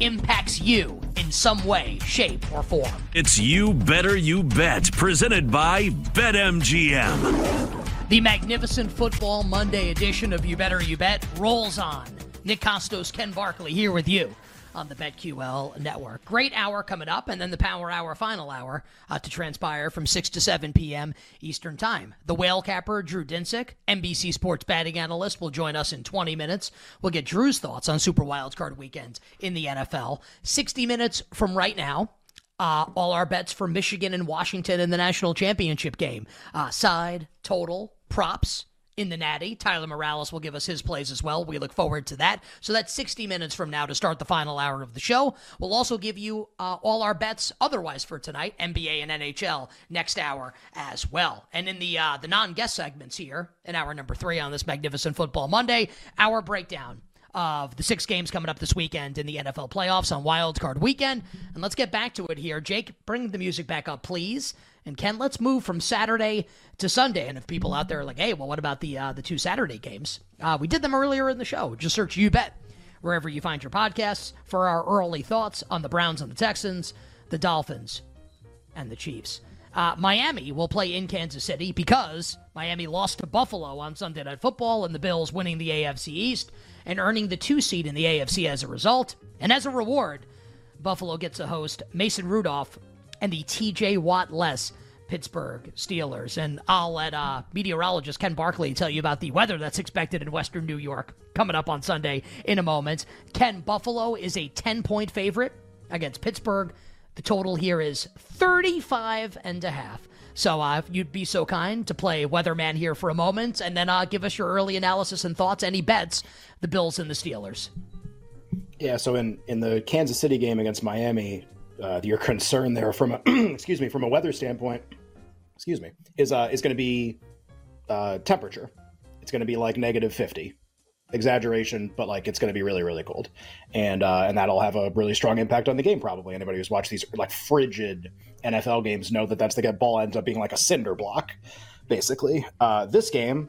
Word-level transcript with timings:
impacts 0.00 0.60
you 0.60 1.00
in 1.16 1.32
some 1.32 1.64
way, 1.64 1.98
shape, 2.04 2.50
or 2.52 2.62
form. 2.62 2.92
It's 3.14 3.38
You 3.38 3.72
Better 3.72 4.16
You 4.16 4.42
Bet, 4.42 4.92
presented 4.92 5.50
by 5.50 5.88
BetMGM. 6.14 7.84
The 8.08 8.20
magnificent 8.20 8.92
Football 8.92 9.42
Monday 9.42 9.90
edition 9.90 10.32
of 10.32 10.44
You 10.44 10.56
Better 10.56 10.82
You 10.82 10.96
Bet 10.96 11.26
rolls 11.38 11.78
on. 11.78 12.06
Nick 12.44 12.60
Kostos, 12.60 13.12
Ken 13.12 13.32
Barkley 13.32 13.72
here 13.72 13.92
with 13.92 14.08
you 14.08 14.34
on 14.76 14.88
the 14.88 14.94
BetQL 14.94 15.80
network. 15.80 16.24
Great 16.24 16.52
hour 16.54 16.82
coming 16.82 17.08
up, 17.08 17.28
and 17.28 17.40
then 17.40 17.50
the 17.50 17.56
Power 17.56 17.90
Hour 17.90 18.14
final 18.14 18.50
hour 18.50 18.84
uh, 19.08 19.18
to 19.18 19.30
transpire 19.30 19.90
from 19.90 20.06
6 20.06 20.28
to 20.30 20.40
7 20.40 20.72
p.m. 20.72 21.14
Eastern 21.40 21.76
Time. 21.76 22.14
The 22.26 22.34
whale 22.34 22.62
capper, 22.62 23.02
Drew 23.02 23.24
Dinsick, 23.24 23.70
NBC 23.88 24.32
Sports 24.32 24.64
batting 24.64 24.98
analyst, 24.98 25.40
will 25.40 25.50
join 25.50 25.74
us 25.74 25.92
in 25.92 26.04
20 26.04 26.36
minutes. 26.36 26.70
We'll 27.00 27.10
get 27.10 27.24
Drew's 27.24 27.58
thoughts 27.58 27.88
on 27.88 27.98
Super 27.98 28.22
Wildcard 28.22 28.76
Weekend 28.76 29.18
in 29.40 29.54
the 29.54 29.64
NFL. 29.64 30.20
60 30.42 30.86
minutes 30.86 31.22
from 31.32 31.56
right 31.56 31.76
now. 31.76 32.10
Uh, 32.58 32.86
all 32.94 33.12
our 33.12 33.26
bets 33.26 33.52
for 33.52 33.68
Michigan 33.68 34.14
and 34.14 34.26
Washington 34.26 34.80
in 34.80 34.90
the 34.90 34.96
national 34.96 35.34
championship 35.34 35.98
game. 35.98 36.26
Uh, 36.54 36.70
side, 36.70 37.28
total, 37.42 37.94
props, 38.08 38.64
in 38.96 39.10
the 39.10 39.16
Natty. 39.16 39.54
Tyler 39.54 39.86
Morales 39.86 40.32
will 40.32 40.40
give 40.40 40.54
us 40.54 40.66
his 40.66 40.82
plays 40.82 41.10
as 41.10 41.22
well. 41.22 41.44
We 41.44 41.58
look 41.58 41.72
forward 41.72 42.06
to 42.06 42.16
that. 42.16 42.42
So 42.60 42.72
that's 42.72 42.92
60 42.92 43.26
minutes 43.26 43.54
from 43.54 43.70
now 43.70 43.86
to 43.86 43.94
start 43.94 44.18
the 44.18 44.24
final 44.24 44.58
hour 44.58 44.82
of 44.82 44.94
the 44.94 45.00
show. 45.00 45.34
We'll 45.58 45.74
also 45.74 45.98
give 45.98 46.16
you 46.16 46.48
uh, 46.58 46.76
all 46.82 47.02
our 47.02 47.14
bets 47.14 47.52
otherwise 47.60 48.04
for 48.04 48.18
tonight, 48.18 48.54
NBA 48.58 49.02
and 49.02 49.10
NHL 49.10 49.68
next 49.90 50.18
hour 50.18 50.54
as 50.74 51.10
well. 51.10 51.46
And 51.52 51.68
in 51.68 51.78
the 51.78 51.98
uh, 51.98 52.16
the 52.16 52.28
non-guest 52.28 52.74
segments 52.74 53.16
here, 53.16 53.50
in 53.64 53.74
hour 53.74 53.92
number 53.94 54.14
three 54.14 54.40
on 54.40 54.50
this 54.50 54.66
magnificent 54.66 55.16
Football 55.16 55.48
Monday, 55.48 55.88
our 56.18 56.40
breakdown 56.40 57.02
of 57.36 57.76
the 57.76 57.82
six 57.82 58.06
games 58.06 58.30
coming 58.30 58.48
up 58.48 58.58
this 58.58 58.74
weekend 58.74 59.18
in 59.18 59.26
the 59.26 59.36
NFL 59.36 59.70
playoffs 59.70 60.10
on 60.10 60.24
Wild 60.24 60.58
Card 60.58 60.80
Weekend. 60.80 61.22
And 61.52 61.62
let's 61.62 61.74
get 61.74 61.92
back 61.92 62.14
to 62.14 62.26
it 62.26 62.38
here. 62.38 62.62
Jake, 62.62 62.94
bring 63.04 63.28
the 63.30 63.38
music 63.38 63.66
back 63.66 63.88
up, 63.88 64.02
please. 64.02 64.54
And 64.86 64.96
Ken, 64.96 65.18
let's 65.18 65.38
move 65.38 65.62
from 65.62 65.80
Saturday 65.80 66.46
to 66.78 66.88
Sunday. 66.88 67.28
And 67.28 67.36
if 67.36 67.46
people 67.46 67.74
out 67.74 67.88
there 67.88 68.00
are 68.00 68.04
like, 68.04 68.18
hey, 68.18 68.32
well, 68.32 68.48
what 68.48 68.58
about 68.58 68.80
the 68.80 68.96
uh, 68.96 69.12
the 69.12 69.20
two 69.20 69.36
Saturday 69.36 69.78
games? 69.78 70.20
Uh, 70.40 70.56
we 70.58 70.66
did 70.66 70.80
them 70.80 70.94
earlier 70.94 71.28
in 71.28 71.36
the 71.36 71.44
show. 71.44 71.74
Just 71.74 71.94
search 71.94 72.16
You 72.16 72.30
Bet 72.30 72.56
wherever 73.02 73.28
you 73.28 73.42
find 73.42 73.62
your 73.62 73.70
podcasts 73.70 74.32
for 74.44 74.66
our 74.66 74.84
early 74.84 75.22
thoughts 75.22 75.62
on 75.70 75.82
the 75.82 75.88
Browns 75.88 76.22
and 76.22 76.30
the 76.30 76.36
Texans, 76.36 76.94
the 77.28 77.38
Dolphins, 77.38 78.00
and 78.74 78.90
the 78.90 78.96
Chiefs. 78.96 79.42
Uh, 79.74 79.94
Miami 79.98 80.52
will 80.52 80.68
play 80.68 80.94
in 80.94 81.06
Kansas 81.06 81.44
City 81.44 81.70
because 81.70 82.38
Miami 82.54 82.86
lost 82.86 83.18
to 83.18 83.26
Buffalo 83.26 83.78
on 83.78 83.94
Sunday 83.94 84.24
Night 84.24 84.40
Football 84.40 84.86
and 84.86 84.94
the 84.94 84.98
Bills 84.98 85.34
winning 85.34 85.58
the 85.58 85.68
AFC 85.68 86.08
East 86.08 86.50
and 86.86 86.98
earning 86.98 87.28
the 87.28 87.36
two 87.36 87.60
seed 87.60 87.86
in 87.86 87.94
the 87.94 88.04
AFC 88.04 88.48
as 88.48 88.62
a 88.62 88.68
result. 88.68 89.16
And 89.40 89.52
as 89.52 89.66
a 89.66 89.70
reward, 89.70 90.24
Buffalo 90.80 91.16
gets 91.16 91.38
to 91.38 91.46
host 91.46 91.82
Mason 91.92 92.26
Rudolph 92.28 92.78
and 93.20 93.32
the 93.32 93.42
TJ 93.42 93.98
Watt 93.98 94.32
less 94.32 94.72
Pittsburgh 95.08 95.72
Steelers. 95.76 96.38
And 96.38 96.60
I'll 96.68 96.92
let 96.92 97.14
uh, 97.14 97.42
meteorologist 97.52 98.18
Ken 98.18 98.34
Barkley 98.34 98.74
tell 98.74 98.90
you 98.90 99.00
about 99.00 99.20
the 99.20 99.30
weather 99.30 99.58
that's 99.58 99.78
expected 99.78 100.22
in 100.22 100.30
Western 100.30 100.66
New 100.66 100.78
York 100.78 101.14
coming 101.34 101.56
up 101.56 101.68
on 101.68 101.82
Sunday 101.82 102.22
in 102.44 102.58
a 102.58 102.62
moment. 102.62 103.06
Ken 103.32 103.60
Buffalo 103.60 104.14
is 104.14 104.36
a 104.36 104.48
10 104.48 104.82
point 104.82 105.10
favorite 105.10 105.52
against 105.90 106.20
Pittsburgh. 106.20 106.72
The 107.14 107.22
total 107.22 107.56
here 107.56 107.80
is 107.80 108.08
35 108.18 109.38
and 109.42 109.64
a 109.64 109.70
half. 109.70 110.06
So 110.36 110.60
uh, 110.60 110.78
if 110.78 110.94
you'd 110.94 111.12
be 111.12 111.24
so 111.24 111.46
kind 111.46 111.86
to 111.86 111.94
play 111.94 112.26
weatherman 112.26 112.74
here 112.74 112.94
for 112.94 113.08
a 113.08 113.14
moment 113.14 113.62
and 113.62 113.74
then 113.74 113.88
uh, 113.88 114.04
give 114.04 114.22
us 114.22 114.36
your 114.36 114.48
early 114.48 114.76
analysis 114.76 115.24
and 115.24 115.34
thoughts, 115.34 115.62
any 115.62 115.80
bets, 115.80 116.22
the 116.60 116.68
Bills 116.68 116.98
and 116.98 117.08
the 117.08 117.14
Steelers. 117.14 117.70
Yeah, 118.78 118.98
so 118.98 119.14
in, 119.14 119.38
in 119.48 119.60
the 119.60 119.80
Kansas 119.80 120.20
City 120.20 120.36
game 120.36 120.60
against 120.60 120.82
Miami, 120.82 121.46
uh, 121.82 122.02
your 122.04 122.18
concern 122.18 122.74
there 122.74 122.92
from 122.92 123.12
a 123.12 123.20
excuse 123.26 123.80
me 123.80 123.88
from 123.88 124.04
a 124.04 124.08
weather 124.08 124.30
standpoint, 124.30 124.82
excuse 125.54 125.80
me, 125.80 125.90
is 126.18 126.32
uh, 126.32 126.48
is 126.52 126.60
going 126.60 126.74
to 126.74 126.76
be 126.76 127.18
uh, 127.88 128.18
temperature. 128.18 128.70
It's 129.22 129.30
going 129.30 129.40
to 129.40 129.46
be 129.46 129.56
like 129.56 129.78
negative 129.78 130.12
fifty, 130.12 130.54
exaggeration, 131.14 131.90
but 131.96 132.08
like 132.08 132.28
it's 132.28 132.38
going 132.38 132.48
to 132.48 132.54
be 132.54 132.62
really 132.62 132.82
really 132.82 133.02
cold, 133.02 133.30
and 133.74 134.02
uh, 134.02 134.26
and 134.28 134.36
that'll 134.36 134.60
have 134.60 134.76
a 134.76 134.90
really 134.94 135.14
strong 135.14 135.38
impact 135.38 135.68
on 135.68 135.76
the 135.76 135.82
game. 135.82 136.00
Probably 136.00 136.34
anybody 136.34 136.58
who's 136.58 136.70
watched 136.70 136.90
these 136.90 137.04
like 137.14 137.30
frigid 137.30 138.10
NFL 138.46 138.84
games 138.84 139.12
know 139.12 139.26
that 139.26 139.38
that's 139.38 139.54
the 139.54 139.72
ball 139.72 140.00
ends 140.00 140.16
up 140.16 140.24
being 140.24 140.38
like 140.38 140.52
a 140.52 140.56
cinder 140.56 140.94
block, 140.94 141.32
basically. 141.88 142.46
Uh, 142.60 142.86
this 142.86 143.10
game, 143.10 143.48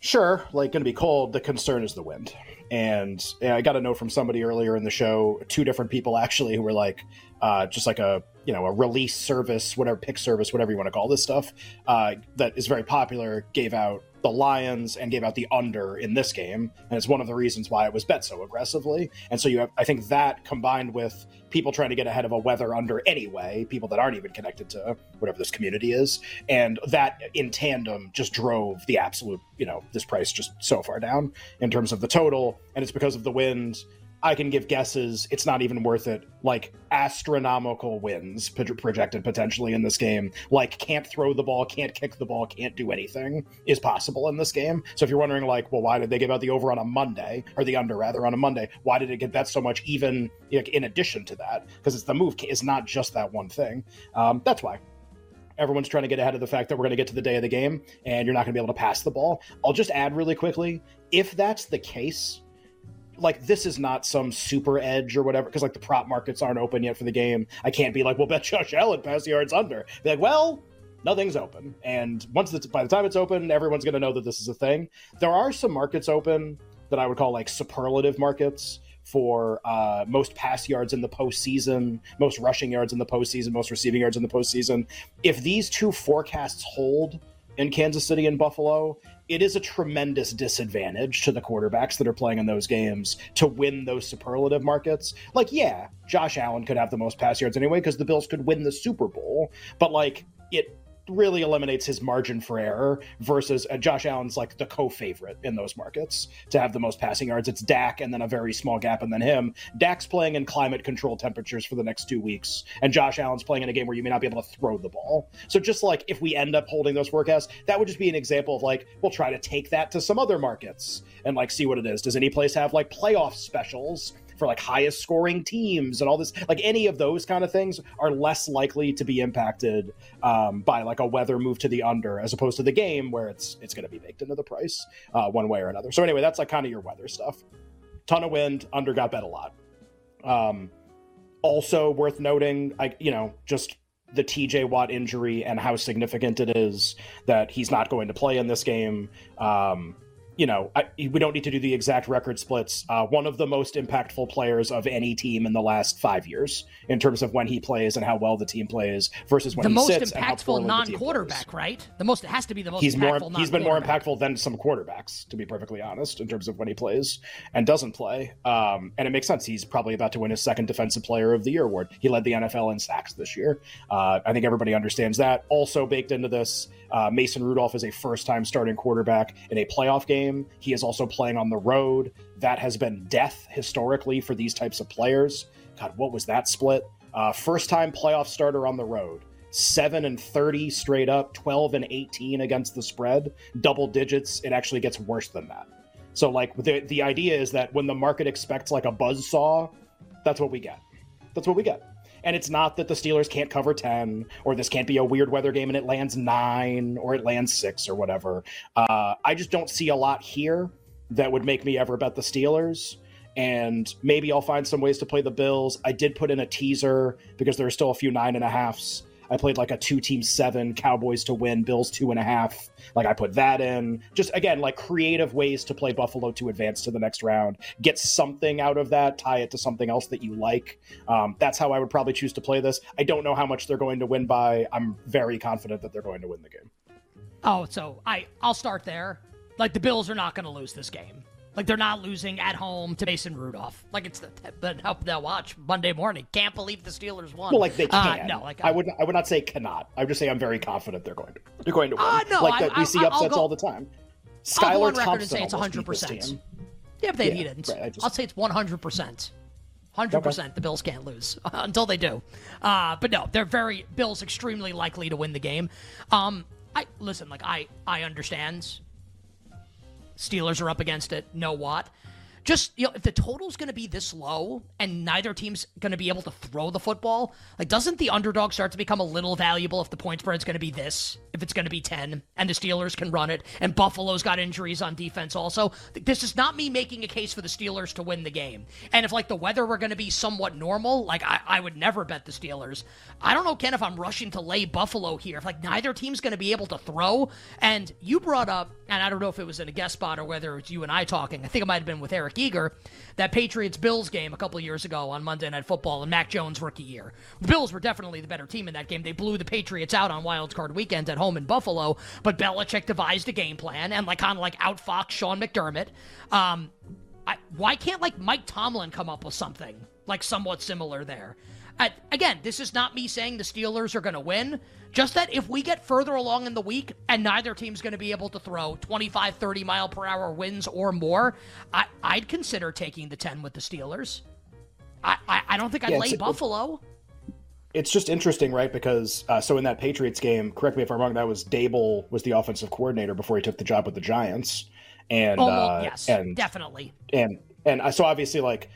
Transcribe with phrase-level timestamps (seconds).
[0.00, 1.32] sure, like going to be cold.
[1.32, 2.34] The concern is the wind.
[2.70, 6.56] And I got a note from somebody earlier in the show, two different people actually,
[6.56, 7.00] who were like,
[7.40, 10.86] uh, just like a you know a release service, whatever pick service, whatever you want
[10.86, 11.52] to call this stuff,
[11.86, 16.14] uh, that is very popular, gave out the Lions and gave out the under in
[16.14, 19.10] this game, and it's one of the reasons why it was bet so aggressively.
[19.30, 21.26] And so you have, I think that combined with
[21.56, 24.68] people trying to get ahead of a weather under anyway, people that aren't even connected
[24.68, 29.82] to whatever this community is, and that in tandem just drove the absolute, you know,
[29.94, 33.24] this price just so far down in terms of the total, and it's because of
[33.24, 33.78] the wind
[34.26, 35.28] I can give guesses.
[35.30, 36.28] It's not even worth it.
[36.42, 40.32] Like astronomical wins projected potentially in this game.
[40.50, 44.36] Like can't throw the ball, can't kick the ball, can't do anything is possible in
[44.36, 44.82] this game.
[44.96, 46.84] So if you're wondering, like, well, why did they give out the over on a
[46.84, 48.68] Monday or the under rather on a Monday?
[48.82, 49.84] Why did it get bet so much?
[49.84, 53.48] Even like, in addition to that, because it's the move is not just that one
[53.48, 53.84] thing.
[54.16, 54.80] Um, that's why
[55.56, 57.22] everyone's trying to get ahead of the fact that we're going to get to the
[57.22, 59.40] day of the game and you're not going to be able to pass the ball.
[59.64, 60.82] I'll just add really quickly
[61.12, 62.42] if that's the case,
[63.18, 66.58] like this is not some super edge or whatever because like the prop markets aren't
[66.58, 67.46] open yet for the game.
[67.64, 69.86] I can't be like, well, bet Josh Allen pass yards under.
[70.02, 70.62] Be like, well,
[71.04, 74.24] nothing's open, and once it's by the time it's open, everyone's going to know that
[74.24, 74.88] this is a thing.
[75.20, 76.58] There are some markets open
[76.90, 82.00] that I would call like superlative markets for uh, most pass yards in the postseason,
[82.18, 84.84] most rushing yards in the postseason, most receiving yards in the postseason.
[85.22, 87.20] If these two forecasts hold
[87.56, 88.98] in Kansas City and Buffalo,
[89.28, 93.46] it is a tremendous disadvantage to the quarterbacks that are playing in those games to
[93.46, 95.14] win those superlative markets.
[95.34, 98.46] Like, yeah, Josh Allen could have the most pass yards anyway because the Bills could
[98.46, 103.76] win the Super Bowl, but like it really eliminates his margin for error versus uh,
[103.76, 107.48] Josh Allen's like the co-favorite in those markets to have the most passing yards.
[107.48, 109.54] It's Dak and then a very small gap and then him.
[109.78, 113.62] Dak's playing in climate control temperatures for the next two weeks, and Josh Allen's playing
[113.62, 115.30] in a game where you may not be able to throw the ball.
[115.48, 118.14] So just like if we end up holding those forecasts, that would just be an
[118.14, 121.66] example of like we'll try to take that to some other markets and like see
[121.66, 122.02] what it is.
[122.02, 126.32] Does any place have like playoff specials for like highest scoring teams and all this
[126.48, 129.92] like any of those kind of things are less likely to be impacted
[130.22, 133.28] um, by like a weather move to the under as opposed to the game where
[133.28, 135.92] it's it's going to be baked into the price uh, one way or another.
[135.92, 137.42] So anyway that's like kind of your weather stuff.
[138.06, 139.54] Ton of wind under got bet a lot.
[140.24, 140.70] Um,
[141.42, 143.76] also worth noting i you know just
[144.14, 146.96] the TJ Watt injury and how significant it is
[147.26, 149.08] that he's not going to play in this game.
[149.38, 149.96] Um,
[150.36, 152.84] you know, I, we don't need to do the exact record splits.
[152.88, 156.64] Uh, one of the most impactful players of any team in the last five years,
[156.88, 159.68] in terms of when he plays and how well the team plays, versus when the
[159.70, 161.86] he most sits impactful non-quarterback, right?
[161.98, 162.82] The most it has to be the most.
[162.82, 163.18] He's more.
[163.36, 166.68] He's been more impactful than some quarterbacks, to be perfectly honest, in terms of when
[166.68, 167.20] he plays
[167.54, 168.32] and doesn't play.
[168.44, 169.44] Um, and it makes sense.
[169.44, 171.88] He's probably about to win his second Defensive Player of the Year award.
[172.00, 173.60] He led the NFL in sacks this year.
[173.90, 175.44] Uh, I think everybody understands that.
[175.48, 180.06] Also baked into this, uh, Mason Rudolph is a first-time starting quarterback in a playoff
[180.06, 180.25] game.
[180.60, 182.12] He is also playing on the road.
[182.38, 185.46] That has been death historically for these types of players.
[185.78, 186.84] God, what was that split?
[187.14, 189.22] Uh, first-time playoff starter on the road.
[189.50, 194.40] 7 and 30 straight up, 12 and 18 against the spread, double digits.
[194.40, 195.66] It actually gets worse than that.
[196.12, 199.68] So like the the idea is that when the market expects like a buzz saw,
[200.24, 200.80] that's what we get.
[201.34, 201.82] That's what we get.
[202.26, 205.30] And it's not that the Steelers can't cover 10 or this can't be a weird
[205.30, 208.42] weather game and it lands 9 or it lands 6 or whatever.
[208.74, 210.68] Uh, I just don't see a lot here
[211.12, 212.96] that would make me ever bet the Steelers.
[213.36, 215.78] And maybe I'll find some ways to play the Bills.
[215.84, 218.48] I did put in a teaser because there are still a few nine and a
[218.48, 219.04] halfs.
[219.30, 222.68] I played like a two team seven, Cowboys to win, Bills two and a half.
[222.94, 224.02] Like I put that in.
[224.14, 227.58] Just again, like creative ways to play Buffalo to advance to the next round.
[227.82, 230.80] Get something out of that, tie it to something else that you like.
[231.08, 232.80] Um, that's how I would probably choose to play this.
[232.98, 234.66] I don't know how much they're going to win by.
[234.72, 236.70] I'm very confident that they're going to win the game.
[237.44, 239.20] Oh, so I I'll start there.
[239.58, 241.22] Like the Bills are not going to lose this game.
[241.56, 243.82] Like they're not losing at home to Mason Rudolph.
[243.92, 244.28] Like it's the
[244.60, 246.26] but help they'll watch Monday morning.
[246.32, 247.52] Can't believe the Steelers won.
[247.52, 248.26] Well, like they Uh, can.
[248.26, 248.86] no, like I would.
[249.00, 249.88] I would not say cannot.
[249.96, 251.40] I would just say I'm very confident they're going to.
[251.64, 252.04] They're going to win.
[252.04, 253.88] Uh, no, like I- that, we I- see upsets go- all the time.
[254.44, 256.38] Skylar on record and Thompson say it's almost beat this 100%.
[257.02, 257.68] Yeah, but they Yeah, didn't.
[257.68, 259.30] right, I just- I'll say it's 100%.
[259.96, 262.20] 100% the Bills can't lose until they do.
[262.60, 265.70] Uh, but no, they're very Bills extremely likely to win the game.
[266.12, 266.44] Um,
[266.74, 268.80] I listen, like I I understand
[270.16, 271.88] Steelers are up against it, No what?
[272.46, 275.90] Just you know, if the total's going to be this low and neither team's going
[275.90, 279.04] to be able to throw the football, like doesn't the underdog start to become a
[279.04, 281.18] little valuable if the point spread's going to be this?
[281.32, 284.38] If it's going to be 10 and the Steelers can run it and Buffalo's got
[284.38, 285.72] injuries on defense also.
[285.92, 288.66] This is not me making a case for the Steelers to win the game.
[288.92, 291.76] And if like the weather were going to be somewhat normal, like I, I would
[291.76, 292.84] never bet the Steelers.
[293.20, 295.38] I don't know, Ken, if I'm rushing to lay Buffalo here.
[295.38, 297.28] If like neither team's going to be able to throw.
[297.58, 300.20] And you brought up, and I don't know if it was in a guest spot
[300.20, 301.44] or whether it's you and I talking.
[301.44, 302.72] I think it might have been with Eric Eager,
[303.16, 306.60] that Patriots Bills game a couple years ago on Monday Night Football and Mac Jones
[306.60, 307.12] rookie year.
[307.40, 309.02] The Bills were definitely the better team in that game.
[309.02, 312.86] They blew the Patriots out on Wild Card Weekend at home in Buffalo, but Belichick
[312.86, 315.88] devised a game plan and like kind of like outfoxed Sean McDermott.
[316.30, 316.70] Um,
[317.26, 319.76] I, why can't like Mike Tomlin come up with something
[320.06, 321.36] like somewhat similar there?
[321.78, 324.60] Uh, again, this is not me saying the Steelers are going to win.
[324.92, 327.98] Just that if we get further along in the week and neither team's going to
[327.98, 331.34] be able to throw 25, 30 mile per hour winds or more,
[331.74, 334.22] I, I'd consider taking the 10 with the Steelers.
[335.04, 336.80] I, I, I don't think I'd Yeah, lay it's- Buffalo.
[337.74, 338.72] It's just interesting, right?
[338.72, 341.12] Because uh, so in that Patriots game, correct me if I'm wrong.
[341.12, 344.70] That was Daboll was the offensive coordinator before he took the job with the Giants,
[345.10, 346.94] and Oh, uh, yes, and definitely.
[347.12, 348.70] and and so obviously like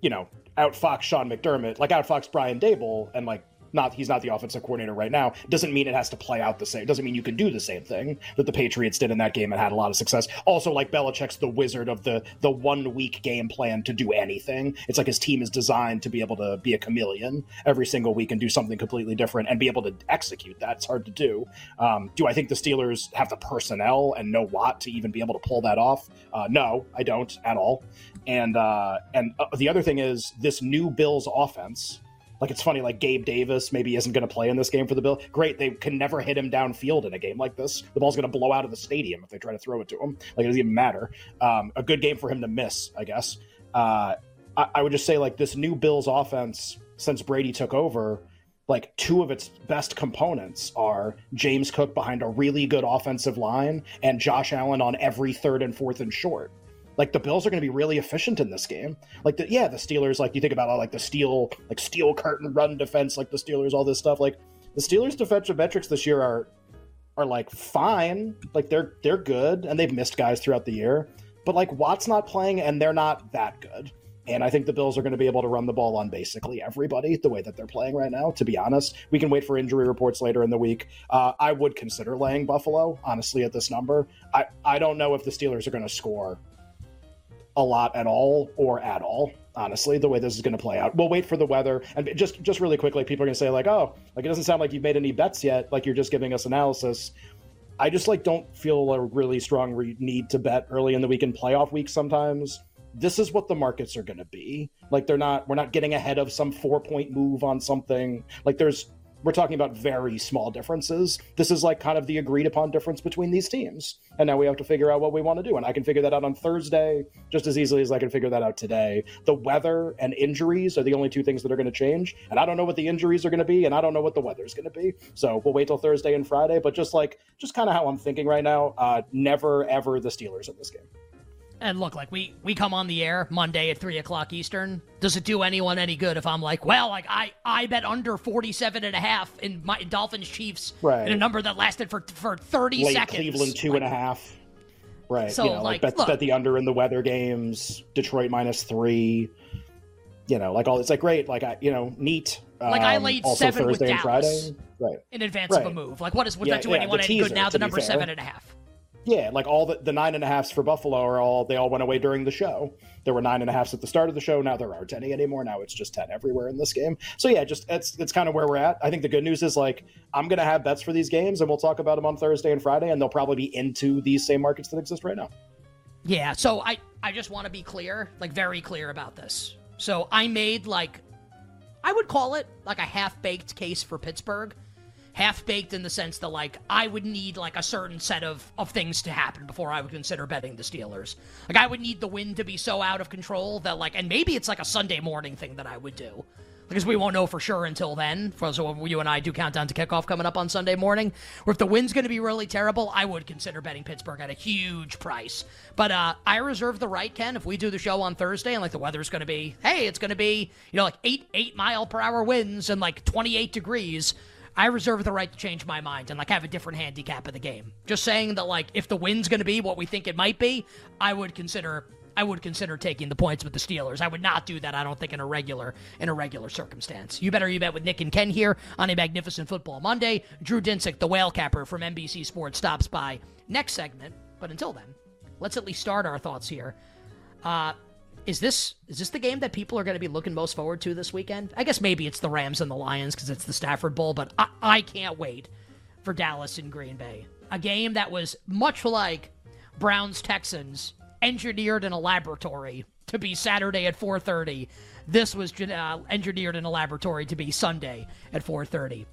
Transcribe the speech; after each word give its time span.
you 0.00 0.10
know 0.10 0.28
outfox 0.56 1.02
Sean 1.02 1.28
McDermott, 1.28 1.80
like 1.80 1.90
outfox 1.90 2.30
Brian 2.30 2.60
Daboll, 2.60 3.10
and 3.14 3.26
like 3.26 3.44
not 3.72 3.94
he's 3.94 4.08
not 4.08 4.22
the 4.22 4.28
offensive 4.28 4.62
coordinator 4.62 4.94
right 4.94 5.12
now 5.12 5.32
doesn't 5.48 5.72
mean 5.72 5.86
it 5.86 5.94
has 5.94 6.08
to 6.08 6.16
play 6.16 6.40
out 6.40 6.58
the 6.58 6.66
same 6.66 6.86
doesn't 6.86 7.04
mean 7.04 7.14
you 7.14 7.22
can 7.22 7.36
do 7.36 7.50
the 7.50 7.60
same 7.60 7.84
thing 7.84 8.18
that 8.36 8.46
the 8.46 8.52
patriots 8.52 8.98
did 8.98 9.10
in 9.10 9.18
that 9.18 9.34
game 9.34 9.52
and 9.52 9.60
had 9.60 9.72
a 9.72 9.74
lot 9.74 9.90
of 9.90 9.96
success. 9.96 10.28
Also 10.44 10.72
like 10.72 10.90
Belichick's 10.90 11.36
the 11.36 11.48
wizard 11.48 11.88
of 11.88 12.02
the 12.02 12.22
the 12.40 12.50
one 12.50 12.94
week 12.94 13.22
game 13.22 13.48
plan 13.48 13.82
to 13.82 13.92
do 13.92 14.12
anything. 14.12 14.76
It's 14.88 14.98
like 14.98 15.06
his 15.06 15.18
team 15.18 15.42
is 15.42 15.50
designed 15.50 16.02
to 16.02 16.08
be 16.08 16.20
able 16.20 16.36
to 16.36 16.58
be 16.62 16.74
a 16.74 16.78
chameleon 16.78 17.44
every 17.64 17.86
single 17.86 18.14
week 18.14 18.30
and 18.30 18.40
do 18.40 18.48
something 18.48 18.78
completely 18.78 19.14
different 19.14 19.48
and 19.48 19.58
be 19.58 19.66
able 19.66 19.82
to 19.82 19.94
execute 20.08 20.58
that. 20.60 20.76
It's 20.76 20.86
hard 20.86 21.04
to 21.06 21.10
do. 21.10 21.46
Um, 21.78 22.10
do 22.14 22.26
i 22.26 22.32
think 22.32 22.48
the 22.48 22.54
steelers 22.54 23.12
have 23.14 23.28
the 23.28 23.36
personnel 23.36 24.14
and 24.16 24.30
know 24.30 24.46
what 24.46 24.80
to 24.82 24.90
even 24.90 25.10
be 25.10 25.20
able 25.20 25.34
to 25.34 25.48
pull 25.48 25.60
that 25.62 25.78
off? 25.78 26.08
Uh, 26.32 26.46
no 26.50 26.86
i 26.94 27.02
don't 27.02 27.38
at 27.44 27.56
all. 27.56 27.84
And 28.26 28.56
uh, 28.56 28.98
and 29.14 29.34
uh, 29.38 29.46
the 29.56 29.68
other 29.68 29.82
thing 29.82 29.98
is 29.98 30.32
this 30.40 30.62
new 30.62 30.90
bills 30.90 31.28
offense 31.32 32.00
like 32.40 32.50
it's 32.50 32.62
funny, 32.62 32.80
like 32.80 33.00
Gabe 33.00 33.24
Davis 33.24 33.72
maybe 33.72 33.96
isn't 33.96 34.12
going 34.12 34.26
to 34.26 34.32
play 34.32 34.48
in 34.48 34.56
this 34.56 34.70
game 34.70 34.86
for 34.86 34.94
the 34.94 35.02
Bill. 35.02 35.20
Great, 35.32 35.58
they 35.58 35.70
can 35.70 35.98
never 35.98 36.20
hit 36.20 36.36
him 36.36 36.50
downfield 36.50 37.04
in 37.04 37.14
a 37.14 37.18
game 37.18 37.38
like 37.38 37.56
this. 37.56 37.82
The 37.94 38.00
ball's 38.00 38.16
going 38.16 38.30
to 38.30 38.38
blow 38.38 38.52
out 38.52 38.64
of 38.64 38.70
the 38.70 38.76
stadium 38.76 39.22
if 39.24 39.30
they 39.30 39.38
try 39.38 39.52
to 39.52 39.58
throw 39.58 39.80
it 39.80 39.88
to 39.88 39.98
him. 39.98 40.18
Like 40.36 40.44
it 40.44 40.48
doesn't 40.48 40.58
even 40.58 40.74
matter. 40.74 41.10
Um, 41.40 41.72
a 41.76 41.82
good 41.82 42.00
game 42.00 42.16
for 42.16 42.30
him 42.30 42.40
to 42.40 42.48
miss, 42.48 42.90
I 42.96 43.04
guess. 43.04 43.38
Uh, 43.74 44.16
I, 44.56 44.68
I 44.76 44.82
would 44.82 44.92
just 44.92 45.06
say 45.06 45.18
like 45.18 45.36
this 45.36 45.56
new 45.56 45.74
Bills 45.74 46.06
offense 46.06 46.78
since 46.96 47.22
Brady 47.22 47.52
took 47.52 47.74
over, 47.74 48.22
like 48.68 48.96
two 48.96 49.22
of 49.22 49.30
its 49.30 49.48
best 49.48 49.96
components 49.96 50.72
are 50.76 51.16
James 51.34 51.70
Cook 51.70 51.94
behind 51.94 52.22
a 52.22 52.26
really 52.26 52.66
good 52.66 52.84
offensive 52.86 53.38
line 53.38 53.84
and 54.02 54.18
Josh 54.18 54.52
Allen 54.52 54.80
on 54.80 54.96
every 54.98 55.32
third 55.32 55.62
and 55.62 55.74
fourth 55.74 56.00
and 56.00 56.12
short. 56.12 56.50
Like 56.96 57.12
the 57.12 57.20
Bills 57.20 57.46
are 57.46 57.50
going 57.50 57.60
to 57.60 57.66
be 57.66 57.70
really 57.70 57.98
efficient 57.98 58.40
in 58.40 58.50
this 58.50 58.66
game. 58.66 58.96
Like 59.24 59.36
the 59.36 59.50
yeah, 59.50 59.68
the 59.68 59.76
Steelers. 59.76 60.18
Like 60.18 60.34
you 60.34 60.40
think 60.40 60.52
about 60.52 60.68
all 60.68 60.78
like 60.78 60.92
the 60.92 60.98
steel 60.98 61.50
like 61.68 61.78
steel 61.78 62.14
curtain 62.14 62.52
run 62.52 62.76
defense, 62.76 63.16
like 63.16 63.30
the 63.30 63.36
Steelers, 63.36 63.72
all 63.72 63.84
this 63.84 63.98
stuff. 63.98 64.20
Like 64.20 64.36
the 64.74 64.82
Steelers' 64.82 65.16
defensive 65.16 65.56
metrics 65.56 65.88
this 65.88 66.06
year 66.06 66.20
are 66.22 66.48
are 67.16 67.26
like 67.26 67.50
fine. 67.50 68.34
Like 68.54 68.68
they're 68.70 68.94
they're 69.02 69.18
good, 69.18 69.64
and 69.64 69.78
they've 69.78 69.92
missed 69.92 70.16
guys 70.16 70.40
throughout 70.40 70.64
the 70.64 70.72
year. 70.72 71.08
But 71.44 71.54
like 71.54 71.72
Watt's 71.72 72.08
not 72.08 72.26
playing, 72.26 72.60
and 72.60 72.80
they're 72.80 72.92
not 72.92 73.32
that 73.32 73.60
good. 73.60 73.92
And 74.28 74.42
I 74.42 74.50
think 74.50 74.66
the 74.66 74.72
Bills 74.72 74.98
are 74.98 75.02
going 75.02 75.12
to 75.12 75.18
be 75.18 75.26
able 75.26 75.42
to 75.42 75.48
run 75.48 75.66
the 75.66 75.72
ball 75.72 75.96
on 75.96 76.08
basically 76.08 76.60
everybody 76.60 77.16
the 77.16 77.28
way 77.28 77.42
that 77.42 77.56
they're 77.56 77.66
playing 77.66 77.94
right 77.94 78.10
now. 78.10 78.32
To 78.32 78.44
be 78.44 78.58
honest, 78.58 78.96
we 79.12 79.20
can 79.20 79.30
wait 79.30 79.44
for 79.44 79.56
injury 79.56 79.86
reports 79.86 80.20
later 80.20 80.42
in 80.42 80.50
the 80.50 80.58
week. 80.58 80.88
Uh, 81.10 81.32
I 81.38 81.52
would 81.52 81.76
consider 81.76 82.16
laying 82.16 82.44
Buffalo, 82.44 82.98
honestly, 83.04 83.44
at 83.44 83.52
this 83.52 83.70
number. 83.70 84.08
I, 84.34 84.46
I 84.64 84.80
don't 84.80 84.98
know 84.98 85.14
if 85.14 85.22
the 85.22 85.30
Steelers 85.30 85.68
are 85.68 85.70
going 85.70 85.86
to 85.86 85.88
score 85.88 86.40
a 87.56 87.62
lot 87.62 87.94
at 87.96 88.06
all 88.06 88.50
or 88.56 88.80
at 88.80 89.02
all 89.02 89.32
honestly 89.56 89.96
the 89.96 90.08
way 90.08 90.18
this 90.18 90.36
is 90.36 90.42
going 90.42 90.56
to 90.56 90.62
play 90.62 90.78
out. 90.78 90.94
We'll 90.94 91.08
wait 91.08 91.24
for 91.24 91.36
the 91.36 91.46
weather 91.46 91.82
and 91.96 92.10
just 92.14 92.42
just 92.42 92.60
really 92.60 92.76
quickly 92.76 93.04
people 93.04 93.24
are 93.24 93.26
going 93.26 93.34
to 93.34 93.38
say 93.38 93.50
like 93.50 93.66
oh 93.66 93.94
like 94.14 94.24
it 94.24 94.28
doesn't 94.28 94.44
sound 94.44 94.60
like 94.60 94.72
you've 94.72 94.82
made 94.82 94.96
any 94.96 95.12
bets 95.12 95.42
yet 95.42 95.72
like 95.72 95.86
you're 95.86 95.94
just 95.94 96.10
giving 96.10 96.32
us 96.32 96.46
analysis. 96.46 97.12
I 97.78 97.90
just 97.90 98.08
like 98.08 98.22
don't 98.22 98.54
feel 98.56 98.92
a 98.92 99.00
really 99.00 99.40
strong 99.40 99.72
re- 99.72 99.96
need 99.98 100.30
to 100.30 100.38
bet 100.38 100.66
early 100.70 100.94
in 100.94 101.00
the 101.00 101.08
week 101.08 101.22
in 101.22 101.32
playoff 101.32 101.72
week 101.72 101.88
sometimes. 101.88 102.60
This 102.94 103.18
is 103.18 103.32
what 103.32 103.48
the 103.48 103.54
markets 103.54 103.96
are 103.96 104.02
going 104.02 104.16
to 104.18 104.24
be. 104.26 104.70
Like 104.90 105.06
they're 105.06 105.18
not 105.18 105.48
we're 105.48 105.56
not 105.56 105.72
getting 105.72 105.94
ahead 105.94 106.18
of 106.18 106.32
some 106.32 106.52
four 106.52 106.80
point 106.80 107.10
move 107.10 107.44
on 107.44 107.60
something. 107.60 108.24
Like 108.44 108.58
there's 108.58 108.90
we're 109.22 109.32
talking 109.32 109.54
about 109.54 109.76
very 109.76 110.18
small 110.18 110.50
differences. 110.50 111.18
This 111.36 111.50
is 111.50 111.64
like 111.64 111.80
kind 111.80 111.98
of 111.98 112.06
the 112.06 112.18
agreed 112.18 112.46
upon 112.46 112.70
difference 112.70 113.00
between 113.00 113.30
these 113.30 113.48
teams. 113.48 113.98
And 114.18 114.26
now 114.26 114.36
we 114.36 114.46
have 114.46 114.56
to 114.56 114.64
figure 114.64 114.90
out 114.90 115.00
what 115.00 115.12
we 115.12 115.20
want 115.20 115.38
to 115.38 115.42
do. 115.42 115.56
And 115.56 115.66
I 115.66 115.72
can 115.72 115.84
figure 115.84 116.02
that 116.02 116.14
out 116.14 116.24
on 116.24 116.34
Thursday 116.34 117.04
just 117.30 117.46
as 117.46 117.58
easily 117.58 117.82
as 117.82 117.90
I 117.90 117.98
can 117.98 118.10
figure 118.10 118.30
that 118.30 118.42
out 118.42 118.56
today. 118.56 119.04
The 119.24 119.34
weather 119.34 119.94
and 119.98 120.14
injuries 120.14 120.78
are 120.78 120.82
the 120.82 120.94
only 120.94 121.08
two 121.08 121.22
things 121.22 121.42
that 121.42 121.52
are 121.52 121.56
going 121.56 121.66
to 121.66 121.72
change. 121.72 122.14
And 122.30 122.38
I 122.38 122.46
don't 122.46 122.56
know 122.56 122.64
what 122.64 122.76
the 122.76 122.86
injuries 122.86 123.24
are 123.26 123.30
going 123.30 123.38
to 123.38 123.44
be, 123.44 123.64
and 123.64 123.74
I 123.74 123.80
don't 123.80 123.92
know 123.92 124.00
what 124.00 124.14
the 124.14 124.20
weather 124.20 124.44
is 124.44 124.54
going 124.54 124.64
to 124.64 124.70
be. 124.70 124.94
So 125.14 125.42
we'll 125.44 125.54
wait 125.54 125.68
till 125.68 125.78
Thursday 125.78 126.14
and 126.14 126.26
Friday. 126.26 126.60
But 126.62 126.74
just 126.74 126.94
like, 126.94 127.18
just 127.38 127.54
kind 127.54 127.68
of 127.68 127.74
how 127.74 127.88
I'm 127.88 127.98
thinking 127.98 128.26
right 128.26 128.44
now, 128.44 128.74
uh, 128.78 129.02
never, 129.12 129.64
ever 129.68 130.00
the 130.00 130.08
Steelers 130.08 130.48
in 130.48 130.56
this 130.56 130.70
game. 130.70 130.86
And 131.60 131.80
look, 131.80 131.94
like 131.94 132.12
we 132.12 132.34
we 132.42 132.54
come 132.54 132.74
on 132.74 132.86
the 132.86 133.02
air 133.02 133.26
Monday 133.30 133.70
at 133.70 133.78
three 133.78 133.98
o'clock 133.98 134.32
Eastern. 134.32 134.82
Does 135.00 135.16
it 135.16 135.24
do 135.24 135.42
anyone 135.42 135.78
any 135.78 135.96
good 135.96 136.16
if 136.18 136.26
I'm 136.26 136.42
like, 136.42 136.66
well, 136.66 136.88
like 136.88 137.06
I 137.08 137.32
I 137.44 137.66
bet 137.66 137.84
under 137.84 138.18
47 138.18 138.84
and 138.84 138.94
a 138.94 139.00
half 139.00 139.36
in 139.38 139.62
my 139.64 139.82
Dolphins 139.84 140.28
Chiefs 140.28 140.74
right. 140.82 141.06
in 141.06 141.14
a 141.14 141.16
number 141.16 141.40
that 141.40 141.56
lasted 141.56 141.88
for 141.88 142.04
for 142.14 142.36
30 142.36 142.84
Late 142.84 142.92
seconds. 142.94 143.16
Cleveland 143.16 143.56
two 143.56 143.70
like, 143.70 143.76
and 143.76 143.84
a 143.84 143.88
half. 143.88 144.36
Right. 145.08 145.30
So, 145.30 145.44
you 145.44 145.50
know, 145.50 145.62
like, 145.62 145.64
like, 145.64 145.80
bet, 145.82 145.98
look- 145.98 146.08
bet 146.08 146.18
the 146.18 146.32
under 146.32 146.58
in 146.58 146.64
the 146.64 146.72
weather 146.72 147.00
games. 147.00 147.84
Detroit 147.94 148.30
minus 148.30 148.62
three. 148.64 149.30
You 150.28 150.38
know, 150.38 150.52
like 150.52 150.66
all 150.68 150.78
it's 150.80 150.90
like 150.90 151.00
great. 151.00 151.28
Like 151.28 151.42
I, 151.42 151.56
you 151.60 151.70
know, 151.70 151.94
neat. 151.96 152.40
Like, 152.60 152.80
I 152.82 152.96
Um, 152.96 153.02
laid 153.02 153.24
also 153.24 153.44
seven 153.44 153.66
with 153.66 153.78
Thursday 153.78 153.92
and 153.92 154.02
Dallas. 154.02 154.42
Friday. 154.50 154.56
Right. 154.78 154.98
in 155.10 155.22
advance 155.22 155.56
of 155.56 155.64
a 155.64 155.72
move. 155.72 156.00
Like 156.02 156.14
what 156.14 156.26
is 156.26 156.36
would 156.36 156.48
Yeah, 156.48 156.54
that 156.56 156.62
do 156.62 156.70
yeah, 156.70 156.76
anyone 156.76 156.98
any 156.98 157.06
teaser, 157.06 157.28
good 157.28 157.34
now? 157.34 157.48
The 157.48 157.58
number 157.58 157.80
seven 157.80 158.10
and 158.10 158.18
a 158.20 158.22
half. 158.22 158.54
Yeah, 159.06 159.30
like 159.32 159.46
all 159.46 159.66
the 159.66 159.78
the 159.80 159.92
nine 159.92 160.16
and 160.16 160.24
a 160.24 160.26
halfs 160.26 160.50
for 160.50 160.64
Buffalo 160.64 160.98
are 160.98 161.20
all 161.20 161.44
they 161.44 161.54
all 161.54 161.70
went 161.70 161.80
away 161.80 162.00
during 162.00 162.24
the 162.24 162.32
show. 162.32 162.74
There 163.04 163.14
were 163.14 163.22
nine 163.22 163.40
and 163.40 163.48
a 163.48 163.52
halfs 163.52 163.72
at 163.72 163.80
the 163.80 163.86
start 163.86 164.08
of 164.08 164.16
the 164.16 164.20
show. 164.20 164.42
Now 164.42 164.56
there 164.56 164.74
aren't 164.74 164.92
any 164.92 165.12
anymore. 165.12 165.44
Now 165.44 165.60
it's 165.60 165.72
just 165.72 165.94
ten 165.94 166.10
everywhere 166.10 166.48
in 166.48 166.58
this 166.58 166.72
game. 166.72 166.98
So 167.16 167.28
yeah, 167.28 167.44
just 167.44 167.70
it's 167.70 167.96
it's 168.00 168.10
kind 168.10 168.28
of 168.28 168.34
where 168.34 168.48
we're 168.48 168.56
at. 168.56 168.78
I 168.82 168.90
think 168.90 169.02
the 169.02 169.08
good 169.08 169.22
news 169.22 169.44
is 169.44 169.56
like 169.56 169.84
I'm 170.12 170.26
gonna 170.26 170.44
have 170.44 170.64
bets 170.64 170.82
for 170.82 170.92
these 170.92 171.08
games, 171.08 171.40
and 171.40 171.48
we'll 171.48 171.56
talk 171.56 171.78
about 171.78 171.94
them 171.94 172.04
on 172.04 172.16
Thursday 172.16 172.50
and 172.50 172.60
Friday, 172.60 172.90
and 172.90 173.00
they'll 173.00 173.08
probably 173.08 173.36
be 173.36 173.56
into 173.56 174.00
these 174.00 174.26
same 174.26 174.40
markets 174.40 174.70
that 174.70 174.78
exist 174.78 175.04
right 175.04 175.16
now. 175.16 175.30
Yeah, 176.04 176.32
so 176.32 176.60
I 176.62 176.78
I 177.00 177.12
just 177.12 177.30
want 177.30 177.44
to 177.44 177.50
be 177.50 177.62
clear, 177.62 178.10
like 178.18 178.32
very 178.32 178.60
clear 178.60 178.90
about 178.90 179.14
this. 179.14 179.56
So 179.76 180.08
I 180.10 180.26
made 180.26 180.66
like 180.66 181.00
I 181.84 181.92
would 181.92 182.08
call 182.08 182.34
it 182.34 182.48
like 182.64 182.78
a 182.78 182.82
half-baked 182.82 183.54
case 183.54 183.84
for 183.84 183.98
Pittsburgh. 183.98 184.52
Half-baked 185.16 185.72
in 185.72 185.82
the 185.82 185.88
sense 185.88 186.18
that 186.18 186.28
like 186.28 186.58
I 186.68 186.86
would 186.86 187.06
need 187.06 187.38
like 187.38 187.56
a 187.56 187.62
certain 187.62 187.98
set 188.00 188.22
of 188.22 188.52
of 188.58 188.68
things 188.68 189.00
to 189.02 189.10
happen 189.10 189.46
before 189.46 189.72
I 189.72 189.80
would 189.80 189.90
consider 189.90 190.26
betting 190.26 190.56
the 190.56 190.62
Steelers. 190.62 191.16
Like 191.48 191.56
I 191.56 191.66
would 191.66 191.80
need 191.80 192.02
the 192.02 192.06
wind 192.06 192.36
to 192.36 192.44
be 192.44 192.58
so 192.58 192.82
out 192.82 193.00
of 193.00 193.08
control 193.08 193.60
that 193.60 193.78
like 193.78 193.96
and 193.96 194.10
maybe 194.10 194.36
it's 194.36 194.46
like 194.46 194.58
a 194.60 194.64
Sunday 194.64 195.00
morning 195.00 195.34
thing 195.34 195.56
that 195.56 195.66
I 195.66 195.78
would 195.78 195.96
do. 195.96 196.26
Because 196.68 196.84
we 196.84 196.96
won't 196.96 197.14
know 197.14 197.26
for 197.26 197.40
sure 197.40 197.64
until 197.64 197.94
then. 197.94 198.32
So 198.52 198.84
you 198.84 199.00
and 199.00 199.08
I 199.08 199.20
do 199.20 199.32
countdown 199.32 199.68
to 199.68 199.74
kickoff 199.74 200.04
coming 200.04 200.26
up 200.26 200.36
on 200.36 200.50
Sunday 200.50 200.74
morning, 200.74 201.12
or 201.46 201.52
if 201.52 201.58
the 201.58 201.66
wind's 201.66 201.94
going 201.94 202.02
to 202.02 202.08
be 202.08 202.20
really 202.20 202.46
terrible, 202.46 202.92
I 202.92 203.04
would 203.06 203.26
consider 203.26 203.62
betting 203.62 203.84
Pittsburgh 203.84 204.20
at 204.20 204.30
a 204.30 204.34
huge 204.34 204.98
price. 204.98 205.44
But 205.76 205.92
uh, 205.92 206.14
I 206.26 206.38
reserve 206.38 206.80
the 206.80 206.88
right, 206.88 207.14
Ken, 207.14 207.36
if 207.36 207.46
we 207.46 207.56
do 207.56 207.70
the 207.70 207.78
show 207.78 208.02
on 208.02 208.16
Thursday 208.16 208.52
and 208.52 208.62
like 208.62 208.72
the 208.72 208.78
weather's 208.78 209.08
going 209.08 209.20
to 209.20 209.26
be, 209.26 209.54
hey, 209.62 209.86
it's 209.86 209.98
going 209.98 210.10
to 210.10 210.16
be 210.16 210.50
you 210.72 210.76
know 210.76 210.84
like 210.84 210.98
eight 211.04 211.28
eight 211.32 211.56
mile 211.56 211.86
per 211.86 212.00
hour 212.00 212.22
winds 212.22 212.68
and 212.68 212.80
like 212.80 213.04
28 213.04 213.52
degrees. 213.52 214.14
I 214.56 214.66
reserve 214.66 215.04
the 215.04 215.12
right 215.12 215.30
to 215.30 215.38
change 215.38 215.66
my 215.66 215.80
mind 215.80 216.10
and 216.10 216.18
like 216.18 216.30
have 216.30 216.44
a 216.44 216.48
different 216.48 216.78
handicap 216.78 217.26
of 217.28 217.34
the 217.34 217.38
game. 217.38 217.72
Just 217.86 218.02
saying 218.04 218.36
that 218.36 218.46
like 218.46 218.68
if 218.74 218.88
the 218.88 218.96
win's 218.96 219.28
going 219.28 219.40
to 219.40 219.44
be 219.44 219.60
what 219.60 219.76
we 219.76 219.86
think 219.86 220.06
it 220.06 220.16
might 220.16 220.38
be, 220.38 220.64
I 221.00 221.12
would 221.12 221.34
consider 221.34 221.86
I 222.16 222.22
would 222.22 222.40
consider 222.40 222.78
taking 222.78 223.10
the 223.10 223.14
points 223.14 223.44
with 223.44 223.52
the 223.52 223.58
Steelers. 223.58 224.00
I 224.00 224.08
would 224.08 224.22
not 224.22 224.46
do 224.46 224.58
that. 224.60 224.74
I 224.74 224.82
don't 224.82 224.98
think 224.98 225.12
in 225.12 225.20
a 225.20 225.26
regular 225.26 225.74
in 226.00 226.08
a 226.08 226.14
regular 226.14 226.48
circumstance. 226.48 227.20
You 227.20 227.30
better 227.30 227.48
you 227.48 227.60
bet 227.60 227.74
with 227.74 227.84
Nick 227.84 228.00
and 228.00 228.10
Ken 228.10 228.30
here 228.30 228.56
on 228.78 228.88
a 228.88 228.94
magnificent 228.94 229.48
football 229.48 229.80
Monday. 229.80 230.24
Drew 230.42 230.62
Dinsick, 230.62 230.98
the 230.98 231.06
whale 231.06 231.30
capper 231.30 231.66
from 231.66 231.82
NBC 231.82 232.24
Sports, 232.24 232.56
stops 232.56 232.88
by 232.88 233.20
next 233.48 233.74
segment. 233.74 234.14
But 234.40 234.50
until 234.50 234.72
then, 234.72 234.94
let's 235.40 235.58
at 235.58 235.66
least 235.66 235.80
start 235.80 236.06
our 236.06 236.18
thoughts 236.18 236.48
here. 236.48 236.74
Uh, 237.44 237.74
is 238.26 238.40
this 238.40 238.74
is 238.88 238.98
this 238.98 239.10
the 239.10 239.18
game 239.18 239.38
that 239.40 239.52
people 239.52 239.78
are 239.78 239.84
going 239.84 239.94
to 239.94 240.00
be 240.00 240.08
looking 240.08 240.34
most 240.34 240.54
forward 240.54 240.80
to 240.82 240.94
this 240.94 241.12
weekend? 241.12 241.54
I 241.56 241.64
guess 241.64 241.80
maybe 241.80 242.06
it's 242.06 242.20
the 242.20 242.28
Rams 242.28 242.60
and 242.60 242.70
the 242.70 242.76
Lions 242.76 243.14
because 243.14 243.30
it's 243.30 243.44
the 243.44 243.52
Stafford 243.52 243.94
Bowl, 243.94 244.14
but 244.14 244.32
I, 244.38 244.48
I 244.60 244.80
can't 244.82 245.18
wait 245.18 245.48
for 246.02 246.12
Dallas 246.12 246.58
and 246.58 246.70
Green 246.70 246.96
Bay. 246.96 247.26
A 247.50 247.58
game 247.58 247.94
that 247.94 248.10
was 248.10 248.36
much 248.46 248.84
like 248.84 249.30
Browns 249.78 250.20
Texans, 250.20 250.94
engineered 251.22 251.84
in 251.84 251.92
a 251.92 251.98
laboratory 251.98 252.84
to 253.06 253.18
be 253.18 253.34
Saturday 253.34 253.86
at 253.86 253.98
4:30. 253.98 254.68
This 255.06 255.34
was 255.34 255.52
uh, 255.60 255.98
engineered 256.10 256.56
in 256.56 256.64
a 256.64 256.70
laboratory 256.70 257.26
to 257.26 257.36
be 257.36 257.50
Sunday 257.50 258.06
at 258.32 258.44
4:30. 258.44 259.06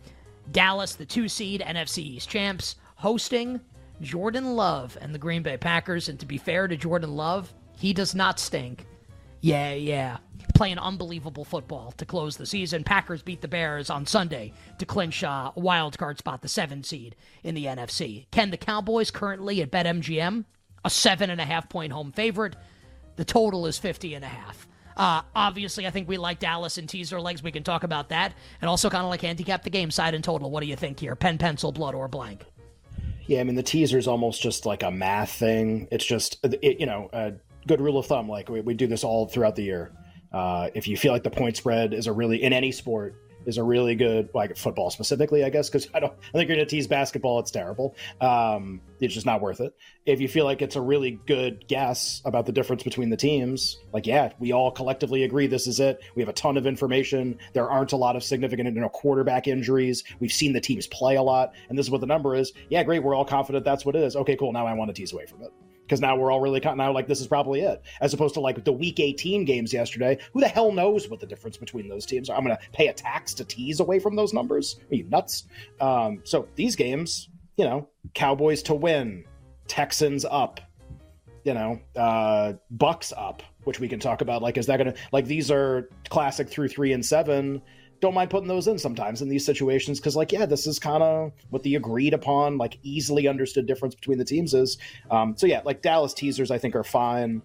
Dallas, 0.51 0.95
the 0.95 1.05
two 1.05 1.29
seed 1.29 1.61
NFC 1.61 1.99
East 1.99 2.29
champs, 2.29 2.75
hosting 2.95 3.61
Jordan 4.01 4.55
Love 4.55 4.97
and 4.99 5.13
the 5.13 5.19
Green 5.19 5.43
Bay 5.43 5.57
Packers. 5.57 6.09
And 6.09 6.19
to 6.19 6.25
be 6.25 6.37
fair 6.37 6.67
to 6.67 6.75
Jordan 6.75 7.15
Love, 7.15 7.53
he 7.77 7.93
does 7.93 8.15
not 8.15 8.39
stink. 8.39 8.85
Yeah, 9.43 9.73
yeah. 9.73 10.17
Playing 10.55 10.79
unbelievable 10.79 11.43
football 11.43 11.91
to 11.97 12.05
close 12.05 12.37
the 12.37 12.45
season. 12.45 12.85
Packers 12.85 13.21
beat 13.21 13.41
the 13.41 13.47
Bears 13.49 13.89
on 13.89 14.05
Sunday 14.05 14.53
to 14.79 14.85
clinch 14.85 15.21
uh, 15.21 15.51
a 15.53 15.59
wild 15.59 15.97
card 15.97 16.17
spot, 16.17 16.41
the 16.41 16.47
seven 16.47 16.81
seed 16.81 17.17
in 17.43 17.53
the 17.53 17.65
NFC. 17.65 18.25
Ken, 18.31 18.51
the 18.51 18.57
Cowboys 18.57 19.11
currently 19.11 19.61
at 19.61 19.69
BetMGM, 19.69 20.45
a 20.85 20.89
seven 20.89 21.29
and 21.29 21.41
a 21.41 21.45
half 21.45 21.67
point 21.67 21.91
home 21.91 22.13
favorite. 22.13 22.55
The 23.17 23.25
total 23.25 23.65
is 23.65 23.77
50 23.77 24.13
and 24.13 24.23
a 24.23 24.29
half. 24.29 24.65
Uh, 24.95 25.23
obviously, 25.35 25.85
I 25.85 25.89
think 25.89 26.07
we 26.07 26.15
like 26.15 26.39
Dallas 26.39 26.77
and 26.77 26.87
teaser 26.87 27.19
legs. 27.19 27.43
We 27.43 27.51
can 27.51 27.63
talk 27.63 27.83
about 27.83 28.09
that. 28.09 28.33
And 28.61 28.69
also 28.69 28.89
kind 28.89 29.03
of 29.03 29.09
like 29.09 29.21
handicap 29.21 29.63
the 29.63 29.69
game 29.69 29.91
side 29.91 30.13
and 30.13 30.23
total. 30.23 30.51
What 30.51 30.61
do 30.61 30.67
you 30.67 30.77
think 30.77 31.01
here? 31.01 31.17
Pen, 31.17 31.37
pencil, 31.37 31.73
blood, 31.73 31.95
or 31.95 32.07
blank? 32.07 32.45
Yeah, 33.25 33.41
I 33.41 33.43
mean 33.43 33.55
the 33.55 33.63
teaser 33.63 33.97
is 33.97 34.07
almost 34.07 34.41
just 34.41 34.65
like 34.65 34.83
a 34.83 34.91
math 34.91 35.31
thing. 35.31 35.89
It's 35.91 36.05
just 36.05 36.37
it, 36.43 36.79
you 36.79 36.85
know 36.85 37.09
a 37.11 37.33
good 37.67 37.81
rule 37.81 37.97
of 37.97 38.05
thumb. 38.05 38.27
Like 38.29 38.49
we, 38.49 38.61
we 38.61 38.73
do 38.73 38.87
this 38.87 39.03
all 39.03 39.27
throughout 39.27 39.55
the 39.55 39.63
year. 39.63 39.93
Uh, 40.31 40.69
if 40.73 40.87
you 40.87 40.97
feel 40.97 41.13
like 41.13 41.23
the 41.23 41.29
point 41.29 41.57
spread 41.57 41.93
is 41.93 42.07
a 42.07 42.11
really 42.11 42.41
in 42.41 42.53
any 42.53 42.71
sport 42.71 43.15
is 43.45 43.57
a 43.57 43.63
really 43.63 43.95
good 43.95 44.29
like 44.33 44.55
football 44.57 44.89
specifically, 44.89 45.43
I 45.43 45.49
guess, 45.49 45.69
because 45.69 45.87
I 45.93 45.99
don't 45.99 46.13
I 46.13 46.37
think 46.37 46.49
you're 46.49 46.57
gonna 46.57 46.65
tease 46.65 46.87
basketball, 46.87 47.39
it's 47.39 47.51
terrible. 47.51 47.95
Um, 48.21 48.81
it's 48.99 49.13
just 49.13 49.25
not 49.25 49.41
worth 49.41 49.59
it. 49.59 49.75
If 50.05 50.21
you 50.21 50.27
feel 50.27 50.45
like 50.45 50.61
it's 50.61 50.75
a 50.75 50.81
really 50.81 51.19
good 51.25 51.67
guess 51.67 52.21
about 52.25 52.45
the 52.45 52.51
difference 52.51 52.83
between 52.83 53.09
the 53.09 53.17
teams, 53.17 53.77
like 53.91 54.07
yeah, 54.07 54.31
we 54.39 54.51
all 54.53 54.71
collectively 54.71 55.23
agree 55.23 55.47
this 55.47 55.67
is 55.67 55.79
it. 55.79 56.01
We 56.15 56.21
have 56.21 56.29
a 56.29 56.33
ton 56.33 56.57
of 56.57 56.65
information. 56.65 57.37
There 57.53 57.69
aren't 57.69 57.91
a 57.91 57.97
lot 57.97 58.15
of 58.15 58.23
significant 58.23 58.73
you 58.73 58.81
know 58.81 58.89
quarterback 58.89 59.47
injuries. 59.47 60.03
We've 60.19 60.31
seen 60.31 60.53
the 60.53 60.61
teams 60.61 60.87
play 60.87 61.15
a 61.15 61.23
lot, 61.23 61.53
and 61.69 61.77
this 61.77 61.85
is 61.85 61.91
what 61.91 62.01
the 62.01 62.07
number 62.07 62.35
is. 62.35 62.53
Yeah, 62.69 62.83
great. 62.83 63.03
We're 63.03 63.15
all 63.15 63.25
confident 63.25 63.65
that's 63.65 63.85
what 63.85 63.95
it 63.95 64.03
is. 64.03 64.15
Okay, 64.15 64.35
cool. 64.35 64.53
Now 64.53 64.65
I 64.67 64.73
want 64.73 64.89
to 64.89 64.93
tease 64.93 65.13
away 65.13 65.25
from 65.25 65.43
it 65.43 65.51
because 65.93 66.01
now 66.01 66.15
we're 66.15 66.31
all 66.31 66.41
really 66.41 66.59
now 66.59 66.91
like 66.91 67.07
this 67.07 67.21
is 67.21 67.27
probably 67.27 67.61
it 67.61 67.83
as 68.01 68.15
opposed 68.15 68.33
to 68.33 68.39
like 68.39 68.65
the 68.65 68.73
week 68.73 68.99
18 68.99 69.45
games 69.45 69.71
yesterday. 69.71 70.17
Who 70.33 70.39
the 70.39 70.47
hell 70.47 70.71
knows 70.71 71.07
what 71.07 71.19
the 71.19 71.27
difference 71.27 71.55
between 71.55 71.87
those 71.87 72.03
teams 72.03 72.31
are? 72.31 72.35
I'm 72.35 72.43
going 72.43 72.57
to 72.57 72.63
pay 72.71 72.87
a 72.87 72.93
tax 72.93 73.35
to 73.35 73.45
tease 73.45 73.79
away 73.79 73.99
from 73.99 74.15
those 74.15 74.33
numbers? 74.33 74.79
Are 74.91 74.95
you 74.95 75.03
nuts? 75.03 75.43
Um, 75.79 76.21
so 76.23 76.47
these 76.55 76.75
games 76.75 77.29
you 77.57 77.65
know 77.65 77.87
cowboys 78.15 78.63
to 78.63 78.73
win 78.73 79.23
texans 79.67 80.25
up 80.25 80.59
you 81.43 81.53
know 81.53 81.79
uh, 81.95 82.53
bucks 82.71 83.13
up 83.15 83.43
which 83.63 83.79
we 83.79 83.87
can 83.87 83.99
talk 83.99 84.21
about 84.21 84.41
like 84.41 84.57
is 84.57 84.65
that 84.65 84.77
going 84.77 84.91
to 84.91 84.99
like 85.11 85.25
these 85.25 85.51
are 85.51 85.89
classic 86.09 86.49
through 86.49 86.67
three 86.67 86.93
and 86.93 87.05
seven 87.05 87.61
don't 88.03 88.13
mind 88.13 88.29
putting 88.29 88.49
those 88.49 88.67
in 88.67 88.77
sometimes 88.77 89.21
in 89.21 89.29
these 89.29 89.45
situations 89.45 89.97
because 89.97 90.13
like 90.13 90.33
yeah 90.33 90.45
this 90.45 90.67
is 90.67 90.77
kind 90.77 91.01
of 91.01 91.31
what 91.51 91.63
the 91.63 91.75
agreed 91.75 92.13
upon 92.13 92.57
like 92.57 92.77
easily 92.83 93.29
understood 93.29 93.65
difference 93.65 93.95
between 93.95 94.17
the 94.17 94.25
teams 94.25 94.53
is 94.53 94.77
um, 95.09 95.37
so 95.37 95.47
yeah 95.47 95.61
like 95.63 95.81
dallas 95.81 96.13
teasers 96.13 96.51
i 96.51 96.57
think 96.57 96.75
are 96.75 96.83
fine 96.83 97.41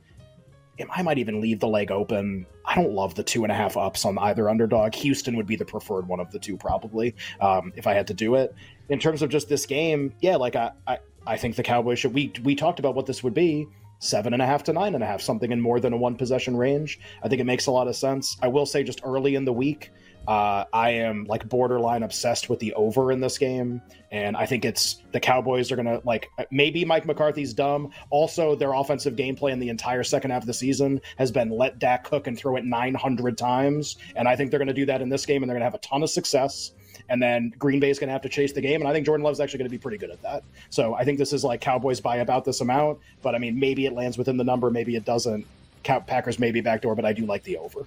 I 0.90 1.02
might 1.02 1.18
even 1.18 1.40
leave 1.40 1.58
the 1.58 1.66
leg 1.66 1.90
open. 1.90 2.46
I 2.64 2.76
don't 2.76 2.92
love 2.92 3.16
the 3.16 3.24
two 3.24 3.42
and 3.42 3.50
a 3.50 3.54
half 3.54 3.76
ups 3.76 4.04
on 4.04 4.16
either 4.18 4.48
underdog. 4.48 4.94
Houston 4.94 5.36
would 5.36 5.46
be 5.46 5.56
the 5.56 5.64
preferred 5.64 6.06
one 6.06 6.20
of 6.20 6.30
the 6.30 6.38
two, 6.38 6.56
probably, 6.56 7.16
um, 7.40 7.72
if 7.74 7.88
I 7.88 7.94
had 7.94 8.06
to 8.06 8.14
do 8.14 8.36
it. 8.36 8.54
In 8.88 9.00
terms 9.00 9.20
of 9.20 9.28
just 9.28 9.48
this 9.48 9.66
game, 9.66 10.14
yeah, 10.20 10.36
like 10.36 10.54
I, 10.54 10.70
I, 10.86 10.98
I 11.26 11.36
think 11.36 11.56
the 11.56 11.64
Cowboys 11.64 11.98
should. 11.98 12.14
We 12.14 12.32
we 12.44 12.54
talked 12.54 12.78
about 12.78 12.94
what 12.94 13.06
this 13.06 13.24
would 13.24 13.34
be 13.34 13.66
seven 13.98 14.32
and 14.32 14.40
a 14.40 14.46
half 14.46 14.62
to 14.64 14.72
nine 14.72 14.94
and 14.94 15.02
a 15.02 15.06
half, 15.06 15.20
something 15.20 15.50
in 15.50 15.60
more 15.60 15.80
than 15.80 15.92
a 15.92 15.96
one 15.96 16.14
possession 16.14 16.56
range. 16.56 17.00
I 17.22 17.28
think 17.28 17.40
it 17.40 17.44
makes 17.44 17.66
a 17.66 17.72
lot 17.72 17.88
of 17.88 17.96
sense. 17.96 18.36
I 18.40 18.48
will 18.48 18.66
say, 18.66 18.82
just 18.82 19.00
early 19.04 19.34
in 19.34 19.44
the 19.44 19.52
week, 19.52 19.90
uh, 20.28 20.66
I 20.74 20.90
am 20.90 21.24
like 21.24 21.48
borderline 21.48 22.02
obsessed 22.02 22.50
with 22.50 22.58
the 22.58 22.74
over 22.74 23.10
in 23.10 23.20
this 23.20 23.38
game, 23.38 23.80
and 24.12 24.36
I 24.36 24.44
think 24.44 24.66
it's 24.66 25.02
the 25.12 25.20
Cowboys 25.20 25.72
are 25.72 25.76
gonna 25.76 26.02
like 26.04 26.28
maybe 26.50 26.84
Mike 26.84 27.06
McCarthy's 27.06 27.54
dumb. 27.54 27.90
Also, 28.10 28.54
their 28.54 28.74
offensive 28.74 29.16
gameplay 29.16 29.52
in 29.52 29.58
the 29.58 29.70
entire 29.70 30.04
second 30.04 30.30
half 30.30 30.42
of 30.42 30.46
the 30.46 30.52
season 30.52 31.00
has 31.16 31.32
been 31.32 31.48
let 31.48 31.78
Dak 31.78 32.04
cook 32.04 32.26
and 32.26 32.36
throw 32.36 32.56
it 32.56 32.66
900 32.66 33.38
times, 33.38 33.96
and 34.16 34.28
I 34.28 34.36
think 34.36 34.50
they're 34.50 34.58
gonna 34.58 34.74
do 34.74 34.84
that 34.84 35.00
in 35.00 35.08
this 35.08 35.24
game, 35.24 35.42
and 35.42 35.48
they're 35.48 35.56
gonna 35.56 35.64
have 35.64 35.74
a 35.74 35.78
ton 35.78 36.02
of 36.02 36.10
success. 36.10 36.72
And 37.08 37.22
then 37.22 37.54
Green 37.58 37.80
Bay 37.80 37.88
is 37.88 37.98
going 37.98 38.08
to 38.08 38.12
have 38.12 38.20
to 38.22 38.28
chase 38.28 38.52
the 38.52 38.60
game, 38.60 38.82
and 38.82 38.88
I 38.88 38.92
think 38.92 39.06
Jordan 39.06 39.24
Love's 39.24 39.40
actually 39.40 39.58
going 39.58 39.70
to 39.70 39.70
be 39.70 39.78
pretty 39.78 39.96
good 39.96 40.10
at 40.10 40.20
that. 40.22 40.42
So 40.68 40.92
I 40.92 41.04
think 41.04 41.16
this 41.16 41.32
is 41.32 41.42
like 41.42 41.60
Cowboys 41.60 42.00
by 42.00 42.16
about 42.16 42.44
this 42.44 42.60
amount, 42.60 42.98
but 43.22 43.34
I 43.34 43.38
mean 43.38 43.58
maybe 43.58 43.86
it 43.86 43.94
lands 43.94 44.18
within 44.18 44.36
the 44.36 44.44
number, 44.44 44.70
maybe 44.70 44.94
it 44.94 45.06
doesn't. 45.06 45.46
Packers 45.84 46.38
maybe 46.38 46.60
backdoor, 46.60 46.94
but 46.94 47.06
I 47.06 47.14
do 47.14 47.24
like 47.24 47.44
the 47.44 47.56
over. 47.56 47.86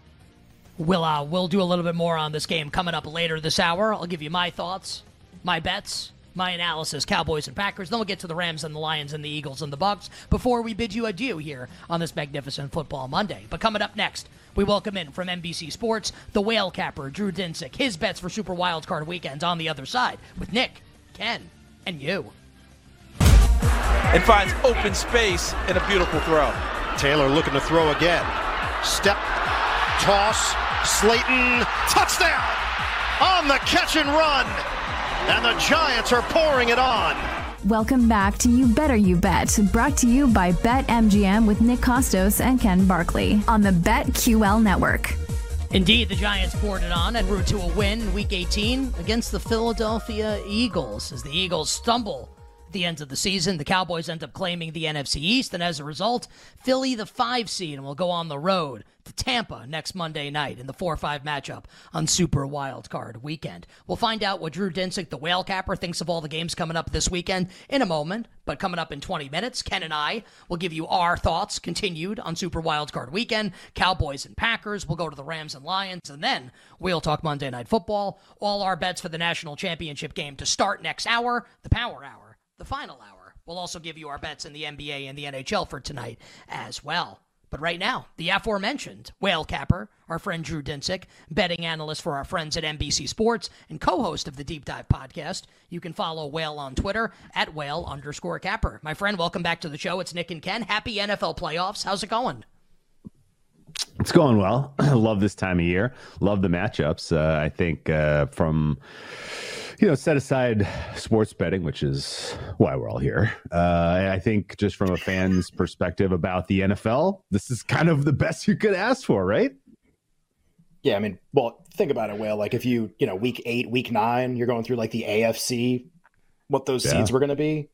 We'll 0.78 1.04
uh, 1.04 1.24
we'll 1.24 1.48
do 1.48 1.62
a 1.62 1.64
little 1.64 1.84
bit 1.84 1.96
more 1.96 2.18
on 2.18 2.32
this 2.32 2.46
game 2.46 2.70
coming 2.70 2.94
up 2.94 3.06
later 3.06 3.40
this 3.40 3.60
hour. 3.60 3.94
I'll 3.94 4.06
give 4.06 4.22
you 4.22 4.30
my 4.30 4.50
thoughts, 4.50 5.04
my 5.44 5.60
bets, 5.60 6.12
my 6.34 6.52
analysis, 6.52 7.06
Cowboys 7.06 7.48
and 7.48 7.56
Packers. 7.56 7.90
Then 7.90 8.00
we'll 8.00 8.06
get 8.06 8.20
to 8.20 8.28
the 8.28 8.36
Rams 8.36 8.64
and 8.64 8.74
the 8.74 8.80
Lions 8.80 9.14
and 9.14 9.24
the 9.24 9.30
Eagles 9.30 9.62
and 9.62 9.72
the 9.72 9.78
Bucks 9.78 10.10
before 10.30 10.62
we 10.62 10.74
bid 10.74 10.94
you 10.94 11.06
adieu 11.06 11.38
here 11.38 11.68
on 11.90 12.00
this 12.00 12.16
magnificent 12.16 12.72
football 12.72 13.08
Monday. 13.08 13.46
But 13.50 13.60
coming 13.60 13.82
up 13.82 13.96
next, 13.96 14.30
we 14.56 14.64
welcome 14.64 14.98
in 14.98 15.12
from 15.12 15.28
NBC 15.28 15.72
Sports 15.72 16.12
the 16.34 16.42
whale 16.42 16.72
capper 16.72 17.10
Drew 17.10 17.32
Dinsick. 17.32 17.76
His 17.76 17.98
bets 17.98 18.20
for 18.20 18.30
Super 18.30 18.56
Wildcard 18.56 19.06
weekends 19.06 19.44
on 19.44 19.58
the 19.58 19.70
other 19.70 19.86
side 19.86 20.20
with 20.40 20.52
Nick, 20.54 20.82
Ken, 21.14 21.50
and 21.86 22.02
you. 22.02 22.32
And 23.20 24.24
finds 24.24 24.54
open 24.64 24.94
space 24.94 25.54
and 25.68 25.78
a 25.78 25.88
beautiful 25.88 26.20
throw. 26.22 26.54
Taylor 26.98 27.30
looking 27.30 27.54
to 27.54 27.62
throw 27.62 27.92
again. 27.92 28.26
Step, 28.84 29.18
toss, 30.02 30.56
Slayton, 30.84 31.64
touchdown 31.88 32.42
on 33.22 33.48
the 33.48 33.60
catch 33.68 33.96
and 33.96 34.10
run. 34.10 34.48
And 35.30 35.46
the 35.46 35.54
Giants 35.60 36.12
are 36.12 36.24
pouring 36.24 36.70
it 36.70 36.80
on. 36.80 37.16
Welcome 37.68 38.10
back 38.10 38.40
to 38.40 38.50
You 38.50 38.66
Better 38.66 38.96
You 38.96 39.16
Bet, 39.16 39.60
brought 39.72 39.96
to 39.98 40.08
you 40.08 40.26
by 40.26 40.54
BetMGM 40.54 41.46
with 41.46 41.62
Nick 41.62 41.82
Kostos 41.82 42.42
and 42.42 42.60
Ken 42.60 42.88
Barkley 42.88 43.44
on 43.48 43.62
the 43.62 43.70
BetQL 43.70 44.64
network. 44.64 45.16
Indeed, 45.70 46.10
the 46.10 46.16
Giants 46.16 46.56
poured 46.56 46.82
it 46.82 46.92
on 46.92 47.16
and 47.16 47.30
route 47.30 47.46
to 47.48 47.60
a 47.60 47.68
win 47.76 48.02
in 48.02 48.12
Week 48.12 48.34
18 48.34 48.96
against 48.98 49.32
the 49.32 49.40
Philadelphia 49.40 50.42
Eagles 50.48 51.12
as 51.12 51.22
the 51.22 51.30
Eagles 51.30 51.70
stumble 51.70 52.28
the 52.72 52.86
end 52.86 53.02
of 53.02 53.10
the 53.10 53.16
season. 53.16 53.58
The 53.58 53.64
Cowboys 53.64 54.10
end 54.10 54.24
up 54.24 54.34
claiming 54.34 54.72
the 54.72 54.86
NFC 54.86 55.18
East, 55.18 55.54
and 55.54 55.64
as 55.64 55.80
a 55.80 55.84
result, 55.84 56.28
Philly, 56.64 56.96
the 56.96 57.06
five 57.06 57.50
seed, 57.50 57.80
will 57.80 57.96
go 57.96 58.10
on 58.10 58.28
the 58.28 58.40
road 58.40 58.84
to 59.06 59.14
Tampa 59.14 59.66
next 59.68 59.96
Monday 59.96 60.30
night 60.30 60.60
in 60.60 60.68
the 60.68 60.74
4 60.74 60.98
5 60.98 61.24
matchup 61.24 61.66
on 61.94 62.08
Super 62.08 62.46
Wild 62.46 62.90
Card 62.90 63.24
weekend. 63.24 63.68
We'll 63.88 63.96
find 63.96 64.24
out 64.24 64.40
what 64.40 64.54
Drew 64.54 64.72
Dinsick, 64.72 65.10
the 65.10 65.18
whale 65.18 65.44
capper, 65.44 65.76
thinks 65.76 66.02
of 66.02 66.10
all 66.10 66.22
the 66.22 66.28
games 66.28 66.56
coming 66.56 66.78
up 66.78 66.92
this 66.92 67.10
weekend 67.10 67.48
in 67.70 67.82
a 67.82 67.86
moment. 67.86 68.28
But 68.46 68.60
coming 68.60 68.80
up 68.80 68.92
in 68.92 69.02
20 69.02 69.30
minutes, 69.30 69.62
Ken 69.62 69.84
and 69.84 69.94
I 69.94 70.24
will 70.50 70.58
give 70.58 70.74
you 70.74 70.88
our 70.88 71.16
thoughts 71.16 71.60
continued 71.60 72.20
on 72.20 72.36
Super 72.36 72.60
Wild 72.60 72.92
Card 72.92 73.12
weekend. 73.12 73.52
Cowboys 73.76 74.26
and 74.26 74.36
Packers. 74.36 74.88
We'll 74.88 74.98
go 74.98 75.10
to 75.10 75.16
the 75.16 75.24
Rams 75.24 75.56
and 75.56 75.64
Lions, 75.64 76.10
and 76.10 76.24
then 76.24 76.52
we'll 76.80 77.02
talk 77.02 77.24
Monday 77.24 77.50
Night 77.50 77.68
Football. 77.68 78.20
All 78.40 78.64
our 78.64 78.76
bets 78.76 79.02
for 79.02 79.10
the 79.10 79.18
national 79.18 79.56
championship 79.56 80.14
game 80.14 80.36
to 80.38 80.46
start 80.46 80.82
next 80.82 81.06
hour, 81.08 81.46
the 81.64 81.70
Power 81.70 82.04
Hour 82.04 82.31
the 82.62 82.66
final 82.66 83.02
hour. 83.02 83.34
We'll 83.48 83.58
also 83.58 83.80
give 83.80 83.98
you 83.98 84.08
our 84.10 84.20
bets 84.20 84.46
in 84.46 84.54
the 84.54 84.66
NBA 84.66 85.10
and 85.10 85.18
the 85.18 85.24
NHL 85.24 85.68
for 85.68 85.80
tonight 85.80 86.20
as 86.48 86.84
well. 86.84 87.20
But 87.50 87.60
right 87.60 87.80
now, 87.80 88.06
the 88.18 88.30
aforementioned 88.30 89.12
whale 89.20 89.44
capper, 89.44 89.90
our 90.08 90.20
friend 90.20 90.44
Drew 90.44 90.62
Dinsick, 90.62 91.06
betting 91.32 91.66
analyst 91.66 92.04
for 92.04 92.18
our 92.18 92.24
friends 92.24 92.56
at 92.56 92.64
NBC 92.64 93.10
Sports 93.10 93.50
and 93.68 93.82
co-host 93.82 94.28
of 94.28 94.38
the 94.38 94.44
Deep 94.44 94.64
Dive 94.64 94.88
podcast. 94.88 95.46
You 95.70 95.80
can 95.80 95.92
follow 95.92 96.28
Whale 96.28 96.60
on 96.60 96.76
Twitter 96.76 97.12
at 97.34 97.56
whale 97.56 97.84
underscore 97.88 98.38
capper. 98.38 98.80
My 98.84 98.94
friend, 98.94 99.18
welcome 99.18 99.42
back 99.42 99.62
to 99.62 99.70
the 99.70 99.80
show. 99.80 100.00
It's 100.00 100.14
Nick 100.14 100.30
and 100.30 100.42
Ken. 100.42 100.62
Happy 100.62 100.98
NFL 100.98 101.40
playoffs. 101.40 101.84
How's 101.84 102.04
it 102.04 102.12
going? 102.12 102.46
It's 104.00 104.12
going 104.12 104.38
well. 104.38 104.76
Love 104.80 105.20
this 105.20 105.34
time 105.34 105.58
of 105.58 105.66
year. 105.66 105.96
Love 106.20 106.44
the 106.44 106.48
matchups. 106.48 107.12
Uh, 107.12 107.42
I 107.42 107.50
think 107.50 107.90
uh, 107.90 108.28
from 108.28 108.78
you 109.82 109.88
know, 109.88 109.96
set 109.96 110.16
aside 110.16 110.68
sports 110.96 111.34
betting, 111.34 111.64
which 111.64 111.82
is 111.82 112.38
why 112.58 112.76
we're 112.76 112.88
all 112.88 113.00
here. 113.00 113.34
Uh, 113.52 114.10
I 114.14 114.20
think 114.20 114.56
just 114.58 114.76
from 114.76 114.92
a 114.92 114.98
fan's 114.98 115.50
perspective 115.50 116.12
about 116.12 116.48
the 116.48 116.62
NFL, 116.62 117.22
this 117.32 117.50
is 117.50 117.64
kind 117.64 117.90
of 117.90 118.06
the 118.06 118.14
best 118.14 118.48
you 118.48 118.56
could 118.56 118.76
ask 118.76 119.04
for, 119.06 119.26
right? 119.26 119.52
Yeah, 120.84 120.98
I 120.98 121.00
mean, 121.00 121.18
well, 121.34 121.66
think 121.74 121.90
about 121.90 122.12
it, 122.12 122.20
Will. 122.20 122.38
Like 122.38 122.54
if 122.54 122.64
you, 122.64 122.92
you 123.00 123.08
know, 123.08 123.16
week 123.16 123.42
eight, 123.46 123.72
week 123.72 123.92
nine, 123.92 124.36
you're 124.36 124.48
going 124.48 124.64
through 124.64 124.76
like 124.76 124.92
the 124.92 125.04
AFC, 125.04 125.88
what 126.48 126.68
those 126.68 126.86
yeah. 126.86 126.92
seeds 126.92 127.12
were 127.12 127.20
going 127.20 127.30
to 127.30 127.36
be 127.36 127.70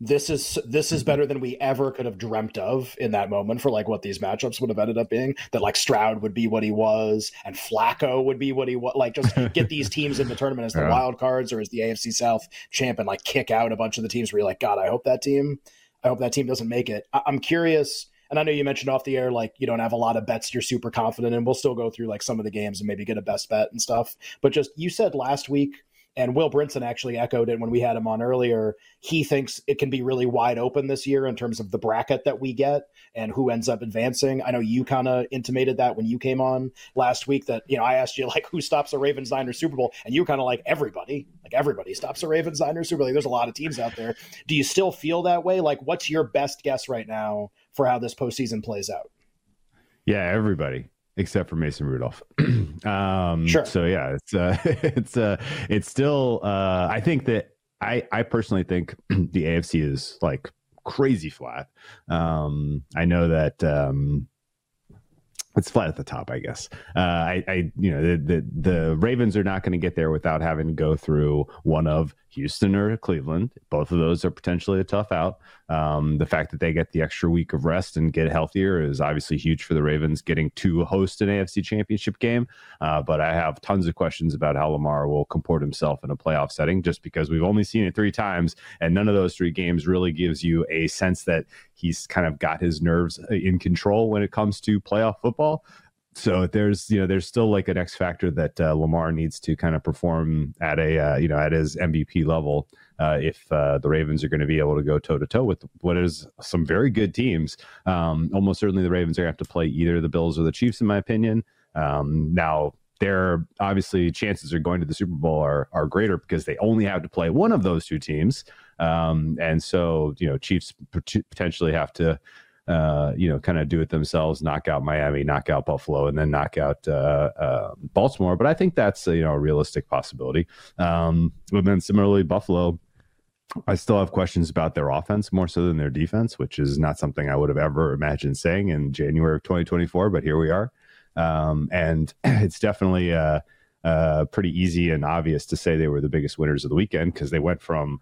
this 0.00 0.28
is 0.28 0.58
this 0.66 0.92
is 0.92 1.00
mm-hmm. 1.00 1.06
better 1.06 1.26
than 1.26 1.40
we 1.40 1.56
ever 1.56 1.90
could 1.90 2.06
have 2.06 2.18
dreamt 2.18 2.58
of 2.58 2.94
in 2.98 3.12
that 3.12 3.30
moment 3.30 3.60
for 3.60 3.70
like 3.70 3.88
what 3.88 4.02
these 4.02 4.18
matchups 4.18 4.60
would 4.60 4.70
have 4.70 4.78
ended 4.78 4.98
up 4.98 5.08
being. 5.08 5.34
That 5.52 5.62
like 5.62 5.76
Stroud 5.76 6.22
would 6.22 6.34
be 6.34 6.46
what 6.46 6.62
he 6.62 6.70
was, 6.70 7.30
and 7.44 7.54
Flacco 7.54 8.24
would 8.24 8.38
be 8.38 8.52
what 8.52 8.68
he 8.68 8.76
was. 8.76 8.94
Like 8.96 9.14
just 9.14 9.34
get 9.54 9.68
these 9.68 9.88
teams 9.88 10.20
in 10.20 10.28
the 10.28 10.34
tournament 10.34 10.66
as 10.66 10.72
the 10.72 10.80
yeah. 10.80 10.90
wild 10.90 11.18
cards 11.18 11.52
or 11.52 11.60
as 11.60 11.68
the 11.68 11.80
AFC 11.80 12.12
South 12.12 12.46
champ, 12.70 12.98
and 12.98 13.06
like 13.06 13.24
kick 13.24 13.50
out 13.50 13.72
a 13.72 13.76
bunch 13.76 13.96
of 13.96 14.02
the 14.02 14.08
teams 14.08 14.32
where 14.32 14.40
you're 14.40 14.48
like, 14.48 14.60
God, 14.60 14.78
I 14.78 14.88
hope 14.88 15.04
that 15.04 15.22
team, 15.22 15.60
I 16.02 16.08
hope 16.08 16.18
that 16.20 16.32
team 16.32 16.46
doesn't 16.46 16.68
make 16.68 16.88
it. 16.88 17.06
I- 17.12 17.22
I'm 17.26 17.38
curious. 17.38 18.06
And 18.30 18.38
I 18.38 18.42
know 18.42 18.52
you 18.52 18.64
mentioned 18.64 18.88
off 18.88 19.04
the 19.04 19.16
air, 19.16 19.30
like 19.30 19.54
you 19.58 19.66
don't 19.66 19.78
have 19.78 19.92
a 19.92 19.96
lot 19.96 20.16
of 20.16 20.26
bets 20.26 20.52
you're 20.52 20.62
super 20.62 20.90
confident 20.90 21.34
and 21.34 21.46
We'll 21.46 21.54
still 21.54 21.74
go 21.74 21.90
through 21.90 22.06
like 22.06 22.22
some 22.22 22.40
of 22.40 22.44
the 22.44 22.50
games 22.50 22.80
and 22.80 22.88
maybe 22.88 23.04
get 23.04 23.18
a 23.18 23.22
best 23.22 23.48
bet 23.48 23.68
and 23.70 23.80
stuff. 23.80 24.16
But 24.40 24.52
just 24.52 24.70
you 24.76 24.90
said 24.90 25.14
last 25.14 25.48
week 25.48 25.76
and 26.16 26.34
Will 26.34 26.50
Brinson 26.50 26.82
actually 26.82 27.18
echoed 27.18 27.48
it 27.48 27.58
when 27.58 27.70
we 27.70 27.80
had 27.80 27.96
him 27.96 28.06
on 28.06 28.22
earlier. 28.22 28.76
He 29.00 29.24
thinks 29.24 29.60
it 29.66 29.78
can 29.78 29.90
be 29.90 30.02
really 30.02 30.26
wide 30.26 30.58
open 30.58 30.86
this 30.86 31.06
year 31.06 31.26
in 31.26 31.34
terms 31.34 31.60
of 31.60 31.70
the 31.70 31.78
bracket 31.78 32.24
that 32.24 32.40
we 32.40 32.52
get 32.52 32.84
and 33.14 33.32
who 33.32 33.50
ends 33.50 33.68
up 33.68 33.82
advancing. 33.82 34.42
I 34.42 34.50
know 34.50 34.60
you 34.60 34.84
kind 34.84 35.08
of 35.08 35.26
intimated 35.30 35.76
that 35.78 35.96
when 35.96 36.06
you 36.06 36.18
came 36.18 36.40
on 36.40 36.70
last 36.94 37.26
week 37.26 37.46
that, 37.46 37.64
you 37.66 37.76
know, 37.76 37.84
I 37.84 37.94
asked 37.94 38.16
you 38.16 38.26
like 38.28 38.46
who 38.48 38.60
stops 38.60 38.92
a 38.92 38.98
Ravens 38.98 39.30
Niners 39.30 39.58
Super 39.58 39.76
Bowl 39.76 39.92
and 40.04 40.14
you 40.14 40.24
kind 40.24 40.40
of 40.40 40.44
like 40.44 40.62
everybody, 40.66 41.26
like 41.42 41.54
everybody 41.54 41.94
stops 41.94 42.22
a 42.22 42.28
Ravens 42.28 42.60
Niners 42.60 42.88
Super 42.88 42.98
Bowl. 42.98 43.06
Like, 43.08 43.14
there's 43.14 43.24
a 43.24 43.30
lot 43.30 43.48
of 43.48 43.54
teams 43.54 43.78
out 43.78 43.96
there. 43.96 44.14
Do 44.46 44.54
you 44.54 44.64
still 44.64 44.92
feel 44.92 45.22
that 45.22 45.44
way? 45.44 45.60
Like 45.60 45.80
what's 45.82 46.08
your 46.08 46.24
best 46.24 46.62
guess 46.62 46.88
right 46.88 47.08
now 47.08 47.50
for 47.72 47.86
how 47.86 47.98
this 47.98 48.14
postseason 48.14 48.64
plays 48.64 48.88
out? 48.88 49.10
Yeah, 50.06 50.30
everybody 50.30 50.90
except 51.16 51.48
for 51.48 51.56
Mason 51.56 51.86
Rudolph. 51.86 52.22
um, 52.84 53.46
sure. 53.46 53.64
So 53.64 53.84
yeah, 53.84 54.14
it's 54.16 54.34
uh, 54.34 54.56
it's 54.64 55.16
uh, 55.16 55.36
it's 55.68 55.88
still. 55.88 56.40
Uh, 56.42 56.88
I 56.90 57.00
think 57.00 57.24
that 57.26 57.50
I 57.80 58.06
I 58.12 58.22
personally 58.22 58.64
think 58.64 58.94
the 59.08 59.44
AFC 59.44 59.82
is 59.82 60.18
like 60.22 60.50
crazy 60.84 61.30
flat. 61.30 61.68
Um, 62.08 62.82
I 62.94 63.04
know 63.04 63.28
that 63.28 63.62
um, 63.64 64.28
it's 65.56 65.70
flat 65.70 65.88
at 65.88 65.96
the 65.96 66.04
top, 66.04 66.30
I 66.30 66.38
guess. 66.40 66.68
Uh, 66.96 66.98
I, 66.98 67.44
I, 67.46 67.72
you 67.78 67.90
know, 67.90 68.02
the, 68.02 68.16
the, 68.16 68.70
the 68.70 68.96
Ravens 68.96 69.36
are 69.36 69.44
not 69.44 69.62
going 69.62 69.72
to 69.72 69.78
get 69.78 69.94
there 69.94 70.10
without 70.10 70.42
having 70.42 70.66
to 70.66 70.72
go 70.72 70.96
through 70.96 71.46
one 71.62 71.86
of 71.86 72.14
Houston 72.34 72.74
or 72.74 72.96
Cleveland. 72.96 73.50
Both 73.70 73.92
of 73.92 73.98
those 73.98 74.24
are 74.24 74.30
potentially 74.30 74.80
a 74.80 74.84
tough 74.84 75.12
out. 75.12 75.38
Um, 75.68 76.18
the 76.18 76.26
fact 76.26 76.50
that 76.50 76.60
they 76.60 76.72
get 76.72 76.92
the 76.92 77.00
extra 77.00 77.30
week 77.30 77.52
of 77.52 77.64
rest 77.64 77.96
and 77.96 78.12
get 78.12 78.30
healthier 78.30 78.82
is 78.82 79.00
obviously 79.00 79.38
huge 79.38 79.64
for 79.64 79.74
the 79.74 79.82
Ravens 79.82 80.20
getting 80.20 80.50
to 80.56 80.84
host 80.84 81.22
an 81.22 81.28
AFC 81.28 81.64
championship 81.64 82.18
game. 82.18 82.46
Uh, 82.80 83.00
but 83.02 83.20
I 83.20 83.32
have 83.32 83.60
tons 83.60 83.86
of 83.86 83.94
questions 83.94 84.34
about 84.34 84.56
how 84.56 84.68
Lamar 84.68 85.08
will 85.08 85.24
comport 85.24 85.62
himself 85.62 86.04
in 86.04 86.10
a 86.10 86.16
playoff 86.16 86.52
setting 86.52 86.82
just 86.82 87.02
because 87.02 87.30
we've 87.30 87.42
only 87.42 87.64
seen 87.64 87.84
it 87.84 87.94
three 87.94 88.12
times. 88.12 88.56
And 88.80 88.94
none 88.94 89.08
of 89.08 89.14
those 89.14 89.34
three 89.34 89.50
games 89.50 89.86
really 89.86 90.12
gives 90.12 90.44
you 90.44 90.66
a 90.68 90.86
sense 90.88 91.24
that 91.24 91.46
he's 91.74 92.06
kind 92.06 92.26
of 92.26 92.38
got 92.38 92.60
his 92.60 92.82
nerves 92.82 93.18
in 93.30 93.58
control 93.58 94.10
when 94.10 94.22
it 94.22 94.32
comes 94.32 94.60
to 94.62 94.80
playoff 94.80 95.20
football 95.20 95.64
so 96.14 96.46
there's 96.46 96.90
you 96.90 97.00
know 97.00 97.06
there's 97.06 97.26
still 97.26 97.50
like 97.50 97.68
an 97.68 97.76
X 97.76 97.94
factor 97.94 98.30
that 98.30 98.60
uh, 98.60 98.72
Lamar 98.72 99.12
needs 99.12 99.40
to 99.40 99.56
kind 99.56 99.74
of 99.74 99.82
perform 99.82 100.54
at 100.60 100.78
a 100.78 100.98
uh, 100.98 101.16
you 101.16 101.28
know 101.28 101.38
at 101.38 101.52
his 101.52 101.76
MVP 101.76 102.24
level 102.24 102.68
uh, 102.98 103.18
if 103.20 103.50
uh, 103.52 103.78
the 103.78 103.88
Ravens 103.88 104.22
are 104.22 104.28
going 104.28 104.40
to 104.40 104.46
be 104.46 104.58
able 104.58 104.76
to 104.76 104.82
go 104.82 104.98
toe 104.98 105.18
to 105.18 105.26
toe 105.26 105.44
with 105.44 105.64
what 105.80 105.96
is 105.96 106.26
some 106.40 106.64
very 106.64 106.90
good 106.90 107.14
teams. 107.14 107.56
Um, 107.86 108.30
almost 108.32 108.60
certainly 108.60 108.82
the 108.82 108.90
Ravens 108.90 109.18
are 109.18 109.22
going 109.22 109.34
to 109.34 109.38
have 109.38 109.46
to 109.46 109.52
play 109.52 109.66
either 109.66 110.00
the 110.00 110.08
Bills 110.08 110.38
or 110.38 110.42
the 110.42 110.52
Chiefs, 110.52 110.80
in 110.80 110.86
my 110.86 110.98
opinion. 110.98 111.44
Um, 111.74 112.32
now 112.32 112.74
their 113.00 113.44
obviously 113.58 114.10
chances 114.10 114.52
of 114.52 114.62
going 114.62 114.80
to 114.80 114.86
the 114.86 114.94
Super 114.94 115.14
Bowl 115.14 115.40
are 115.40 115.68
are 115.72 115.86
greater 115.86 116.16
because 116.16 116.44
they 116.44 116.56
only 116.58 116.84
have 116.84 117.02
to 117.02 117.08
play 117.08 117.30
one 117.30 117.52
of 117.52 117.62
those 117.62 117.86
two 117.86 117.98
teams, 117.98 118.44
um, 118.78 119.36
and 119.40 119.62
so 119.62 120.14
you 120.18 120.28
know 120.28 120.38
Chiefs 120.38 120.72
potentially 120.92 121.72
have 121.72 121.92
to 121.94 122.18
uh, 122.66 123.12
you 123.16 123.28
know, 123.28 123.38
kind 123.38 123.58
of 123.58 123.68
do 123.68 123.80
it 123.80 123.90
themselves, 123.90 124.42
knock 124.42 124.68
out 124.68 124.82
Miami, 124.82 125.22
knock 125.22 125.50
out 125.50 125.66
Buffalo, 125.66 126.06
and 126.06 126.16
then 126.16 126.30
knock 126.30 126.56
out 126.56 126.86
uh, 126.88 127.30
uh, 127.38 127.74
Baltimore. 127.92 128.36
But 128.36 128.46
I 128.46 128.54
think 128.54 128.74
that's 128.74 129.06
you 129.06 129.22
know 129.22 129.32
a 129.32 129.38
realistic 129.38 129.88
possibility. 129.88 130.46
Um, 130.78 131.32
but 131.50 131.64
then 131.64 131.80
similarly, 131.80 132.22
Buffalo. 132.22 132.78
I 133.68 133.74
still 133.74 133.98
have 133.98 134.10
questions 134.10 134.50
about 134.50 134.74
their 134.74 134.88
offense 134.88 135.32
more 135.32 135.46
so 135.46 135.66
than 135.66 135.76
their 135.76 135.90
defense, 135.90 136.38
which 136.38 136.58
is 136.58 136.78
not 136.78 136.98
something 136.98 137.28
I 137.28 137.36
would 137.36 137.50
have 137.50 137.58
ever 137.58 137.92
imagined 137.92 138.36
saying 138.36 138.70
in 138.70 138.90
January 138.90 139.36
of 139.36 139.42
2024. 139.44 140.10
But 140.10 140.24
here 140.24 140.38
we 140.38 140.50
are, 140.50 140.72
um, 141.14 141.68
and 141.70 142.12
it's 142.24 142.58
definitely 142.58 143.12
uh, 143.12 143.40
uh, 143.84 144.24
pretty 144.24 144.50
easy 144.58 144.90
and 144.90 145.04
obvious 145.04 145.44
to 145.46 145.56
say 145.56 145.76
they 145.76 145.88
were 145.88 146.00
the 146.00 146.08
biggest 146.08 146.38
winners 146.38 146.64
of 146.64 146.70
the 146.70 146.74
weekend 146.74 147.12
because 147.12 147.30
they 147.30 147.38
went 147.38 147.60
from 147.60 148.00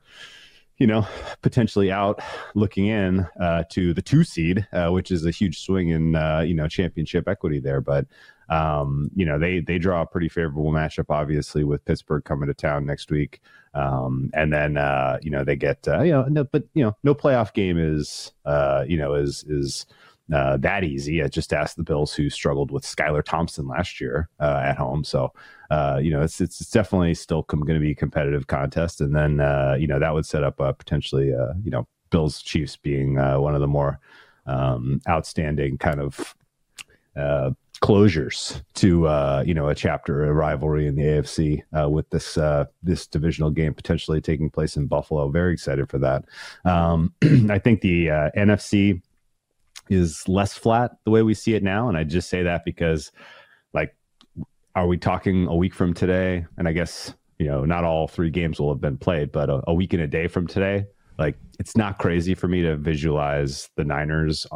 you 0.78 0.87
know, 0.87 1.06
potentially 1.42 1.90
out 1.90 2.20
looking 2.54 2.87
in 2.87 3.26
uh, 3.40 3.64
to 3.70 3.94
the 3.94 4.02
two 4.02 4.24
seed, 4.24 4.66
uh, 4.72 4.88
which 4.90 5.11
is 5.11 5.24
a 5.24 5.30
huge 5.30 5.61
swing 5.61 5.90
in 5.90 6.16
uh, 6.16 6.40
you 6.40 6.54
know 6.54 6.68
championship 6.68 7.28
equity 7.28 7.61
there. 7.61 7.80
But 7.80 8.06
um, 8.48 9.11
you 9.14 9.24
know 9.24 9.38
they 9.38 9.61
they 9.61 9.78
draw 9.78 10.02
a 10.02 10.06
pretty 10.06 10.28
favorable 10.28 10.70
matchup, 10.72 11.06
obviously, 11.08 11.64
with 11.64 11.85
Pittsburgh 11.85 12.24
coming 12.24 12.48
to 12.48 12.54
town 12.54 12.85
next 12.87 13.11
week, 13.11 13.40
um, 13.74 14.30
and 14.35 14.52
then 14.52 14.76
uh, 14.76 15.18
you 15.22 15.30
know 15.30 15.44
they 15.44 15.56
get 15.56 15.87
uh, 15.88 16.02
you 16.02 16.12
know 16.12 16.24
no, 16.24 16.44
but 16.44 16.64
you 16.74 16.82
know 16.82 16.96
no 17.02 17.14
playoff 17.14 17.52
game 17.52 17.78
is 17.78 18.32
uh, 18.44 18.85
you 18.87 18.96
know 18.96 19.14
is 19.14 19.44
is 19.48 19.87
uh, 20.32 20.56
that 20.58 20.84
easy. 20.84 21.22
I 21.22 21.28
just 21.28 21.52
asked 21.52 21.76
the 21.76 21.82
Bills 21.82 22.14
who 22.14 22.30
struggled 22.30 22.70
with 22.70 22.84
Skylar 22.84 23.22
Thompson 23.22 23.68
last 23.68 24.00
year 24.00 24.28
uh, 24.40 24.62
at 24.64 24.78
home. 24.78 25.04
So, 25.04 25.32
uh, 25.70 26.00
you 26.02 26.10
know, 26.10 26.22
it's, 26.22 26.40
it's, 26.40 26.58
definitely 26.70 27.14
still 27.14 27.42
com- 27.42 27.60
going 27.60 27.78
to 27.78 27.84
be 27.84 27.92
a 27.92 27.94
competitive 27.94 28.46
contest. 28.46 29.00
And 29.00 29.14
then, 29.14 29.40
uh, 29.40 29.76
you 29.78 29.86
know, 29.86 29.98
that 29.98 30.14
would 30.14 30.24
set 30.24 30.42
up 30.42 30.56
potentially, 30.56 31.34
uh, 31.34 31.52
you 31.62 31.70
know, 31.70 31.86
Bills 32.10 32.42
Chiefs 32.42 32.76
being 32.76 33.18
uh, 33.18 33.38
one 33.40 33.54
of 33.54 33.60
the 33.60 33.66
more 33.66 34.00
um, 34.46 35.00
outstanding 35.08 35.78
kind 35.78 36.00
of 36.00 36.34
closures 37.82 38.62
to 38.74 39.08
uh, 39.08 39.42
you 39.44 39.52
know 39.52 39.68
a 39.68 39.74
chapter 39.74 40.24
a 40.24 40.32
rivalry 40.32 40.86
in 40.86 40.94
the 40.94 41.02
AFC 41.02 41.62
uh, 41.78 41.88
with 41.90 42.08
this 42.10 42.38
uh, 42.38 42.64
this 42.82 43.06
divisional 43.06 43.50
game 43.50 43.74
potentially 43.74 44.20
taking 44.20 44.48
place 44.48 44.76
in 44.76 44.86
Buffalo. 44.86 45.28
Very 45.28 45.52
excited 45.52 45.90
for 45.90 45.98
that. 45.98 46.24
Um, 46.64 47.12
I 47.50 47.58
think 47.58 47.80
the 47.80 48.06
NFC 48.36 49.02
is 49.92 50.26
less 50.28 50.55
flat 50.55 50.92
the 51.05 51.11
way 51.11 51.22
we 51.22 51.35
see 51.35 51.55
it 51.55 51.62
now. 51.62 51.88
And 51.88 51.96
I 51.96 52.05
just 52.05 52.28
say 52.28 52.42
that 52.42 52.64
because, 52.64 53.12
like, 53.72 53.94
are 54.74 54.87
we 54.87 54.96
talking 54.96 55.46
a 55.46 55.55
week 55.55 55.74
from 55.74 55.94
today? 55.94 56.46
And 56.57 56.66
I 56.66 56.72
guess, 56.72 57.14
you 57.38 57.46
know, 57.46 57.64
not 57.64 57.85
all 57.85 58.09
three 58.09 58.31
games 58.31 58.59
will 58.59 58.72
have 58.72 58.81
been 58.81 58.98
played, 58.98 59.33
but 59.33 59.50
a, 59.50 59.62
a 59.66 59.74
week 59.74 59.92
and 59.92 60.02
a 60.02 60.07
day 60.07 60.28
from 60.28 60.46
today, 60.46 60.87
like 61.18 61.37
it's 61.59 61.76
not 61.76 61.98
crazy 61.98 62.35
for 62.35 62.48
me 62.48 62.62
to 62.62 62.76
visualize 62.76 63.70
the 63.76 63.85
Niners 63.85 64.46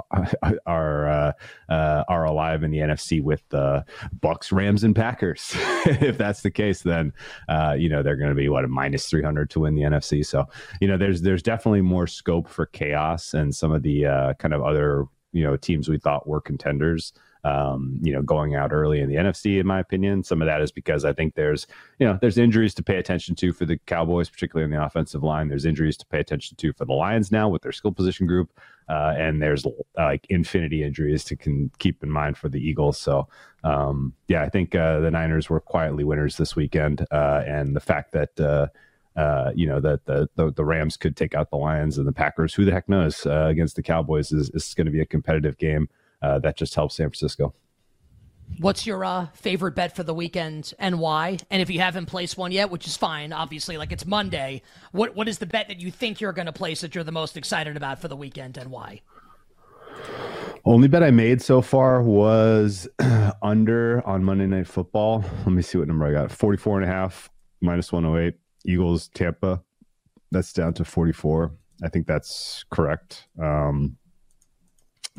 are 0.66 1.09
uh, 1.09 1.33
uh, 1.68 2.05
are 2.09 2.25
alive 2.25 2.62
in 2.62 2.70
the 2.70 2.79
NFC 2.79 3.22
with 3.22 3.42
the 3.51 3.85
Bucks, 4.20 4.51
Rams, 4.51 4.83
and 4.83 4.94
Packers. 4.94 5.53
if 5.87 6.18
that's 6.18 6.42
the 6.42 6.51
case, 6.51 6.83
then 6.83 7.12
uh, 7.49 7.77
you 7.79 7.88
know 7.88 8.03
they're 8.03 8.16
going 8.16 8.31
to 8.31 8.37
be 8.37 8.49
what 8.49 8.64
a 8.64 8.68
minus 8.68 9.07
three 9.07 9.22
hundred 9.22 9.51
to 9.51 9.61
win 9.61 9.75
the 9.75 9.83
NFC. 9.83 10.25
So 10.25 10.46
you 10.81 10.88
know 10.88 10.96
there's 10.96 11.22
there's 11.22 11.42
definitely 11.42 11.83
more 11.83 12.07
scope 12.07 12.49
for 12.49 12.66
chaos 12.66 13.35
and 13.35 13.55
some 13.55 13.72
of 13.72 13.83
the 13.83 14.07
uh, 14.07 14.35
kind 14.35 14.55
of 14.55 14.62
other 14.62 15.07
you 15.37 15.44
know 15.44 15.57
teams 15.57 15.88
we 15.88 15.99
thought 15.99 16.27
were 16.27 16.40
contenders. 16.40 17.12
Um, 17.44 18.01
you 18.03 18.12
know, 18.12 18.22
going 18.22 18.57
out 18.57 18.72
early 18.72 19.01
in 19.01 19.09
the 19.09 19.14
NFC, 19.14 19.61
in 19.61 19.68
my 19.68 19.79
opinion, 19.79 20.25
some 20.25 20.42
of 20.42 20.46
that 20.46 20.61
is 20.61 20.72
because 20.72 21.05
I 21.05 21.12
think 21.12 21.37
there's, 21.37 21.68
you 22.01 22.07
know, 22.07 22.18
there's 22.20 22.38
injuries 22.38 22.75
to 22.75 22.83
pay 22.83 22.96
attention 22.96 23.37
to 23.37 23.53
for 23.53 23.64
the 23.64 23.79
Cowboys, 23.87 24.29
particularly 24.29 24.64
in 24.64 24.77
the 24.77 24.85
offensive 24.85 25.22
line. 25.22 25.46
There's 25.46 25.64
injuries 25.64 25.96
to 25.99 26.07
pay 26.07 26.18
attention 26.18 26.57
to 26.57 26.72
for 26.72 26.85
the 26.85 26.92
Lions 26.92 27.31
now 27.31 27.49
with 27.49 27.62
their 27.62 27.70
skill 27.70 27.92
position 27.92 28.27
group, 28.27 28.51
uh, 28.88 29.14
and 29.16 29.40
there's 29.40 29.64
uh, 29.64 29.70
like 29.96 30.27
infinity 30.29 30.83
injuries 30.83 31.22
to 31.25 31.37
can 31.37 31.70
keep 31.79 32.03
in 32.03 32.11
mind 32.11 32.37
for 32.37 32.49
the 32.49 32.59
Eagles. 32.59 32.99
So, 32.99 33.29
um, 33.62 34.12
yeah, 34.27 34.42
I 34.42 34.49
think 34.49 34.75
uh, 34.75 34.99
the 34.99 35.12
Niners 35.12 35.49
were 35.49 35.61
quietly 35.61 36.03
winners 36.03 36.38
this 36.38 36.57
weekend, 36.57 37.07
uh, 37.12 37.44
and 37.46 37.77
the 37.77 37.81
fact 37.81 38.11
that 38.11 38.70
uh, 39.16 39.50
you 39.55 39.66
know 39.66 39.81
that 39.81 40.05
the, 40.05 40.29
the, 40.37 40.52
the 40.52 40.64
Rams 40.64 40.96
could 40.96 41.16
take 41.16 41.35
out 41.35 41.50
the 41.50 41.57
Lions 41.57 41.98
and 41.98 42.07
the 42.07 42.12
Packers. 42.12 42.55
Who 42.55 42.64
the 42.64 42.72
heck 42.72 42.88
knows? 42.88 43.24
Uh, 43.24 43.46
against 43.46 43.76
the 43.76 43.83
Cowboys 43.83 44.33
is 44.33 44.50
is 44.50 44.74
going 44.74 44.87
to 44.87 44.90
be 44.90 45.00
a 45.00 45.07
competitive 45.07 45.57
game. 45.59 45.88
Uh, 46.22 46.38
that 46.40 46.57
just 46.57 46.74
helps 46.74 46.96
San 46.96 47.09
Francisco. 47.09 47.55
What's 48.61 48.87
your 48.87 49.05
uh, 49.05 49.26
favorite 49.35 49.74
bet 49.74 49.94
for 49.94 50.02
the 50.02 50.14
weekend 50.14 50.72
and 50.79 51.00
why? 51.00 51.38
And 51.50 51.61
if 51.61 51.68
you 51.68 51.81
haven't 51.81 52.07
placed 52.07 52.38
one 52.38 52.52
yet, 52.52 52.70
which 52.70 52.87
is 52.87 52.96
fine, 52.96 53.33
obviously, 53.33 53.76
like 53.76 53.92
it's 53.92 54.07
Monday, 54.07 54.62
what 54.92 55.16
what 55.16 55.29
is 55.29 55.38
the 55.38 55.46
bet 55.46 55.68
that 55.68 55.81
you 55.81 55.90
think 55.90 56.20
you're 56.20 56.33
going 56.33 56.46
to 56.46 56.52
place 56.52 56.81
that 56.83 56.94
you're 56.94 57.05
the 57.05 57.12
most 57.12 57.37
excited 57.37 57.76
about 57.76 58.00
for 58.00 58.09
the 58.09 58.16
weekend 58.16 58.57
and 58.57 58.70
why? 58.70 59.00
Only 60.64 60.88
bet 60.88 61.02
I 61.02 61.11
made 61.11 61.40
so 61.40 61.62
far 61.62 62.02
was 62.02 62.88
under 63.42 64.07
on 64.07 64.24
Monday 64.24 64.46
Night 64.46 64.66
Football. 64.66 65.24
Let 65.44 65.48
me 65.48 65.62
see 65.62 65.79
what 65.79 65.88
number 65.88 66.07
I 66.07 66.12
got 66.12 66.31
44 66.31 66.83
and 66.83 66.90
a 66.90 66.92
half, 66.92 67.31
minus 67.61 67.92
108. 67.92 68.35
Eagles 68.66 69.09
Tampa. 69.09 69.62
That's 70.31 70.52
down 70.52 70.74
to 70.74 70.85
44. 70.85 71.52
I 71.83 71.88
think 71.88 72.07
that's 72.07 72.64
correct. 72.70 73.29
Um, 73.40 73.96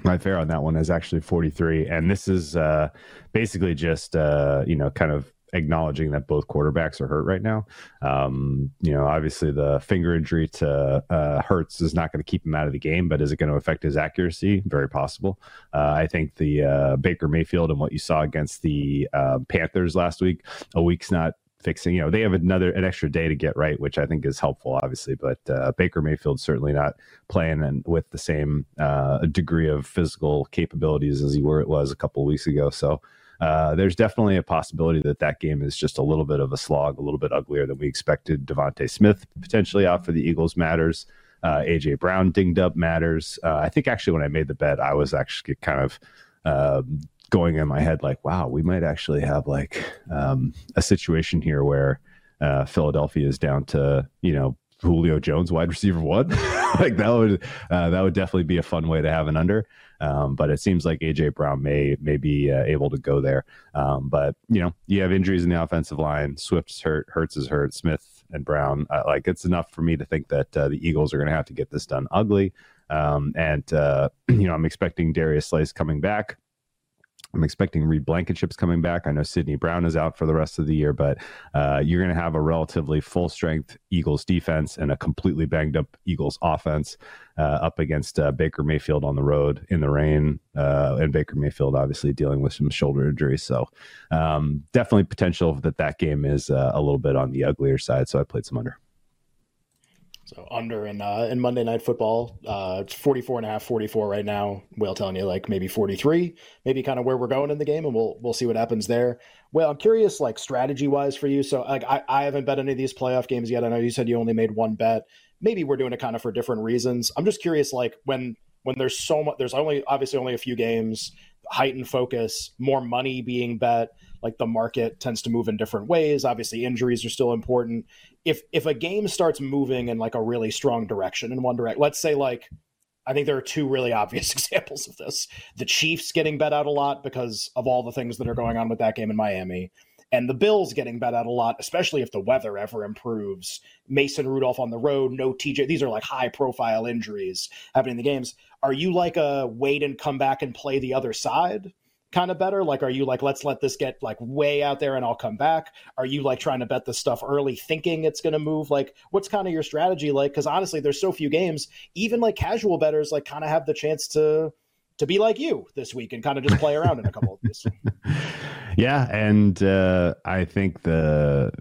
my 0.03 0.17
fair 0.17 0.37
on 0.37 0.47
that 0.49 0.61
one 0.61 0.75
is 0.75 0.89
actually 0.89 1.21
43. 1.21 1.87
And 1.87 2.09
this 2.09 2.27
is 2.27 2.55
uh, 2.55 2.89
basically 3.33 3.73
just, 3.73 4.15
uh, 4.15 4.63
you 4.67 4.75
know, 4.75 4.89
kind 4.91 5.11
of 5.11 5.31
acknowledging 5.53 6.11
that 6.11 6.27
both 6.27 6.47
quarterbacks 6.47 6.99
are 6.99 7.07
hurt 7.07 7.23
right 7.23 7.41
now. 7.41 7.65
Um, 8.01 8.71
you 8.81 8.93
know, 8.93 9.07
obviously 9.07 9.51
the 9.51 9.79
finger 9.79 10.13
injury 10.13 10.47
to 10.49 11.03
uh, 11.09 11.41
Hurts 11.41 11.81
is 11.81 11.93
not 11.93 12.11
going 12.11 12.23
to 12.23 12.29
keep 12.29 12.45
him 12.45 12.55
out 12.55 12.67
of 12.67 12.73
the 12.73 12.79
game, 12.79 13.07
but 13.07 13.21
is 13.21 13.31
it 13.31 13.37
going 13.37 13.49
to 13.49 13.55
affect 13.55 13.83
his 13.83 13.97
accuracy? 13.97 14.61
Very 14.65 14.89
possible. 14.89 15.39
Uh, 15.73 15.93
I 15.95 16.07
think 16.07 16.35
the 16.35 16.63
uh, 16.63 16.95
Baker 16.97 17.27
Mayfield 17.27 17.71
and 17.71 17.79
what 17.79 17.91
you 17.91 17.99
saw 17.99 18.21
against 18.21 18.61
the 18.61 19.07
uh, 19.13 19.39
Panthers 19.47 19.95
last 19.95 20.21
week, 20.21 20.45
a 20.75 20.81
week's 20.81 21.11
not 21.11 21.33
fixing. 21.59 21.95
You 21.95 22.01
know, 22.01 22.09
they 22.09 22.21
have 22.21 22.33
another 22.33 22.71
an 22.71 22.83
extra 22.83 23.09
day 23.09 23.27
to 23.27 23.35
get 23.35 23.55
right, 23.57 23.79
which 23.79 23.97
I 23.97 24.05
think 24.05 24.25
is 24.25 24.39
helpful, 24.39 24.79
obviously. 24.81 25.15
But 25.15 25.39
uh, 25.49 25.71
Baker 25.77 26.01
Mayfield 26.01 26.39
certainly 26.39 26.73
not 26.73 26.93
playing 27.27 27.63
and 27.63 27.83
with 27.87 28.09
the 28.11 28.17
same 28.17 28.65
uh, 28.79 29.19
degree 29.25 29.69
of 29.69 29.85
physical 29.85 30.45
capabilities 30.45 31.21
as 31.21 31.33
he 31.33 31.41
were 31.41 31.61
it 31.61 31.67
was 31.67 31.91
a 31.91 31.95
couple 31.95 32.25
weeks 32.25 32.47
ago. 32.47 32.69
So. 32.69 33.01
Uh, 33.39 33.75
there's 33.75 33.95
definitely 33.95 34.35
a 34.35 34.41
possibility 34.41 34.99
that 34.99 35.19
that 35.19 35.39
game 35.39 35.61
is 35.61 35.77
just 35.77 35.99
a 35.99 36.01
little 36.01 36.25
bit 36.25 36.39
of 36.39 36.51
a 36.51 36.57
slog, 36.57 36.97
a 36.97 37.01
little 37.03 37.19
bit 37.19 37.31
uglier 37.31 37.67
than 37.67 37.77
we 37.77 37.87
expected. 37.87 38.47
Devonte 38.47 38.89
Smith 38.89 39.27
potentially 39.39 39.85
out 39.85 40.03
for 40.03 40.11
the 40.11 40.27
Eagles 40.27 40.57
matters. 40.57 41.05
Uh, 41.43 41.59
AJ 41.59 41.99
Brown 41.99 42.31
dinged 42.31 42.57
up 42.57 42.75
matters. 42.75 43.37
Uh, 43.43 43.57
I 43.57 43.69
think 43.69 43.87
actually 43.87 44.13
when 44.13 44.23
I 44.23 44.27
made 44.27 44.47
the 44.47 44.55
bet, 44.55 44.79
I 44.79 44.95
was 44.95 45.13
actually 45.13 45.53
kind 45.55 45.81
of 45.81 45.99
um, 46.45 47.01
going 47.29 47.55
in 47.55 47.67
my 47.67 47.79
head 47.79 48.03
like, 48.03 48.23
wow, 48.23 48.47
we 48.47 48.61
might 48.61 48.83
actually 48.83 49.21
have 49.21 49.47
like 49.47 49.83
um, 50.11 50.53
a 50.75 50.81
situation 50.81 51.41
here 51.41 51.63
where 51.63 51.99
uh, 52.41 52.65
Philadelphia 52.65 53.27
is 53.27 53.39
down 53.39 53.65
to 53.65 54.07
you 54.21 54.33
know 54.33 54.57
Julio 54.81 55.19
Jones, 55.19 55.51
wide 55.51 55.69
receiver 55.69 55.99
one. 55.99 56.29
like 56.79 56.97
that 56.97 57.09
would 57.09 57.43
uh, 57.69 57.89
that 57.89 58.01
would 58.01 58.13
definitely 58.13 58.43
be 58.43 58.57
a 58.57 58.63
fun 58.63 58.87
way 58.87 59.01
to 59.01 59.11
have 59.11 59.27
an 59.27 59.37
under. 59.37 59.67
Um, 59.99 60.35
but 60.35 60.49
it 60.49 60.59
seems 60.59 60.85
like 60.85 60.99
AJ 60.99 61.33
Brown 61.33 61.61
may 61.63 61.97
may 61.99 62.17
be 62.17 62.51
uh, 62.51 62.63
able 62.63 62.89
to 62.89 62.97
go 62.97 63.21
there. 63.21 63.45
Um, 63.73 64.09
but 64.09 64.35
you 64.49 64.61
know, 64.61 64.73
you 64.85 65.01
have 65.01 65.11
injuries 65.11 65.43
in 65.43 65.49
the 65.49 65.61
offensive 65.61 65.97
line. 65.97 66.37
Swift's 66.37 66.81
hurt, 66.81 67.07
Hurts 67.09 67.37
is 67.37 67.47
hurt, 67.47 67.73
Smith 67.73 68.23
and 68.31 68.45
Brown. 68.45 68.85
Uh, 68.89 69.03
like 69.05 69.27
it's 69.27 69.45
enough 69.45 69.71
for 69.71 69.81
me 69.81 69.95
to 69.97 70.05
think 70.05 70.27
that 70.27 70.55
uh, 70.55 70.67
the 70.67 70.87
Eagles 70.87 71.13
are 71.13 71.17
going 71.17 71.29
to 71.29 71.35
have 71.35 71.45
to 71.45 71.53
get 71.53 71.71
this 71.71 71.85
done 71.85 72.07
ugly. 72.11 72.53
Um, 72.89 73.33
and 73.35 73.71
uh, 73.73 74.09
you 74.29 74.47
know, 74.47 74.53
I'm 74.53 74.65
expecting 74.65 75.13
Darius 75.13 75.47
Slay's 75.47 75.73
coming 75.73 76.01
back 76.01 76.37
I'm 77.33 77.43
expecting 77.43 77.83
Reed 77.83 78.05
Blankenship's 78.05 78.55
coming 78.55 78.81
back. 78.81 79.05
I 79.05 79.11
know 79.11 79.23
Sydney 79.23 79.55
Brown 79.55 79.85
is 79.85 79.97
out 79.97 80.17
for 80.17 80.25
the 80.25 80.33
rest 80.33 80.59
of 80.59 80.65
the 80.65 80.75
year, 80.75 80.93
but 80.93 81.17
uh, 81.53 81.81
you're 81.83 82.01
going 82.01 82.15
to 82.15 82.21
have 82.21 82.35
a 82.35 82.41
relatively 82.41 83.01
full 83.01 83.27
strength 83.29 83.77
Eagles 83.91 84.23
defense 84.23 84.77
and 84.77 84.91
a 84.91 84.97
completely 84.97 85.45
banged 85.45 85.75
up 85.75 85.97
Eagles 86.05 86.39
offense 86.41 86.97
uh, 87.37 87.41
up 87.41 87.79
against 87.79 88.19
uh, 88.19 88.31
Baker 88.31 88.63
Mayfield 88.63 89.03
on 89.03 89.15
the 89.15 89.23
road 89.23 89.65
in 89.69 89.81
the 89.81 89.89
rain. 89.89 90.39
Uh, 90.55 90.97
and 91.01 91.11
Baker 91.11 91.35
Mayfield 91.35 91.75
obviously 91.75 92.13
dealing 92.13 92.41
with 92.41 92.53
some 92.53 92.69
shoulder 92.69 93.09
injuries. 93.09 93.43
So 93.43 93.67
um, 94.09 94.63
definitely 94.71 95.03
potential 95.03 95.53
that 95.55 95.77
that 95.77 95.99
game 95.99 96.23
is 96.23 96.49
uh, 96.49 96.71
a 96.73 96.81
little 96.81 96.99
bit 96.99 97.15
on 97.15 97.31
the 97.31 97.43
uglier 97.43 97.77
side. 97.77 98.07
So 98.07 98.19
I 98.19 98.23
played 98.23 98.45
some 98.45 98.57
under. 98.57 98.79
So 100.27 100.45
under 100.51 100.85
in 100.87 101.01
uh, 101.01 101.29
in 101.31 101.39
Monday 101.39 101.63
Night 101.63 101.81
Football, 101.81 102.37
uh, 102.45 102.81
it's 102.81 102.93
44 102.93 103.39
and 103.39 103.45
a 103.45 103.49
half, 103.49 103.63
44 103.63 104.09
right 104.09 104.25
now. 104.25 104.61
Whale 104.75 104.93
telling 104.93 105.15
you 105.15 105.23
like 105.23 105.47
maybe 105.47 105.69
43, 105.69 106.35
maybe 106.65 106.83
kind 106.83 106.99
of 106.99 107.05
where 107.05 107.15
we're 107.15 107.27
going 107.27 107.49
in 107.49 107.57
the 107.57 107.63
game, 107.63 107.85
and 107.85 107.95
we'll 107.95 108.17
we'll 108.19 108.33
see 108.33 108.45
what 108.45 108.57
happens 108.57 108.87
there. 108.87 109.21
Well, 109.53 109.71
I'm 109.71 109.77
curious, 109.77 110.19
like 110.19 110.37
strategy 110.37 110.89
wise 110.89 111.15
for 111.15 111.27
you. 111.27 111.43
So 111.43 111.61
like 111.61 111.85
I, 111.85 112.03
I 112.09 112.23
haven't 112.25 112.43
bet 112.43 112.59
any 112.59 112.73
of 112.73 112.77
these 112.77 112.93
playoff 112.93 113.29
games 113.29 113.49
yet. 113.49 113.63
I 113.63 113.69
know 113.69 113.77
you 113.77 113.89
said 113.89 114.09
you 114.09 114.19
only 114.19 114.33
made 114.33 114.51
one 114.51 114.75
bet. 114.75 115.03
Maybe 115.39 115.63
we're 115.63 115.77
doing 115.77 115.93
it 115.93 116.01
kind 116.01 116.13
of 116.13 116.21
for 116.21 116.33
different 116.33 116.61
reasons. 116.61 117.09
I'm 117.15 117.23
just 117.23 117.41
curious, 117.41 117.71
like 117.71 117.95
when 118.03 118.35
when 118.63 118.75
there's 118.77 118.99
so 118.99 119.23
much, 119.23 119.35
there's 119.37 119.53
only 119.53 119.85
obviously 119.87 120.19
only 120.19 120.33
a 120.33 120.37
few 120.37 120.57
games, 120.57 121.13
heightened 121.49 121.87
focus, 121.87 122.51
more 122.59 122.81
money 122.81 123.21
being 123.21 123.59
bet 123.59 123.91
like 124.23 124.37
the 124.37 124.45
market 124.45 124.99
tends 124.99 125.21
to 125.23 125.29
move 125.29 125.47
in 125.47 125.57
different 125.57 125.87
ways. 125.87 126.25
Obviously, 126.25 126.65
injuries 126.65 127.05
are 127.05 127.09
still 127.09 127.33
important. 127.33 127.85
If 128.27 128.41
if 128.51 128.65
a 128.65 128.73
game 128.73 129.07
starts 129.07 129.39
moving 129.39 129.87
in 129.87 129.97
like 129.97 130.15
a 130.15 130.21
really 130.21 130.51
strong 130.51 130.85
direction 130.85 131.31
in 131.31 131.41
one 131.41 131.55
direction, 131.55 131.81
let's 131.81 131.99
say 131.99 132.13
like 132.13 132.49
I 133.07 133.13
think 133.13 133.25
there 133.25 133.37
are 133.37 133.41
two 133.41 133.67
really 133.67 133.93
obvious 133.93 134.31
examples 134.33 134.87
of 134.87 134.97
this. 134.97 135.27
The 135.55 135.65
Chiefs 135.65 136.11
getting 136.11 136.37
bet 136.37 136.53
out 136.53 136.65
a 136.65 136.71
lot 136.71 137.03
because 137.03 137.49
of 137.55 137.65
all 137.65 137.83
the 137.83 137.91
things 137.91 138.17
that 138.17 138.27
are 138.27 138.35
going 138.35 138.57
on 138.57 138.69
with 138.69 138.79
that 138.79 138.95
game 138.95 139.09
in 139.09 139.15
Miami. 139.15 139.71
And 140.11 140.29
the 140.29 140.33
Bills 140.33 140.73
getting 140.73 140.99
bet 140.99 141.13
out 141.13 141.25
a 141.25 141.31
lot, 141.31 141.57
especially 141.59 142.01
if 142.01 142.11
the 142.11 142.19
weather 142.19 142.57
ever 142.57 142.85
improves. 142.85 143.59
Mason 143.87 144.27
Rudolph 144.27 144.59
on 144.59 144.69
the 144.69 144.77
road, 144.77 145.11
no 145.11 145.33
TJ. 145.33 145.67
These 145.67 145.83
are 145.83 145.89
like 145.89 146.03
high 146.03 146.29
profile 146.29 146.85
injuries 146.85 147.49
happening 147.73 147.93
in 147.93 147.97
the 147.97 148.03
games. 148.03 148.35
Are 148.63 148.73
you 148.73 148.93
like 148.93 149.17
a 149.17 149.47
wait 149.47 149.83
and 149.83 149.97
come 149.97 150.17
back 150.17 150.41
and 150.41 150.55
play 150.55 150.79
the 150.79 150.93
other 150.93 151.11
side? 151.11 151.73
Kind 152.11 152.31
of 152.31 152.39
better? 152.39 152.63
Like, 152.63 152.83
are 152.83 152.89
you 152.89 153.05
like, 153.05 153.21
let's 153.21 153.43
let 153.43 153.59
this 153.59 153.75
get 153.75 153.97
like 154.01 154.17
way 154.19 154.63
out 154.63 154.79
there 154.79 154.95
and 154.95 155.03
I'll 155.03 155.15
come 155.15 155.35
back? 155.35 155.73
Are 155.97 156.05
you 156.05 156.23
like 156.23 156.39
trying 156.39 156.59
to 156.61 156.65
bet 156.65 156.85
the 156.85 156.93
stuff 156.93 157.21
early, 157.25 157.55
thinking 157.55 158.05
it's 158.05 158.21
going 158.21 158.33
to 158.33 158.39
move? 158.39 158.71
Like, 158.71 158.95
what's 159.11 159.27
kind 159.27 159.47
of 159.47 159.53
your 159.53 159.63
strategy 159.63 160.11
like? 160.11 160.31
Because 160.31 160.47
honestly, 160.47 160.79
there's 160.79 161.01
so 161.01 161.11
few 161.11 161.29
games. 161.29 161.67
Even 161.95 162.19
like 162.19 162.35
casual 162.35 162.77
bettors, 162.77 163.11
like, 163.11 163.25
kind 163.25 163.43
of 163.43 163.49
have 163.49 163.65
the 163.65 163.73
chance 163.73 164.07
to 164.09 164.53
to 164.97 165.05
be 165.05 165.19
like 165.19 165.37
you 165.39 165.67
this 165.75 165.93
week 165.93 166.13
and 166.13 166.23
kind 166.23 166.37
of 166.37 166.43
just 166.43 166.59
play 166.59 166.75
around 166.75 166.99
in 166.99 167.05
a 167.05 167.11
couple 167.11 167.33
of 167.33 167.39
these. 167.43 167.65
Yeah, 168.77 169.09
and 169.11 169.61
uh, 169.63 170.13
I 170.23 170.45
think 170.45 170.83
the 170.83 171.51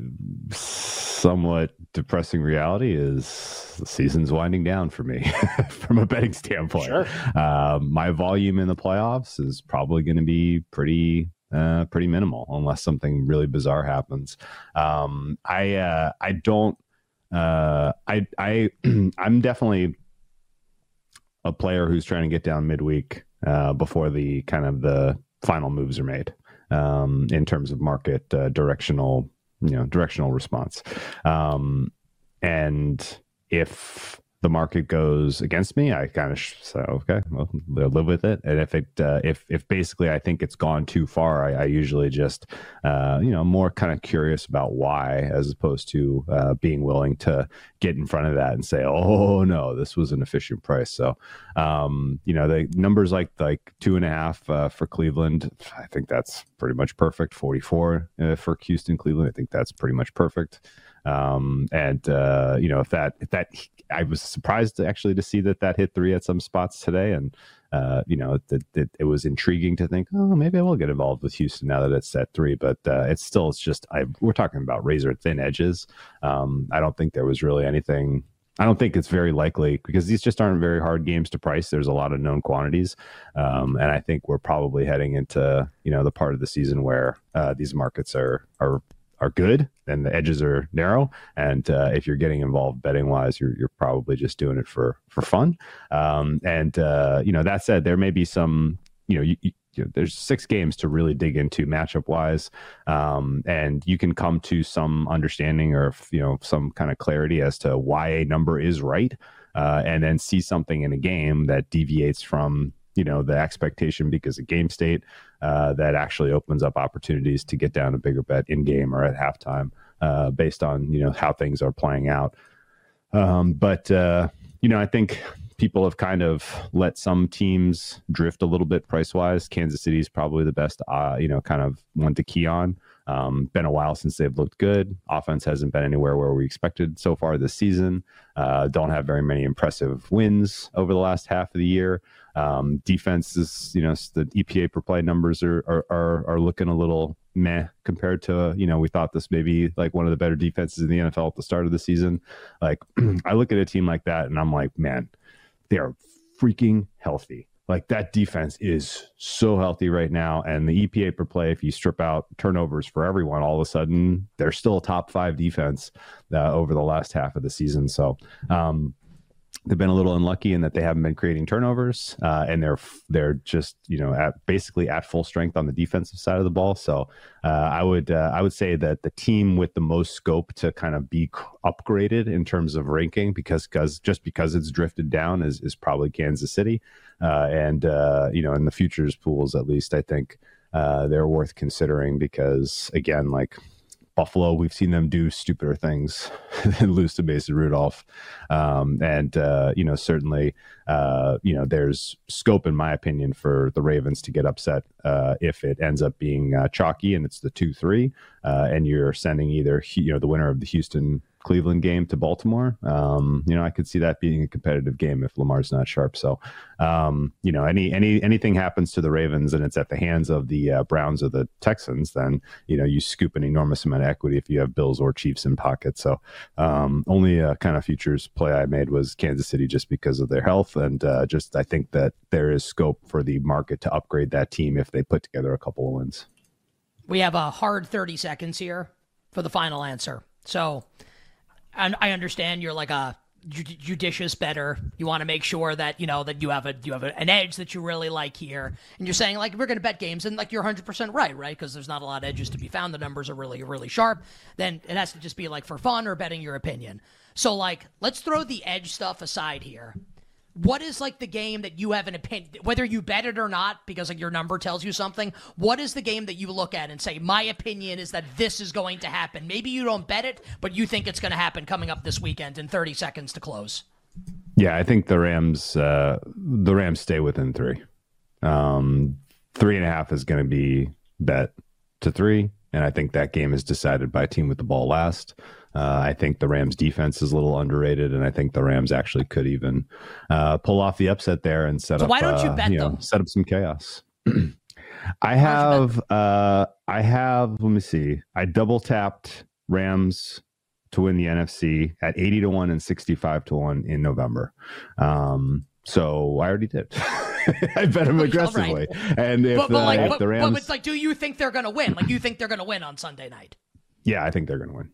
somewhat 0.53 1.73
depressing 1.95 2.43
reality 2.43 2.95
is 2.95 3.75
the 3.79 3.87
season's 3.87 4.31
winding 4.31 4.65
down 4.65 4.91
for 4.91 5.03
me 5.03 5.25
from 5.71 5.97
a 5.97 6.05
betting 6.05 6.35
standpoint. 6.35 6.85
Sure. 6.85 7.07
Um, 7.35 7.91
my 7.91 8.11
volume 8.11 8.59
in 8.59 8.69
the 8.69 8.77
playoffs 8.77 9.41
is 9.41 9.63
probably 9.63 10.03
going 10.03 10.19
to 10.19 10.23
be 10.25 10.61
pretty 10.71 11.31
uh, 11.55 11.87
pretty 11.87 12.07
minimal 12.07 12.45
unless 12.51 12.83
something 12.83 13.27
really 13.27 13.47
bizarre 13.47 13.83
happens. 13.83 14.37
Um, 14.75 15.39
I 15.47 15.77
uh, 15.77 16.13
I 16.21 16.33
don't 16.33 16.77
uh, 17.33 17.93
I 18.07 18.27
I 18.39 18.69
I'm 19.17 19.41
definitely 19.41 19.97
a 21.45 21.53
player 21.53 21.87
who's 21.89 22.05
trying 22.05 22.25
to 22.25 22.29
get 22.29 22.45
down 22.45 22.67
midweek 22.67 23.23
uh, 23.47 23.73
before 23.73 24.11
the 24.11 24.43
kind 24.43 24.67
of 24.67 24.83
the 24.83 25.19
final 25.41 25.71
moves 25.71 25.99
are 25.99 26.05
made 26.05 26.35
um, 26.71 27.27
in 27.31 27.45
terms 27.45 27.71
of 27.73 27.81
market 27.81 28.33
uh, 28.35 28.49
directional, 28.49 29.31
you 29.61 29.71
know, 29.71 29.85
directional 29.85 30.33
response. 30.33 30.83
Um, 31.25 31.93
and 32.43 33.21
if 33.51 34.21
the 34.47 34.51
market 34.51 34.87
goes 34.87 35.41
against 35.41 35.77
me, 35.77 35.93
I 35.93 36.07
kind 36.07 36.31
of 36.31 36.39
sh- 36.39 36.55
say, 36.63 36.79
okay, 36.79 37.21
well, 37.33 37.51
live 37.67 38.07
with 38.07 38.25
it. 38.25 38.39
And 38.45 38.61
if 38.61 38.77
it, 38.77 38.87
uh, 39.01 39.21
if 39.25 39.45
if 39.49 39.67
basically 39.67 40.09
I 40.09 40.21
think 40.21 40.41
it's 40.41 40.55
gone 40.55 40.87
too 40.87 41.05
far, 41.05 41.45
I, 41.45 41.63
I 41.63 41.65
usually 41.65 42.11
just, 42.11 42.47
uh, 42.85 43.19
you 43.21 43.33
know, 43.33 43.43
more 43.43 43.73
kind 43.73 43.93
of 43.93 44.03
curious 44.03 44.47
about 44.47 44.75
why, 44.75 45.19
as 45.19 45.51
opposed 45.51 45.89
to 45.89 46.25
uh, 46.29 46.55
being 46.55 46.85
willing 46.85 47.17
to 47.17 47.49
get 47.81 47.97
in 47.97 48.07
front 48.07 48.29
of 48.29 48.37
that 48.37 48.53
and 48.53 48.65
say, 48.65 48.85
oh 48.85 49.43
no, 49.43 49.75
this 49.75 49.97
was 49.97 50.13
an 50.13 50.23
efficient 50.23 50.63
price. 50.63 50.93
So, 50.93 51.17
um, 51.57 52.21
you 52.25 52.33
know, 52.33 52.47
the 52.47 52.69
numbers 52.77 53.11
like 53.11 53.31
like 53.41 53.73
two 53.81 53.97
and 53.97 54.05
a 54.05 54.09
half 54.09 54.49
uh, 54.49 54.69
for 54.69 54.87
Cleveland, 54.87 55.51
I 55.77 55.87
think 55.89 56.07
that's 56.07 56.45
pretty 56.57 56.77
much 56.77 56.97
perfect. 56.97 57.35
Forty 57.35 57.61
four 57.61 58.09
uh, 58.23 58.37
for 58.37 58.57
Houston, 58.63 58.97
Cleveland, 58.97 59.29
I 59.29 59.33
think 59.33 59.51
that's 59.51 59.73
pretty 59.73 59.97
much 59.97 60.15
perfect. 60.15 60.61
Um, 61.05 61.69
and 61.71 62.09
uh, 62.09 62.57
you 62.61 62.69
know, 62.69 62.81
if 62.81 62.91
that 62.91 63.15
if 63.21 63.31
that 63.31 63.49
I 63.91 64.03
was 64.03 64.23
surprised 64.23 64.81
actually 64.81 65.15
to 65.15 65.23
see 65.23 65.41
that 65.43 65.61
that 65.61 65.77
hit 65.77 65.95
three 65.95 66.15
at 66.15 66.25
some 66.25 66.41
spots 66.41 66.81
today, 66.81 67.13
and 67.13 67.37
uh, 67.73 68.03
you 68.07 68.17
know, 68.17 68.39
that 68.49 68.63
it, 68.75 68.91
it, 68.99 69.05
was 69.05 69.25
intriguing 69.25 69.77
to 69.77 69.89
think, 69.89 70.09
oh, 70.15 70.35
maybe 70.37 70.59
I 70.59 70.63
will 70.63 70.77
get 70.77 70.89
involved 70.89 71.23
with 71.23 71.35
Houston 71.35 71.69
now 71.69 71.81
that 71.81 71.95
it's 71.95 72.15
at 72.15 72.33
three. 72.33 72.55
But 72.55 72.79
uh, 72.87 73.03
it's 73.03 73.25
still, 73.25 73.49
it's 73.49 73.59
just, 73.59 73.87
I, 73.91 74.05
we're 74.21 74.33
talking 74.33 74.63
about 74.63 74.85
razor 74.85 75.13
thin 75.15 75.41
edges. 75.41 75.87
Um, 76.23 76.69
I 76.73 76.81
don't 76.81 76.97
think 76.97 77.13
there 77.13 77.27
was 77.27 77.43
really 77.43 77.67
anything. 77.67 78.23
I 78.59 78.65
don't 78.65 78.79
think 78.79 78.97
it's 78.97 79.09
very 79.09 79.33
likely 79.33 79.81
because 79.85 80.07
these 80.07 80.23
just 80.23 80.41
aren't 80.41 80.61
very 80.61 80.81
hard 80.81 81.05
games 81.05 81.29
to 81.31 81.39
price. 81.39 81.69
There's 81.69 81.89
a 81.89 81.93
lot 81.93 82.13
of 82.13 82.21
known 82.21 82.41
quantities, 82.41 82.97
um, 83.35 83.77
and 83.77 83.91
I 83.91 84.01
think 84.01 84.29
we're 84.29 84.39
probably 84.39 84.87
heading 84.87 85.15
into 85.15 85.69
you 85.85 85.91
know 85.91 86.03
the 86.03 86.11
part 86.11 86.33
of 86.33 86.41
the 86.41 86.47
season 86.47 86.83
where 86.83 87.19
uh, 87.35 87.53
these 87.53 87.75
markets 87.75 88.15
are 88.15 88.47
are 88.59 88.81
are 89.21 89.31
good 89.31 89.69
and 89.87 90.05
the 90.05 90.15
edges 90.15 90.43
are 90.43 90.69
narrow. 90.73 91.11
And 91.37 91.69
uh, 91.71 91.91
if 91.95 92.07
you're 92.07 92.17
getting 92.17 92.41
involved 92.41 92.83
betting 92.83 93.09
wise, 93.09 93.41
you're, 93.41 93.57
you're 93.59 93.69
probably 93.69 94.17
just 94.17 94.39
doing 94.39 94.59
it 94.59 94.69
for, 94.69 94.99
for 95.09 95.23
fun. 95.23 95.57
Um, 95.91 96.41
and, 96.45 96.79
uh, 96.79 97.23
you 97.25 97.33
know, 97.33 97.43
that 97.43 97.65
said, 97.65 97.85
there 97.85 97.97
may 97.97 98.11
be 98.11 98.25
some, 98.25 98.79
you 99.09 99.17
know, 99.17 99.23
you, 99.23 99.37
you, 99.43 99.53
know, 99.79 99.91
there's 99.95 100.15
six 100.15 100.47
games 100.47 100.77
to 100.77 100.89
really 100.89 101.15
dig 101.15 101.37
into 101.37 101.67
matchup 101.67 102.09
wise. 102.09 102.51
Um, 102.87 103.43
and 103.47 103.83
you 103.87 103.99
can 103.99 104.15
come 104.15 104.41
to 104.41 104.63
some 104.63 105.07
understanding 105.09 105.75
or, 105.75 105.95
you 106.11 106.21
know, 106.21 106.39
some 106.41 106.73
kind 106.73 106.91
of 106.91 106.99
clarity 106.99 107.41
as 107.43 107.59
to 107.59 107.79
why 107.79 108.09
a 108.09 108.25
number 108.25 108.59
is 108.59 108.83
right. 108.83 109.15
Uh, 109.55 109.83
and 109.87 110.05
then 110.05 110.19
see 110.19 110.41
something 110.41 110.83
in 110.83 110.93
a 110.93 110.99
game 110.99 111.45
that 111.47 111.71
deviates 111.71 112.21
from 112.21 112.75
you 112.97 113.05
know 113.05 113.23
the 113.23 113.37
expectation 113.37 114.11
because 114.11 114.39
of 114.39 114.47
game 114.47 114.69
state 114.71 115.05
uh, 115.43 115.73
that 115.75 115.95
actually 115.95 116.33
opens 116.33 116.63
up 116.63 116.77
opportunities 116.77 117.45
to 117.45 117.57
get 117.57 117.73
down 117.73 117.95
a 117.95 117.99
bigger 117.99 118.23
bet 118.23 118.45
in 118.49 118.65
game 118.65 118.95
or 118.95 119.05
at 119.05 119.15
halftime 119.15 119.71
uh, 120.01 120.31
based 120.31 120.63
on 120.63 120.93
you 120.93 121.01
know 121.01 121.13
how 121.13 121.33
things 121.33 121.63
are 121.63 121.73
playing 121.73 122.09
out. 122.09 122.35
Um, 123.13 123.53
but 123.53 123.91
uh, 123.91 124.29
you 124.61 124.69
know, 124.69 124.79
I 124.79 124.87
think 124.87 125.23
people 125.57 125.85
have 125.85 125.97
kind 125.97 126.23
of 126.23 126.69
let 126.73 126.99
some 126.99 127.29
teams 127.29 128.01
drift 128.11 128.43
a 128.43 128.47
little 128.47 128.67
bit 128.67 128.87
price 128.89 129.15
wise. 129.15 129.49
Kansas 129.49 129.83
City 129.83 129.99
is 129.99 130.09
probably 130.09 130.45
the 130.45 130.53
best, 130.53 130.83
uh, 130.89 131.17
you 131.19 131.29
know, 131.29 131.41
kind 131.41 131.63
of 131.63 131.83
one 131.95 132.15
to 132.15 132.23
key 132.23 132.47
on. 132.47 132.77
Um, 133.09 133.51
been 133.53 133.65
a 133.65 133.71
while 133.71 133.95
since 133.95 134.17
they've 134.17 134.37
looked 134.37 134.59
good. 134.59 134.97
Offense 135.09 135.45
hasn't 135.45 135.73
been 135.73 135.85
anywhere 135.85 136.17
where 136.17 136.35
we 136.35 136.45
expected 136.45 136.99
so 136.99 137.15
far 137.15 137.39
this 137.39 137.55
season. 137.55 138.03
Uh, 138.35 138.67
don't 138.67 138.91
have 138.91 139.07
very 139.07 139.23
many 139.23 139.45
impressive 139.45 140.11
wins 140.11 140.71
over 140.75 140.93
the 140.93 140.99
last 140.99 141.29
half 141.29 141.55
of 141.55 141.59
the 141.59 141.67
year. 141.67 142.03
Um, 142.35 142.83
defense 142.85 143.37
is, 143.37 143.71
you 143.75 143.83
know, 143.83 143.95
the 144.15 144.27
EPA 144.37 144.73
per 144.73 144.81
play 144.81 145.03
numbers 145.03 145.43
are, 145.43 145.65
are, 145.69 145.87
are 145.89 146.29
are 146.29 146.41
looking 146.41 146.69
a 146.69 146.77
little 146.77 147.17
meh 147.37 147.69
compared 147.85 148.23
to, 148.23 148.55
you 148.57 148.67
know, 148.67 148.79
we 148.79 148.89
thought 148.89 149.13
this 149.13 149.31
may 149.31 149.43
be 149.43 149.73
like 149.77 149.95
one 149.95 150.05
of 150.05 150.11
the 150.11 150.17
better 150.17 150.37
defenses 150.37 150.83
in 150.83 150.89
the 150.89 150.99
NFL 150.99 151.29
at 151.29 151.37
the 151.37 151.43
start 151.43 151.65
of 151.65 151.73
the 151.73 151.79
season. 151.79 152.21
Like, 152.61 152.81
I 153.25 153.35
look 153.35 153.53
at 153.53 153.59
a 153.59 153.65
team 153.65 153.87
like 153.87 154.05
that 154.05 154.27
and 154.27 154.39
I'm 154.39 154.53
like, 154.53 154.77
man, 154.79 155.09
they 155.69 155.79
are 155.79 155.95
freaking 156.41 156.87
healthy. 156.99 157.49
Like 157.69 157.89
that 157.89 158.13
defense 158.13 158.57
is 158.61 159.09
so 159.17 159.59
healthy 159.59 159.89
right 159.89 160.11
now. 160.11 160.43
And 160.43 160.69
the 160.69 160.87
EPA 160.87 161.17
per 161.17 161.25
play, 161.25 161.51
if 161.51 161.65
you 161.65 161.73
strip 161.73 162.01
out 162.01 162.27
turnovers 162.39 162.87
for 162.87 163.05
everyone, 163.05 163.43
all 163.43 163.57
of 163.57 163.61
a 163.61 163.69
sudden 163.69 164.29
they're 164.37 164.53
still 164.53 164.79
a 164.79 164.83
top 164.83 165.11
five 165.11 165.37
defense 165.37 165.91
uh, 166.33 166.53
over 166.53 166.75
the 166.75 166.83
last 166.83 167.13
half 167.13 167.35
of 167.35 167.43
the 167.43 167.51
season. 167.51 167.89
So, 167.89 168.17
um, 168.51 168.95
they've 169.67 169.77
been 169.77 169.89
a 169.91 169.95
little 169.95 170.15
unlucky 170.15 170.53
in 170.53 170.61
that 170.61 170.75
they 170.75 170.81
haven't 170.81 171.03
been 171.03 171.15
creating 171.15 171.45
turnovers, 171.45 172.17
uh, 172.23 172.47
and 172.49 172.63
they're 172.63 172.79
they're 173.09 173.35
just 173.35 173.77
you 173.89 173.99
know 173.99 174.15
at 174.15 174.35
basically 174.47 174.89
at 174.89 175.05
full 175.05 175.25
strength 175.25 175.57
on 175.57 175.67
the 175.67 175.73
defensive 175.73 176.19
side 176.19 176.39
of 176.39 176.45
the 176.45 176.51
ball. 176.51 176.75
So 176.75 177.09
uh, 177.45 177.49
I 177.49 177.83
would 177.83 178.11
uh, 178.11 178.31
I 178.33 178.43
would 178.43 178.53
say 178.53 178.77
that 178.77 179.03
the 179.03 179.11
team 179.11 179.57
with 179.57 179.75
the 179.75 179.81
most 179.81 180.15
scope 180.15 180.53
to 180.55 180.73
kind 180.73 180.95
of 180.95 181.11
be 181.11 181.31
upgraded 181.65 182.27
in 182.27 182.45
terms 182.45 182.77
of 182.77 182.87
ranking 182.87 183.33
because 183.33 183.67
because 183.67 183.99
just 183.99 184.23
because 184.23 184.55
it's 184.55 184.71
drifted 184.71 185.11
down 185.11 185.43
is 185.43 185.61
is 185.61 185.75
probably 185.75 186.11
Kansas 186.11 186.53
City, 186.53 186.81
uh, 187.21 187.49
and 187.51 187.85
uh, 187.85 188.31
you 188.33 188.43
know 188.43 188.55
in 188.55 188.65
the 188.65 188.71
futures 188.71 189.17
pools 189.17 189.55
at 189.55 189.67
least 189.67 189.95
I 189.95 190.03
think 190.03 190.39
uh, 190.73 191.09
they're 191.09 191.29
worth 191.29 191.55
considering 191.55 192.19
because 192.19 192.91
again 192.95 193.31
like 193.31 193.57
Buffalo, 194.17 194.55
we've 194.55 194.73
seen 194.73 194.91
them 194.91 195.09
do 195.09 195.31
stupider 195.31 195.75
things 195.75 196.31
than 196.65 196.93
lose 196.93 197.15
to 197.15 197.23
Mason 197.23 197.55
Rudolph. 197.55 198.05
Um, 198.51 198.99
and, 199.03 199.37
uh, 199.37 199.73
you 199.77 199.85
know, 199.85 199.95
certainly, 199.95 200.55
uh, 200.89 201.39
you 201.43 201.55
know, 201.55 201.67
there's 201.67 202.17
scope, 202.27 202.67
in 202.67 202.75
my 202.75 202.93
opinion, 202.93 203.35
for 203.35 203.71
the 203.75 203.83
Ravens 203.83 204.23
to 204.23 204.33
get 204.33 204.47
upset 204.47 204.85
uh, 205.05 205.35
if 205.41 205.63
it 205.63 205.79
ends 205.81 206.01
up 206.03 206.19
being 206.19 206.55
uh, 206.55 206.69
chalky 206.69 207.15
and 207.15 207.25
it's 207.27 207.41
the 207.41 207.51
2 207.51 207.75
3, 207.75 208.11
uh, 208.43 208.69
and 208.71 208.87
you're 208.87 209.13
sending 209.13 209.51
either, 209.51 209.85
you 209.95 210.13
know, 210.13 210.19
the 210.19 210.27
winner 210.27 210.49
of 210.49 210.61
the 210.61 210.67
Houston 210.67 211.21
Cleveland 211.47 211.81
game 211.81 212.07
to 212.07 212.17
Baltimore. 212.17 212.77
Um, 212.83 213.45
you 213.47 213.55
know, 213.55 213.63
I 213.63 213.71
could 213.71 213.87
see 213.87 214.01
that 214.01 214.19
being 214.19 214.43
a 214.43 214.49
competitive 214.49 214.99
game 214.99 215.23
if 215.23 215.39
Lamar's 215.39 215.71
not 215.71 215.87
sharp. 215.87 216.17
So, 216.17 216.41
um, 216.81 217.33
you 217.45 217.53
know, 217.53 217.65
any 217.65 217.93
any 217.93 218.21
anything 218.21 218.57
happens 218.57 218.91
to 218.93 219.01
the 219.01 219.13
Ravens 219.13 219.55
and 219.55 219.65
it's 219.65 219.77
at 219.77 219.89
the 219.89 219.97
hands 219.97 220.29
of 220.29 220.49
the 220.49 220.73
uh, 220.73 220.83
Browns 220.83 221.23
or 221.23 221.29
the 221.29 221.49
Texans, 221.61 222.15
then 222.15 222.43
you 222.67 222.77
know 222.77 222.85
you 222.85 223.01
scoop 223.01 223.37
an 223.37 223.45
enormous 223.45 223.85
amount 223.85 224.03
of 224.03 224.09
equity 224.09 224.37
if 224.37 224.51
you 224.51 224.59
have 224.59 224.75
Bills 224.75 225.01
or 225.01 225.13
Chiefs 225.13 225.47
in 225.47 225.55
pocket. 225.55 225.99
So, 225.99 226.21
um, 226.59 227.05
only 227.07 227.39
a 227.39 227.55
kind 227.55 227.77
of 227.77 227.85
futures 227.85 228.27
play 228.27 228.53
I 228.53 228.67
made 228.67 228.91
was 228.91 229.15
Kansas 229.15 229.47
City 229.47 229.69
just 229.69 229.89
because 229.89 230.19
of 230.19 230.29
their 230.29 230.43
health 230.43 230.75
and 230.75 231.05
uh, 231.05 231.27
just 231.27 231.55
I 231.55 231.63
think 231.63 231.93
that 231.93 232.15
there 232.31 232.51
is 232.51 232.65
scope 232.65 232.99
for 233.07 233.23
the 233.23 233.39
market 233.39 233.81
to 233.83 233.95
upgrade 233.95 234.33
that 234.33 234.51
team 234.51 234.77
if 234.77 234.91
they 234.91 235.05
put 235.05 235.23
together 235.23 235.55
a 235.55 235.59
couple 235.59 235.87
of 235.87 235.95
wins. 235.95 236.27
We 237.07 237.21
have 237.21 237.37
a 237.37 237.53
hard 237.53 237.87
30 237.87 238.17
seconds 238.17 238.59
here 238.59 238.91
for 239.31 239.43
the 239.43 239.51
final 239.51 239.85
answer. 239.85 240.25
So 240.45 240.85
and 241.77 241.97
I 242.01 242.11
understand 242.11 242.63
you're 242.63 242.73
like 242.73 242.91
a 242.91 243.17
judicious 243.49 244.35
bettor. 244.35 244.79
You 244.99 245.07
want 245.07 245.21
to 245.21 245.25
make 245.25 245.45
sure 245.45 245.75
that 245.75 246.01
you 246.01 246.07
know 246.07 246.25
that 246.25 246.43
you 246.43 246.51
have 246.51 246.67
a 246.67 246.75
you 246.83 246.93
have 246.93 247.05
a, 247.05 247.17
an 247.19 247.29
edge 247.29 247.57
that 247.57 247.75
you 247.75 247.81
really 247.81 248.09
like 248.09 248.37
here, 248.37 248.77
and 248.99 249.07
you're 249.07 249.15
saying 249.15 249.37
like 249.37 249.55
we're 249.55 249.67
going 249.67 249.77
to 249.77 249.83
bet 249.83 249.99
games, 249.99 250.25
and 250.25 250.37
like 250.37 250.53
you're 250.53 250.63
100 250.63 250.85
percent 250.85 251.13
right, 251.13 251.37
right? 251.37 251.57
Because 251.57 251.75
there's 251.75 251.89
not 251.89 252.03
a 252.03 252.05
lot 252.05 252.23
of 252.23 252.29
edges 252.29 252.51
to 252.51 252.59
be 252.59 252.69
found. 252.69 252.93
The 252.93 252.99
numbers 252.99 253.31
are 253.31 253.35
really 253.35 253.63
really 253.63 253.89
sharp. 253.89 254.25
Then 254.57 254.81
it 254.89 254.97
has 254.97 255.13
to 255.13 255.19
just 255.19 255.37
be 255.37 255.49
like 255.49 255.65
for 255.65 255.79
fun 255.79 256.07
or 256.07 256.15
betting 256.15 256.43
your 256.43 256.55
opinion. 256.55 257.01
So 257.35 257.55
like 257.55 257.87
let's 258.01 258.21
throw 258.21 258.45
the 258.45 258.65
edge 258.65 258.93
stuff 258.93 259.23
aside 259.23 259.63
here 259.63 259.95
what 260.63 260.81
is 260.81 261.01
like 261.01 261.19
the 261.19 261.27
game 261.27 261.63
that 261.63 261.79
you 261.79 261.93
have 261.93 262.09
an 262.09 262.15
opinion 262.15 262.51
whether 262.63 262.85
you 262.85 263.03
bet 263.03 263.27
it 263.27 263.39
or 263.39 263.49
not 263.49 263.87
because 263.87 264.09
like 264.09 264.19
your 264.19 264.31
number 264.31 264.59
tells 264.59 264.85
you 264.85 264.93
something 264.93 265.33
what 265.57 265.79
is 265.79 265.93
the 265.93 266.01
game 266.01 266.27
that 266.27 266.35
you 266.35 266.51
look 266.51 266.75
at 266.75 266.91
and 266.91 267.01
say 267.01 267.19
my 267.19 267.43
opinion 267.43 267.99
is 267.99 268.11
that 268.11 268.25
this 268.37 268.61
is 268.61 268.73
going 268.73 268.99
to 268.99 269.07
happen. 269.07 269.47
Maybe 269.47 269.71
you 269.71 269.85
don't 269.85 270.07
bet 270.07 270.25
it 270.25 270.45
but 270.61 270.75
you 270.75 270.87
think 270.87 271.07
it's 271.07 271.21
going 271.21 271.33
to 271.33 271.39
happen 271.39 271.67
coming 271.67 271.91
up 271.91 272.05
this 272.05 272.21
weekend 272.21 272.59
in 272.59 272.69
30 272.69 272.95
seconds 272.95 273.33
to 273.35 273.41
close. 273.41 273.85
Yeah 274.57 274.77
i 274.77 274.83
think 274.83 275.07
the 275.07 275.19
rams 275.19 275.77
uh 275.77 276.19
the 276.25 276.75
rams 276.75 277.01
stay 277.01 277.21
within 277.21 277.53
three. 277.53 277.83
Um 278.43 279.19
three 279.55 279.77
and 279.77 279.85
a 279.85 279.91
half 279.91 280.13
is 280.13 280.25
going 280.25 280.43
to 280.43 280.49
be 280.49 280.91
bet 281.21 281.53
to 282.01 282.11
three 282.11 282.51
and 282.73 282.85
i 282.85 282.91
think 282.91 283.13
that 283.13 283.33
game 283.33 283.53
is 283.53 283.65
decided 283.65 284.13
by 284.13 284.27
team 284.27 284.49
with 284.49 284.59
the 284.59 284.65
ball 284.65 284.89
last 284.89 285.35
uh, 285.77 286.01
I 286.03 286.15
think 286.15 286.39
the 286.39 286.49
Rams 286.49 286.75
defense 286.75 287.21
is 287.21 287.33
a 287.33 287.35
little 287.35 287.61
underrated, 287.61 288.15
and 288.15 288.25
I 288.25 288.31
think 288.31 288.55
the 288.55 288.65
Rams 288.65 288.93
actually 288.93 289.27
could 289.27 289.47
even 289.47 289.85
uh, 290.31 290.57
pull 290.57 290.81
off 290.81 290.97
the 290.97 291.09
upset 291.11 291.43
there 291.43 291.67
and 291.67 291.81
set 291.81 292.01
so 292.01 292.07
up. 292.07 292.11
Why 292.11 292.23
don't 292.23 292.43
you 292.43 292.49
uh, 292.49 292.57
bet 292.57 292.71
you 292.71 292.79
them? 292.79 292.95
Know, 292.95 292.99
set 293.01 293.21
up 293.21 293.29
some 293.29 293.45
chaos. 293.45 294.03
I 295.23 295.37
have, 295.37 296.01
uh, 296.09 296.65
I 296.89 297.03
have. 297.03 297.61
Let 297.61 297.69
me 297.69 297.81
see. 297.81 298.23
I 298.35 298.47
double 298.47 298.81
tapped 298.81 299.45
Rams 299.69 300.41
to 300.93 301.03
win 301.03 301.19
the 301.19 301.27
NFC 301.27 301.95
at 302.01 302.19
eighty 302.19 302.41
to 302.41 302.49
one 302.49 302.71
and 302.71 302.83
sixty-five 302.83 303.45
to 303.45 303.57
one 303.57 303.85
in 303.87 304.01
November. 304.01 304.55
Um, 304.97 305.67
so 305.85 306.41
I 306.41 306.49
already 306.49 306.69
did. 306.69 306.91
I 307.77 307.85
bet 307.85 308.07
them 308.07 308.19
aggressively, 308.21 308.89
right. 308.91 309.19
and 309.19 309.45
if, 309.45 309.59
but, 309.59 309.69
but 309.69 309.85
like, 309.85 310.01
if 310.01 310.09
but, 310.09 310.19
the 310.21 310.29
Rams, 310.29 310.53
but 310.53 310.59
it's 310.59 310.71
like, 310.71 310.83
do 310.83 310.95
you 310.95 311.15
think 311.15 311.37
they're 311.37 311.51
going 311.51 311.67
to 311.67 311.71
win? 311.71 311.93
Like, 311.93 312.09
you 312.09 312.19
think 312.19 312.39
they're 312.39 312.49
going 312.49 312.61
to 312.61 312.65
win 312.65 312.83
on 312.83 312.97
Sunday 312.97 313.29
night? 313.29 313.57
Yeah, 314.05 314.25
I 314.25 314.31
think 314.31 314.49
they're 314.49 314.59
going 314.59 314.71
to 314.71 314.77
win. 314.77 314.91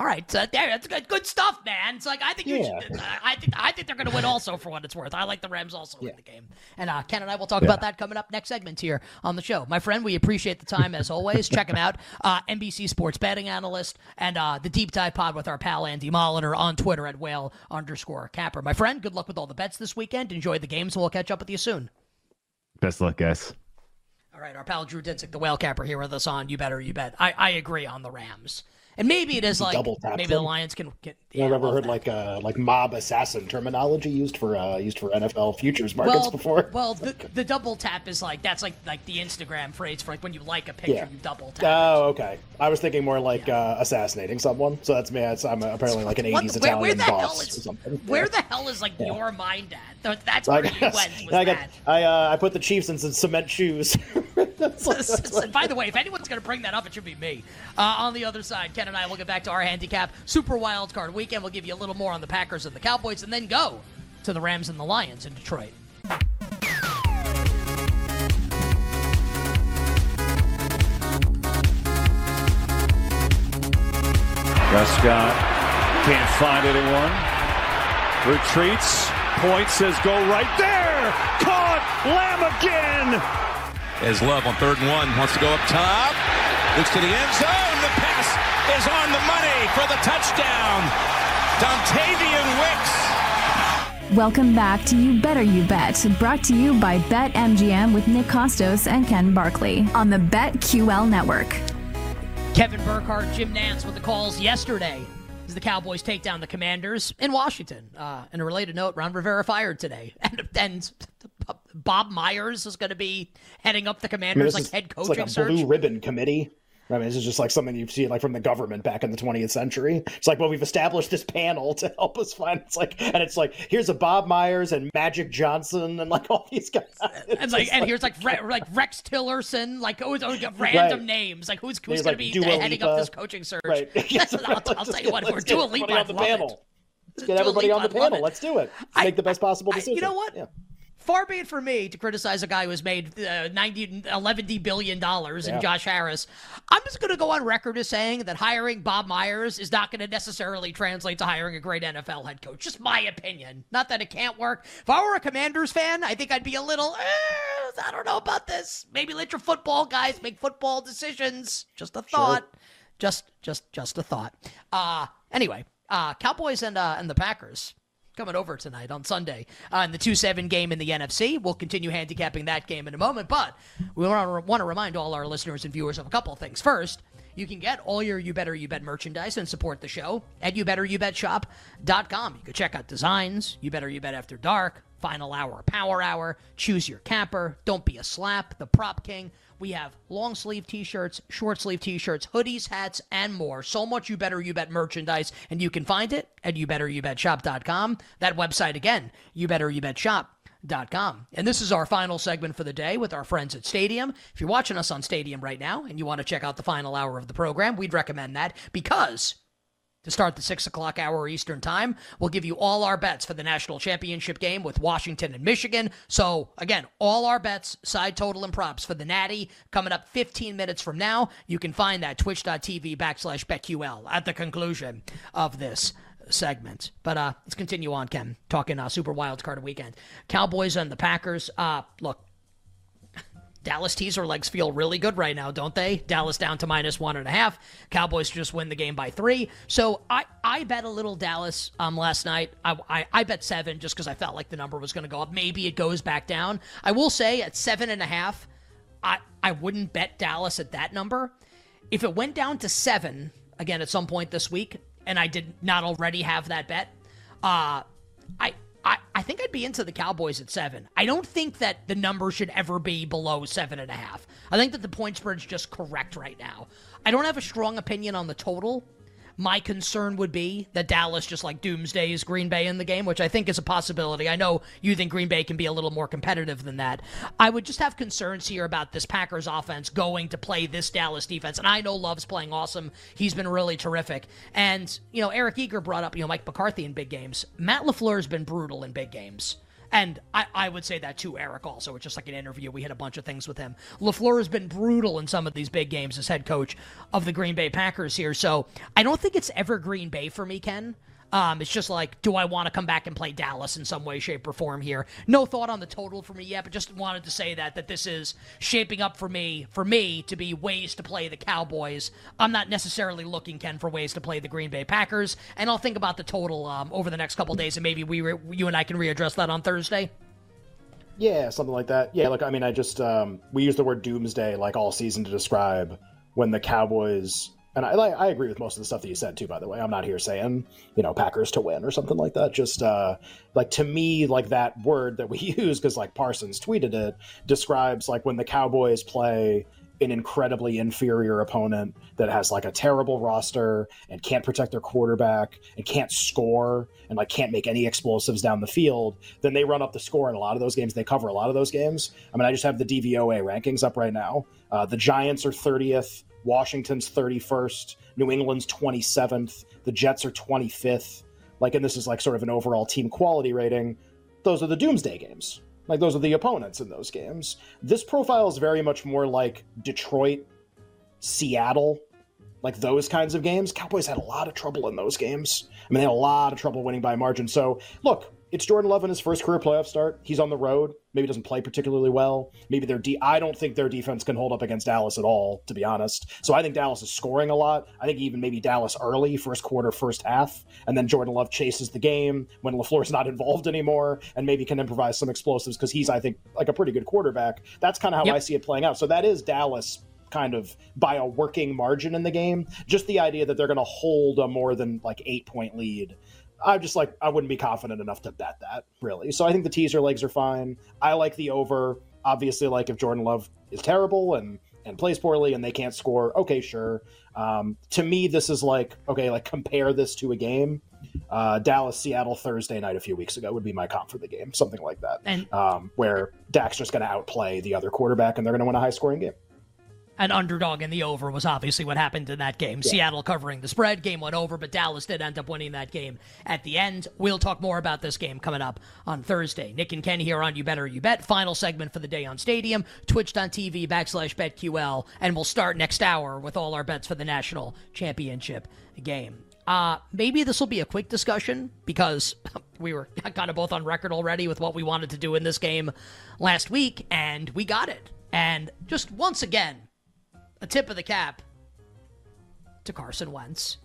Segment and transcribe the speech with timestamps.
[0.00, 1.96] All right, so there, that's good, good stuff, man.
[1.96, 2.80] It's like I think you Yeah.
[2.80, 2.98] should.
[3.22, 5.12] I think I think they're going to win also for what it's worth.
[5.12, 6.10] I like the Rams also Yeah.
[6.10, 7.66] in the game, and uh, Ken and I will talk Yeah.
[7.68, 9.66] about that coming up next segment here on the show.
[9.68, 11.50] My friend, we appreciate the time as always.
[11.50, 15.46] Check him out, uh, NBC Sports betting analyst, and uh, the deep dive pod with
[15.46, 18.62] our pal Andy Molitor on Twitter at whale underscore capper.
[18.62, 20.32] My friend, good luck with all the bets this weekend.
[20.32, 21.90] Enjoy the games, and we'll catch up with you soon.
[22.80, 23.52] Best luck, guys.
[24.34, 26.80] All right, our pal Drew Dinsick, the whale capper, here with us on You Better
[26.80, 27.14] You Bet.
[27.18, 28.62] I, I agree on the Rams.
[29.00, 30.42] And maybe it is like maybe the.
[30.42, 31.16] Lions can get.
[31.32, 35.10] Yeah, I've ever heard like uh, like mob assassin terminology used for uh, used for
[35.10, 36.68] NFL futures markets well, before.
[36.72, 40.24] Well, the, the double tap is like that's like like the Instagram phrase for like
[40.24, 41.08] when you like a picture, Yeah.
[41.08, 41.64] you double tap.
[41.68, 42.40] Oh, okay.
[42.58, 44.76] I was thinking more like uh, assassinating someone.
[44.82, 45.20] So that's me.
[45.20, 47.92] That's, I'm apparently like an What- 80s where, where Italian the boss is or something.
[48.06, 48.28] where Yeah.
[48.40, 50.24] the hell is like your mind at?
[50.26, 51.32] That's I where you guess- went.
[51.32, 51.70] I got that?
[51.86, 53.96] I uh, I put the Chiefs in some cement shoes.
[54.34, 56.92] That's what- that's what- By the way, if anyone's going to bring that up, it
[56.94, 57.44] should be me.
[57.78, 60.58] Uh, on the other side, Ken and I will get back to our handicap Super
[60.58, 61.42] Wild Card Weekend.
[61.42, 63.78] We'll give you a little more on the Packers and the Cowboys, and then go
[64.24, 65.68] to the Rams and the Lions in Detroit.
[74.72, 75.36] Prescott
[76.08, 77.12] can't find anyone.
[78.24, 79.10] Retreats.
[79.44, 81.12] Point says go right there.
[81.44, 81.84] Caught.
[82.06, 83.20] Lamb again.
[84.08, 86.16] As Love on third and one wants to go up top.
[86.78, 87.76] Looks to the end zone.
[87.84, 88.39] The pass
[88.76, 90.80] is on the money for the touchdown.
[91.58, 94.16] Dontayvion Wicks.
[94.16, 98.86] Welcome back to You Better You Bet, brought to you by BetMGM with Nick Kostos
[98.86, 101.48] and Ken Barkley on the BetQL network.
[102.54, 105.00] Kevin Burkhardt, Jim Nantz with the calls yesterday
[105.46, 107.88] as the Cowboys take down the Commanders in Washington.
[107.96, 110.14] Uh, and a related note, Ron Rivera fired today.
[110.22, 110.92] And, and
[111.74, 114.70] Bob Myers is going to be heading up the I mean, Commanders this like is-
[114.70, 115.48] head it's coaching like a search.
[115.48, 116.50] blue ribbon committee.
[116.90, 119.10] I mean, this is just like something you see like from the government back in
[119.10, 120.02] the 20th century.
[120.16, 122.60] It's like, well, we've established this panel to help us find.
[122.60, 126.48] It's like, and it's like, here's a Bob Myers and Magic Johnson and like all
[126.50, 126.84] these guys.
[127.28, 131.02] It's and like, and here's like Re- like Rex Tillerson, like oh, oh, random Right.
[131.02, 132.88] names, like who's who's going like, to be Dua heading Lipa.
[132.88, 133.60] up this coaching search?
[133.64, 133.90] Right.
[134.48, 136.48] I'll, I'll tell you what, we're doing on the panel.
[136.50, 136.58] it.
[137.16, 138.20] Let's get everybody on the panel.
[138.20, 138.70] Let's do it.
[138.80, 139.94] Let's I- make the best possible I- decision.
[139.96, 140.34] you know what?
[140.36, 140.46] Yeah.
[141.00, 144.98] Far be it for me to criticize a guy who's made uh, 90, 11 billion
[144.98, 146.26] dollars in Josh Harris.
[146.68, 149.90] I'm just going to go on record as saying that hiring Bob Myers is not
[149.90, 152.60] going to necessarily translate to hiring a great NFL head coach.
[152.60, 153.64] Just my opinion.
[153.72, 154.64] Not that it can't work.
[154.64, 156.94] If I were a Commanders fan, I think I'd be a little.
[156.94, 158.86] Eh, I don't know about this.
[158.92, 161.66] Maybe let your football guys make football decisions.
[161.74, 162.46] Just a thought.
[162.98, 164.34] Just, just, just a thought.
[164.70, 167.74] Uh anyway, uh, Cowboys and uh, and the Packers
[168.20, 171.40] coming over tonight on Sunday uh, in the 2-7 game in the NFC.
[171.40, 173.56] We'll continue handicapping that game in a moment, but
[173.94, 176.38] we want to, want to remind all our listeners and viewers of a couple of
[176.38, 176.60] things.
[176.60, 177.00] First,
[177.34, 180.54] You can get all your You Better You Bet merchandise and support the show at
[180.54, 182.34] YouBetterYouBetShop.com.
[182.34, 186.36] You can check out designs, You Better You Bet After Dark, Final Hour, Power Hour,
[186.58, 189.30] Choose Your Capper, Don't Be a Slap, The Prop King.
[189.60, 193.62] We have long sleeve t shirts, short sleeve t shirts, hoodies, hats, and more.
[193.62, 197.98] So much You Better You Bet merchandise, and you can find it at YouBetterYouBetShop.com.
[198.18, 201.26] That website again, YouBetterYouBetShop.com.
[201.34, 204.14] And this is our final segment for the day with our friends at Stadium.
[204.34, 206.62] If you're watching us on Stadium right now and you want to check out the
[206.62, 209.34] final hour of the program, we'd recommend that because
[210.04, 211.96] to start the 6 o'clock hour Eastern Time.
[212.18, 215.90] We'll give you all our bets for the national championship game with Washington and Michigan.
[216.08, 220.56] So, again, all our bets, side total, and props for the Natty coming up 15
[220.56, 221.30] minutes from now.
[221.46, 225.02] You can find that twitch.tv backslash BetQL at the conclusion
[225.34, 225.92] of this
[226.28, 226.90] segment.
[227.02, 229.96] But uh, let's continue on, Ken, talking uh, Super Wild Card weekend.
[230.28, 231.50] Cowboys and the Packers.
[231.58, 232.20] Uh, look,
[233.62, 235.96] Dallas teaser legs feel really good right now, don't they?
[236.06, 237.58] Dallas down to minus one and a half.
[237.90, 239.50] Cowboys just win the game by three.
[239.66, 242.52] So I, I bet a little Dallas um last night.
[242.64, 245.10] I, I, I bet seven just because I felt like the number was going to
[245.10, 245.32] go up.
[245.32, 246.60] Maybe it goes back down.
[246.82, 248.48] I will say at seven and a half,
[249.02, 251.32] I, I wouldn't bet Dallas at that number.
[251.90, 255.54] If it went down to seven again at some point this week, and I did
[255.62, 256.88] not already have that bet,
[257.42, 257.82] uh,
[258.38, 258.54] I
[258.84, 260.88] I, I think I'd be into the Cowboys at seven.
[260.96, 264.26] I don't think that the number should ever be below seven and a half.
[264.50, 266.68] I think that the point spread is just correct right now.
[267.04, 268.84] I don't have a strong opinion on the total.
[269.40, 273.22] My concern would be that Dallas just like doomsdays Green Bay in the game, which
[273.22, 274.28] I think is a possibility.
[274.28, 277.00] I know you think Green Bay can be a little more competitive than that.
[277.38, 281.24] I would just have concerns here about this Packers offense going to play this Dallas
[281.24, 281.56] defense.
[281.56, 282.92] And I know Love's playing awesome.
[283.14, 284.26] He's been really terrific.
[284.52, 287.46] And, you know, Eric Eager brought up, you know, Mike McCarthy in big games.
[287.56, 289.56] Matt LaFleur has been brutal in big games.
[289.92, 291.96] And I, I would say that to Eric also.
[291.96, 292.70] It's just like an interview.
[292.70, 293.74] We had a bunch of things with him.
[294.00, 296.76] LaFleur has been brutal in some of these big games as head coach
[297.12, 298.34] of the Green Bay Packers here.
[298.34, 298.66] So
[298.96, 300.94] I don't think it's ever Green Bay for me, Ken.
[301.32, 304.04] Um, it's just like, do I want to come back and play Dallas in some
[304.04, 305.06] way, shape, or form here?
[305.26, 307.88] No thought on the total for me yet, but just wanted to say that that
[307.88, 312.10] this is shaping up for me for me to be ways to play the Cowboys.
[312.38, 315.78] I'm not necessarily looking, Ken, for ways to play the Green Bay Packers, and I'll
[315.78, 318.66] think about the total um, over the next couple days, and maybe we re- you
[318.66, 320.10] and I can readdress that on Thursday.
[321.18, 322.14] Yeah, something like that.
[322.14, 325.22] Yeah, like I mean, I just um, we use the word doomsday like all season
[325.24, 325.98] to describe
[326.34, 329.36] when the Cowboys and I, I agree with most of the stuff that you said
[329.36, 329.46] too.
[329.46, 330.66] By the way, I'm not here saying
[330.96, 332.52] you know Packers to win or something like that.
[332.52, 333.16] Just uh,
[333.54, 337.16] like to me, like that word that we use because like Parsons tweeted it
[337.46, 339.66] describes like when the Cowboys play
[340.00, 345.58] an incredibly inferior opponent that has like a terrible roster and can't protect their quarterback
[345.76, 349.82] and can't score and like can't make any explosives down the field, then they run
[349.82, 350.94] up the score in a lot of those games.
[350.94, 352.12] They cover a lot of those games.
[352.32, 354.46] I mean, I just have the DVOA rankings up right now.
[354.70, 356.24] Uh, the Giants are 30th.
[356.44, 361.22] Washington's 31st, New England's 27th, the Jets are 25th.
[361.60, 363.96] Like, and this is like sort of an overall team quality rating.
[364.42, 365.60] Those are the doomsday games.
[365.88, 367.56] Like, those are the opponents in those games.
[367.82, 370.46] This profile is very much more like Detroit,
[371.18, 371.98] Seattle,
[372.62, 373.72] like those kinds of games.
[373.72, 375.68] Cowboys had a lot of trouble in those games.
[375.68, 377.48] I mean, they had a lot of trouble winning by margin.
[377.48, 380.20] So, look, it's Jordan Love in his first career playoff start.
[380.22, 380.92] He's on the road.
[381.14, 382.52] Maybe doesn't play particularly well.
[382.68, 385.62] Maybe their de- I don't think their defense can hold up against Dallas at all,
[385.66, 386.30] to be honest.
[386.42, 387.88] So I think Dallas is scoring a lot.
[388.00, 391.90] I think even maybe Dallas early, first quarter, first half, and then Jordan Love chases
[391.90, 396.08] the game when LaFleur's not involved anymore, and maybe can improvise some explosives because he's,
[396.08, 397.62] I think, like a pretty good quarterback.
[397.80, 398.36] That's kind of how yep.
[398.36, 398.98] I see it playing out.
[398.98, 402.66] So that is Dallas kind of by a working margin in the game.
[402.86, 406.16] Just the idea that they're going to hold a more than like eight point lead
[406.64, 409.32] I just like I wouldn't be confident enough to bet that really.
[409.32, 410.76] So I think the teaser legs are fine.
[411.00, 411.98] I like the over.
[412.24, 416.38] Obviously, like if Jordan Love is terrible and and plays poorly and they can't score,
[416.38, 417.02] okay, sure.
[417.34, 420.82] Um, to me, this is like okay, like compare this to a game.
[421.30, 424.28] Uh, Dallas Seattle Thursday night a few weeks ago would be my comp for the
[424.28, 428.36] game, something like that, and, um, where Dak's just going to outplay the other quarterback
[428.36, 429.32] and they're going to win a high scoring game
[430.20, 432.82] an underdog in the over was obviously what happened in that game.
[432.84, 432.90] Yeah.
[432.90, 436.18] Seattle covering the spread, game went over, but Dallas did end up winning that game
[436.44, 437.08] at the end.
[437.16, 439.72] We'll talk more about this game coming up on Thursday.
[439.72, 441.24] Nick and Ken here on You Better You Bet.
[441.24, 446.38] Final segment for the day on Stadium, twitch.tv backslash BetQL, and we'll start next hour
[446.38, 448.68] with all our bets for the national championship
[449.02, 449.42] game.
[449.66, 452.34] Uh, maybe this will be a quick discussion because
[452.78, 455.44] we were kind of both on record already with what we wanted to do in
[455.44, 455.90] this game
[456.38, 458.10] last week, and we got it.
[458.32, 459.76] And just once again,
[460.60, 461.42] a tip of the cap
[462.84, 463.78] to Carson Wentz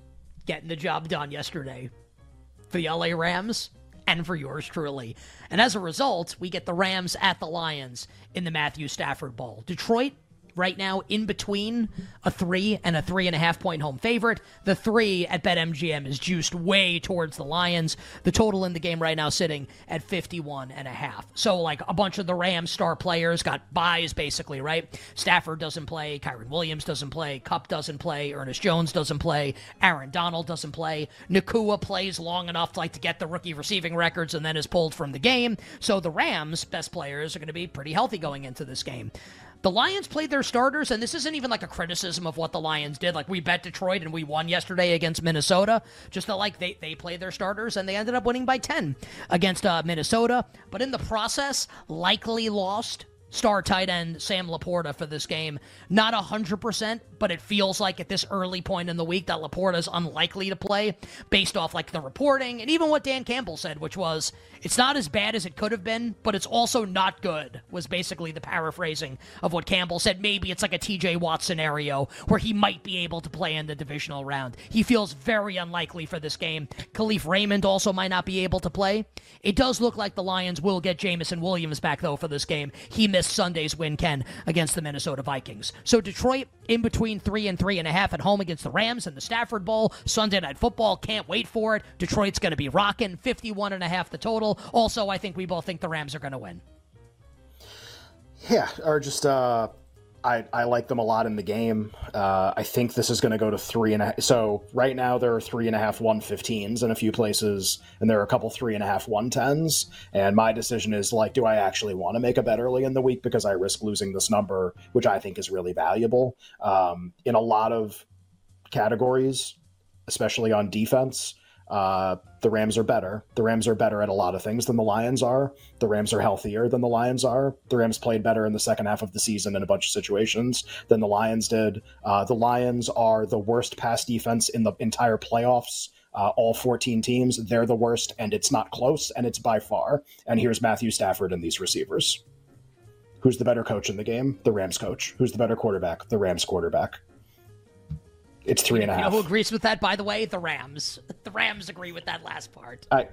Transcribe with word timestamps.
getting 0.46 0.68
the 0.68 0.76
job 0.76 1.08
done 1.08 1.32
yesterday 1.32 1.90
for 2.70 2.78
the 2.78 2.90
LA 2.90 3.08
Rams 3.08 3.72
and 4.08 4.26
for 4.26 4.36
yours 4.36 4.68
truly. 4.68 5.16
And 5.50 5.60
as 5.60 5.76
a 5.76 5.80
result, 5.80 6.36
we 6.40 6.50
get 6.50 6.66
the 6.66 6.74
Rams 6.74 7.16
at 7.20 7.40
the 7.40 7.48
Lions 7.48 8.08
in 8.34 8.44
the 8.44 8.52
Matthew 8.52 8.88
Stafford 8.88 9.36
Bowl. 9.36 9.64
Detroit 9.66 10.14
right 10.56 10.78
now 10.78 11.02
in 11.10 11.26
between 11.26 11.90
a 12.24 12.32
three 12.32 12.80
and 12.84 12.96
a 12.96 13.02
three 13.02 13.28
and 13.28 13.36
a 13.36 13.40
half 13.40 13.60
point 13.60 13.82
home 13.82 13.98
favorite. 13.98 14.42
The 14.64 14.76
three 14.76 15.28
at 15.28 15.44
BetMGM 15.44 16.08
is 16.08 16.18
juiced 16.18 16.56
way 16.56 17.00
towards 17.00 17.38
the 17.38 17.44
Lions. 17.44 17.98
The 18.24 18.32
total 18.32 18.66
in 18.66 18.74
the 18.74 18.80
game 18.80 19.02
right 19.02 19.18
now 19.18 19.30
sitting 19.30 19.68
at 19.88 20.04
51 20.04 20.72
and 20.72 20.88
a 20.88 20.92
half. 20.92 21.26
So 21.36 21.60
like 21.60 21.82
a 21.88 21.94
bunch 21.94 22.18
of 22.18 22.28
the 22.28 22.36
Rams 22.36 22.72
star 22.72 22.96
players 22.96 23.44
got 23.44 23.74
byes 23.74 24.14
basically, 24.14 24.62
right? 24.62 25.00
Stafford 25.16 25.60
doesn't 25.60 25.86
play, 25.86 26.20
Kyren 26.20 26.50
Williams 26.50 26.86
doesn't 26.86 27.10
play, 27.10 27.40
Kupp 27.40 27.68
doesn't 27.68 27.98
play, 27.98 28.34
Ernest 28.34 28.62
Jones 28.62 28.92
doesn't 28.92 29.20
play, 29.20 29.56
Aaron 29.82 30.10
Donald 30.10 30.48
doesn't 30.48 30.72
play. 30.72 31.10
Nacua 31.30 31.80
plays 31.80 32.20
long 32.20 32.50
enough 32.50 32.78
like 32.78 32.94
to 32.94 33.00
get 33.00 33.20
the 33.20 33.28
rookie 33.28 33.54
receiving 33.54 33.96
records 33.96 34.34
and 34.34 34.46
then 34.46 34.58
is 34.58 34.68
pulled 34.68 34.96
from 34.96 35.12
the 35.12 35.20
game. 35.20 35.58
So 35.80 36.00
the 36.00 36.12
Rams 36.12 36.64
best 36.66 36.92
players 36.92 37.36
are 37.36 37.40
going 37.40 37.48
to 37.48 37.54
be 37.54 37.68
pretty 37.68 37.94
healthy 37.94 38.18
going 38.18 38.46
into 38.46 38.66
this 38.66 38.84
game. 38.84 39.12
The 39.66 39.72
Lions 39.72 40.06
played 40.08 40.30
their 40.30 40.44
starters, 40.44 40.92
and 40.92 41.02
this 41.02 41.16
isn't 41.16 41.34
even 41.34 41.50
like 41.50 41.64
a 41.64 41.68
criticism 41.68 42.28
of 42.28 42.38
what 42.38 42.52
the 42.52 42.60
Lions 42.60 43.00
did. 43.00 43.16
Like 43.16 43.28
we 43.28 43.40
bet 43.40 43.64
Detroit 43.64 44.04
and 44.04 44.14
we 44.14 44.24
won 44.24 44.48
yesterday 44.48 44.94
against 44.94 45.24
Minnesota. 45.24 45.82
Just 46.12 46.28
that 46.28 46.36
like 46.36 46.60
they, 46.60 46.78
they 46.82 46.94
played 46.94 47.20
their 47.20 47.32
starters 47.32 47.76
and 47.76 47.90
they 47.90 47.96
ended 47.96 48.14
up 48.14 48.26
winning 48.26 48.46
by 48.46 48.60
10 48.60 48.96
against 49.32 49.66
uh, 49.66 49.82
Minnesota. 49.84 50.46
But 50.70 50.84
in 50.84 50.92
the 50.92 51.00
process, 51.00 51.68
likely 51.88 52.48
lost 52.50 53.08
star 53.32 53.64
tight 53.64 53.90
end 53.90 54.22
Sam 54.22 54.48
LaPorta 54.48 54.96
for 54.96 55.08
this 55.08 55.26
game. 55.26 55.58
Not 55.90 56.14
100%, 56.14 57.02
but 57.20 57.32
it 57.32 57.42
feels 57.42 57.80
like 57.80 58.00
at 58.00 58.10
this 58.10 58.26
early 58.32 58.62
point 58.62 58.90
in 58.90 58.98
the 58.98 59.06
week 59.06 59.28
that 59.28 59.38
LaPorta 59.38 59.78
is 59.78 59.90
unlikely 59.92 60.50
to 60.50 60.56
play 60.56 60.98
based 61.30 61.58
off 61.58 61.74
like 61.74 61.92
the 61.92 62.02
reporting 62.02 62.62
and 62.62 62.70
even 62.70 62.90
what 62.90 63.04
Dan 63.04 63.24
Campbell 63.24 63.58
said, 63.58 63.80
which 63.80 63.98
was 63.98 64.32
it's 64.62 64.78
not 64.78 64.96
as 64.96 65.08
bad 65.08 65.36
as 65.36 65.46
it 65.46 65.56
could 65.56 65.72
have 65.72 65.84
been, 65.84 66.16
but 66.24 66.36
it's 66.36 66.46
also 66.46 66.86
not 66.86 67.22
good, 67.22 67.62
was 67.70 67.88
basically 67.88 68.32
the 68.32 68.42
paraphrasing 68.42 69.18
of 69.44 69.54
what 69.54 69.66
Campbell 69.66 70.00
said. 70.00 70.22
Maybe 70.22 70.52
it's 70.52 70.62
like 70.62 70.74
a 70.74 70.80
TJ 70.80 71.18
Watt 71.18 71.44
scenario 71.44 72.10
where 72.28 72.40
he 72.40 72.54
might 72.54 72.84
be 72.84 72.98
able 73.00 73.22
to 73.22 73.30
play 73.30 73.56
in 73.56 73.68
the 73.68 73.76
divisional 73.76 74.26
round. 74.26 74.58
He 74.70 74.84
feels 74.84 75.14
very 75.14 75.58
unlikely 75.58 76.06
for 76.06 76.20
this 76.20 76.38
game. 76.38 76.68
Kalif 76.94 77.28
Raymond 77.28 77.66
also 77.66 77.94
might 77.94 78.10
not 78.10 78.26
be 78.26 78.40
able 78.40 78.60
to 78.62 78.70
play. 78.70 79.06
It 79.42 79.56
does 79.56 79.80
look 79.80 79.98
like 79.98 80.16
the 80.16 80.24
Lions 80.24 80.62
will 80.62 80.82
get 80.82 80.98
Jameson 80.98 81.42
Williams 81.42 81.80
back, 81.80 82.02
though, 82.02 82.16
for 82.16 82.28
this 82.28 82.46
game. 82.46 82.72
He 82.90 83.08
missed 83.08 83.32
Sunday's 83.32 83.78
win, 83.78 83.98
Ken, 83.98 84.26
against 84.48 84.76
the 84.76 84.82
Minnesota 84.82 85.22
Vikings. 85.22 85.74
So 85.84 86.02
Detroit 86.02 86.48
in 86.68 86.82
between 86.82 87.15
three 87.20 87.48
and 87.48 87.58
three 87.58 87.80
and 87.80 87.88
a 87.88 87.92
half 87.92 88.14
at 88.14 88.22
home 88.22 88.42
against 88.42 88.64
the 88.64 88.70
Rams 88.70 89.08
in 89.08 89.16
the 89.16 89.22
Stafford 89.22 89.66
Bowl. 89.66 89.94
Sunday 90.06 90.40
Night 90.40 90.58
Football, 90.58 90.98
can't 90.98 91.28
wait 91.28 91.48
for 91.48 91.76
it. 91.76 91.84
Detroit's 91.98 92.40
going 92.40 92.52
to 92.52 92.58
be 92.58 92.70
rocking 92.70 93.18
51 93.18 93.74
and 93.74 93.84
a 93.84 93.88
half 93.88 94.10
the 94.10 94.18
total. 94.18 94.60
Also, 94.74 95.10
I 95.10 95.18
think 95.18 95.38
we 95.38 95.46
both 95.46 95.66
think 95.66 95.82
the 95.82 95.90
Rams 95.90 96.16
are 96.16 96.20
going 96.20 96.32
to 96.32 96.38
win. 96.38 96.62
Yeah, 98.50 98.70
or 98.84 99.00
just 99.00 99.26
uh, 99.26 99.70
I, 100.26 100.44
I 100.52 100.64
like 100.64 100.88
them 100.88 100.98
a 100.98 101.04
lot 101.04 101.28
in 101.28 101.36
the 101.36 101.44
game. 101.44 101.92
Uh, 102.12 102.52
I 102.58 102.64
think 102.64 102.96
this 102.96 103.12
is 103.12 103.22
going 103.22 103.32
to 103.32 103.38
go 103.38 103.52
to 103.52 103.60
three 103.60 103.94
and 103.94 104.02
a 104.02 104.06
half. 104.08 104.22
So 104.22 104.64
right 104.74 104.96
now 104.96 105.20
there 105.20 105.36
are 105.36 105.40
three 105.40 105.68
and 105.68 105.76
a 105.76 105.80
half 105.80 106.00
115s 106.00 106.82
in 106.82 106.90
a 106.90 106.96
few 106.96 107.12
places, 107.12 107.78
and 108.00 108.10
there 108.10 108.20
are 108.20 108.24
a 108.24 108.28
couple 108.28 108.50
three 108.50 108.74
and 108.74 108.84
a 108.84 108.88
half 108.88 109.08
one 109.08 109.30
tens. 109.30 109.86
And 110.14 110.36
my 110.36 110.52
decision 110.52 110.96
is 110.96 111.14
like, 111.14 111.36
do 111.36 111.46
I 111.46 111.58
actually 111.58 111.94
want 111.94 112.16
to 112.16 112.20
make 112.20 112.38
a 112.38 112.44
bet 112.44 112.60
early 112.60 112.86
in 112.86 112.96
the 112.96 113.02
week 113.02 113.22
because 113.22 113.46
I 113.46 113.52
risk 113.52 113.84
losing 113.84 114.14
this 114.14 114.32
number, 114.32 114.74
which 114.94 115.06
I 115.06 115.20
think 115.20 115.38
is 115.38 115.52
really 115.52 115.74
valuable 115.74 116.36
um, 116.60 117.14
in 117.24 117.36
a 117.36 117.40
lot 117.40 117.72
of 117.72 118.04
categories, 118.72 119.56
especially 120.08 120.52
on 120.52 120.72
defense. 120.72 121.36
Uh, 121.68 122.18
the 122.42 122.50
Rams 122.50 122.78
are 122.78 122.84
better. 122.84 123.24
The 123.36 123.44
Rams 123.44 123.68
are 123.68 123.76
better 123.76 124.02
at 124.02 124.10
a 124.10 124.14
lot 124.14 124.36
of 124.36 124.44
things 124.44 124.66
than 124.66 124.76
the 124.76 124.84
Lions 124.84 125.24
are. 125.24 125.52
The 125.80 125.88
Rams 125.88 126.14
are 126.14 126.22
healthier 126.22 126.70
than 126.70 126.82
the 126.82 126.88
Lions 126.88 127.26
are. 127.26 127.56
The 127.70 127.78
Rams 127.78 127.98
played 127.98 128.22
better 128.24 128.46
in 128.46 128.54
the 128.54 128.60
second 128.60 128.86
half 128.86 129.02
of 129.02 129.14
the 129.14 129.20
season 129.20 129.56
in 129.56 129.64
a 129.64 129.66
bunch 129.66 129.88
of 129.88 129.92
situations 129.92 130.64
than 130.88 131.00
the 131.00 131.08
Lions 131.08 131.48
did. 131.48 131.82
Uh, 132.04 132.24
the 132.24 132.36
Lions 132.36 132.90
are 132.90 133.26
the 133.26 133.40
worst 133.40 133.78
pass 133.78 134.06
defense 134.06 134.50
in 134.50 134.64
the 134.64 134.74
entire 134.80 135.18
playoffs. 135.18 135.90
Uh, 136.14 136.30
all 136.38 136.54
14 136.54 137.02
teams, 137.02 137.44
they're 137.46 137.66
the 137.66 137.76
worst, 137.76 138.14
and 138.20 138.34
it's 138.34 138.52
not 138.52 138.72
close, 138.72 139.12
and 139.12 139.26
it's 139.26 139.40
by 139.40 139.60
far. 139.60 140.02
And 140.28 140.40
here's 140.40 140.62
Matthew 140.62 140.90
Stafford 140.92 141.34
and 141.34 141.44
these 141.44 141.60
receivers. 141.60 142.24
Who's 143.20 143.38
the 143.38 143.44
better 143.44 143.64
coach 143.64 143.90
in 143.90 143.98
the 143.98 144.04
game? 144.04 144.40
The 144.44 144.52
Rams 144.52 144.78
coach. 144.78 145.16
Who's 145.18 145.32
the 145.32 145.40
better 145.40 145.56
quarterback? 145.56 146.08
The 146.08 146.18
Rams 146.18 146.46
quarterback. 146.46 147.00
It's 148.46 148.62
three 148.62 148.82
and 148.82 148.92
a 148.92 148.94
half. 148.94 149.06
You 149.06 149.10
know 149.10 149.18
who 149.18 149.26
agrees 149.26 149.52
with 149.52 149.64
that, 149.64 149.80
by 149.82 149.96
the 149.96 150.04
way? 150.04 150.26
The 150.26 150.40
Rams. 150.40 151.00
The 151.24 151.32
Rams 151.32 151.70
agree 151.70 151.92
with 151.92 152.06
that 152.06 152.24
last 152.24 152.52
part. 152.52 152.88
I, 152.92 153.08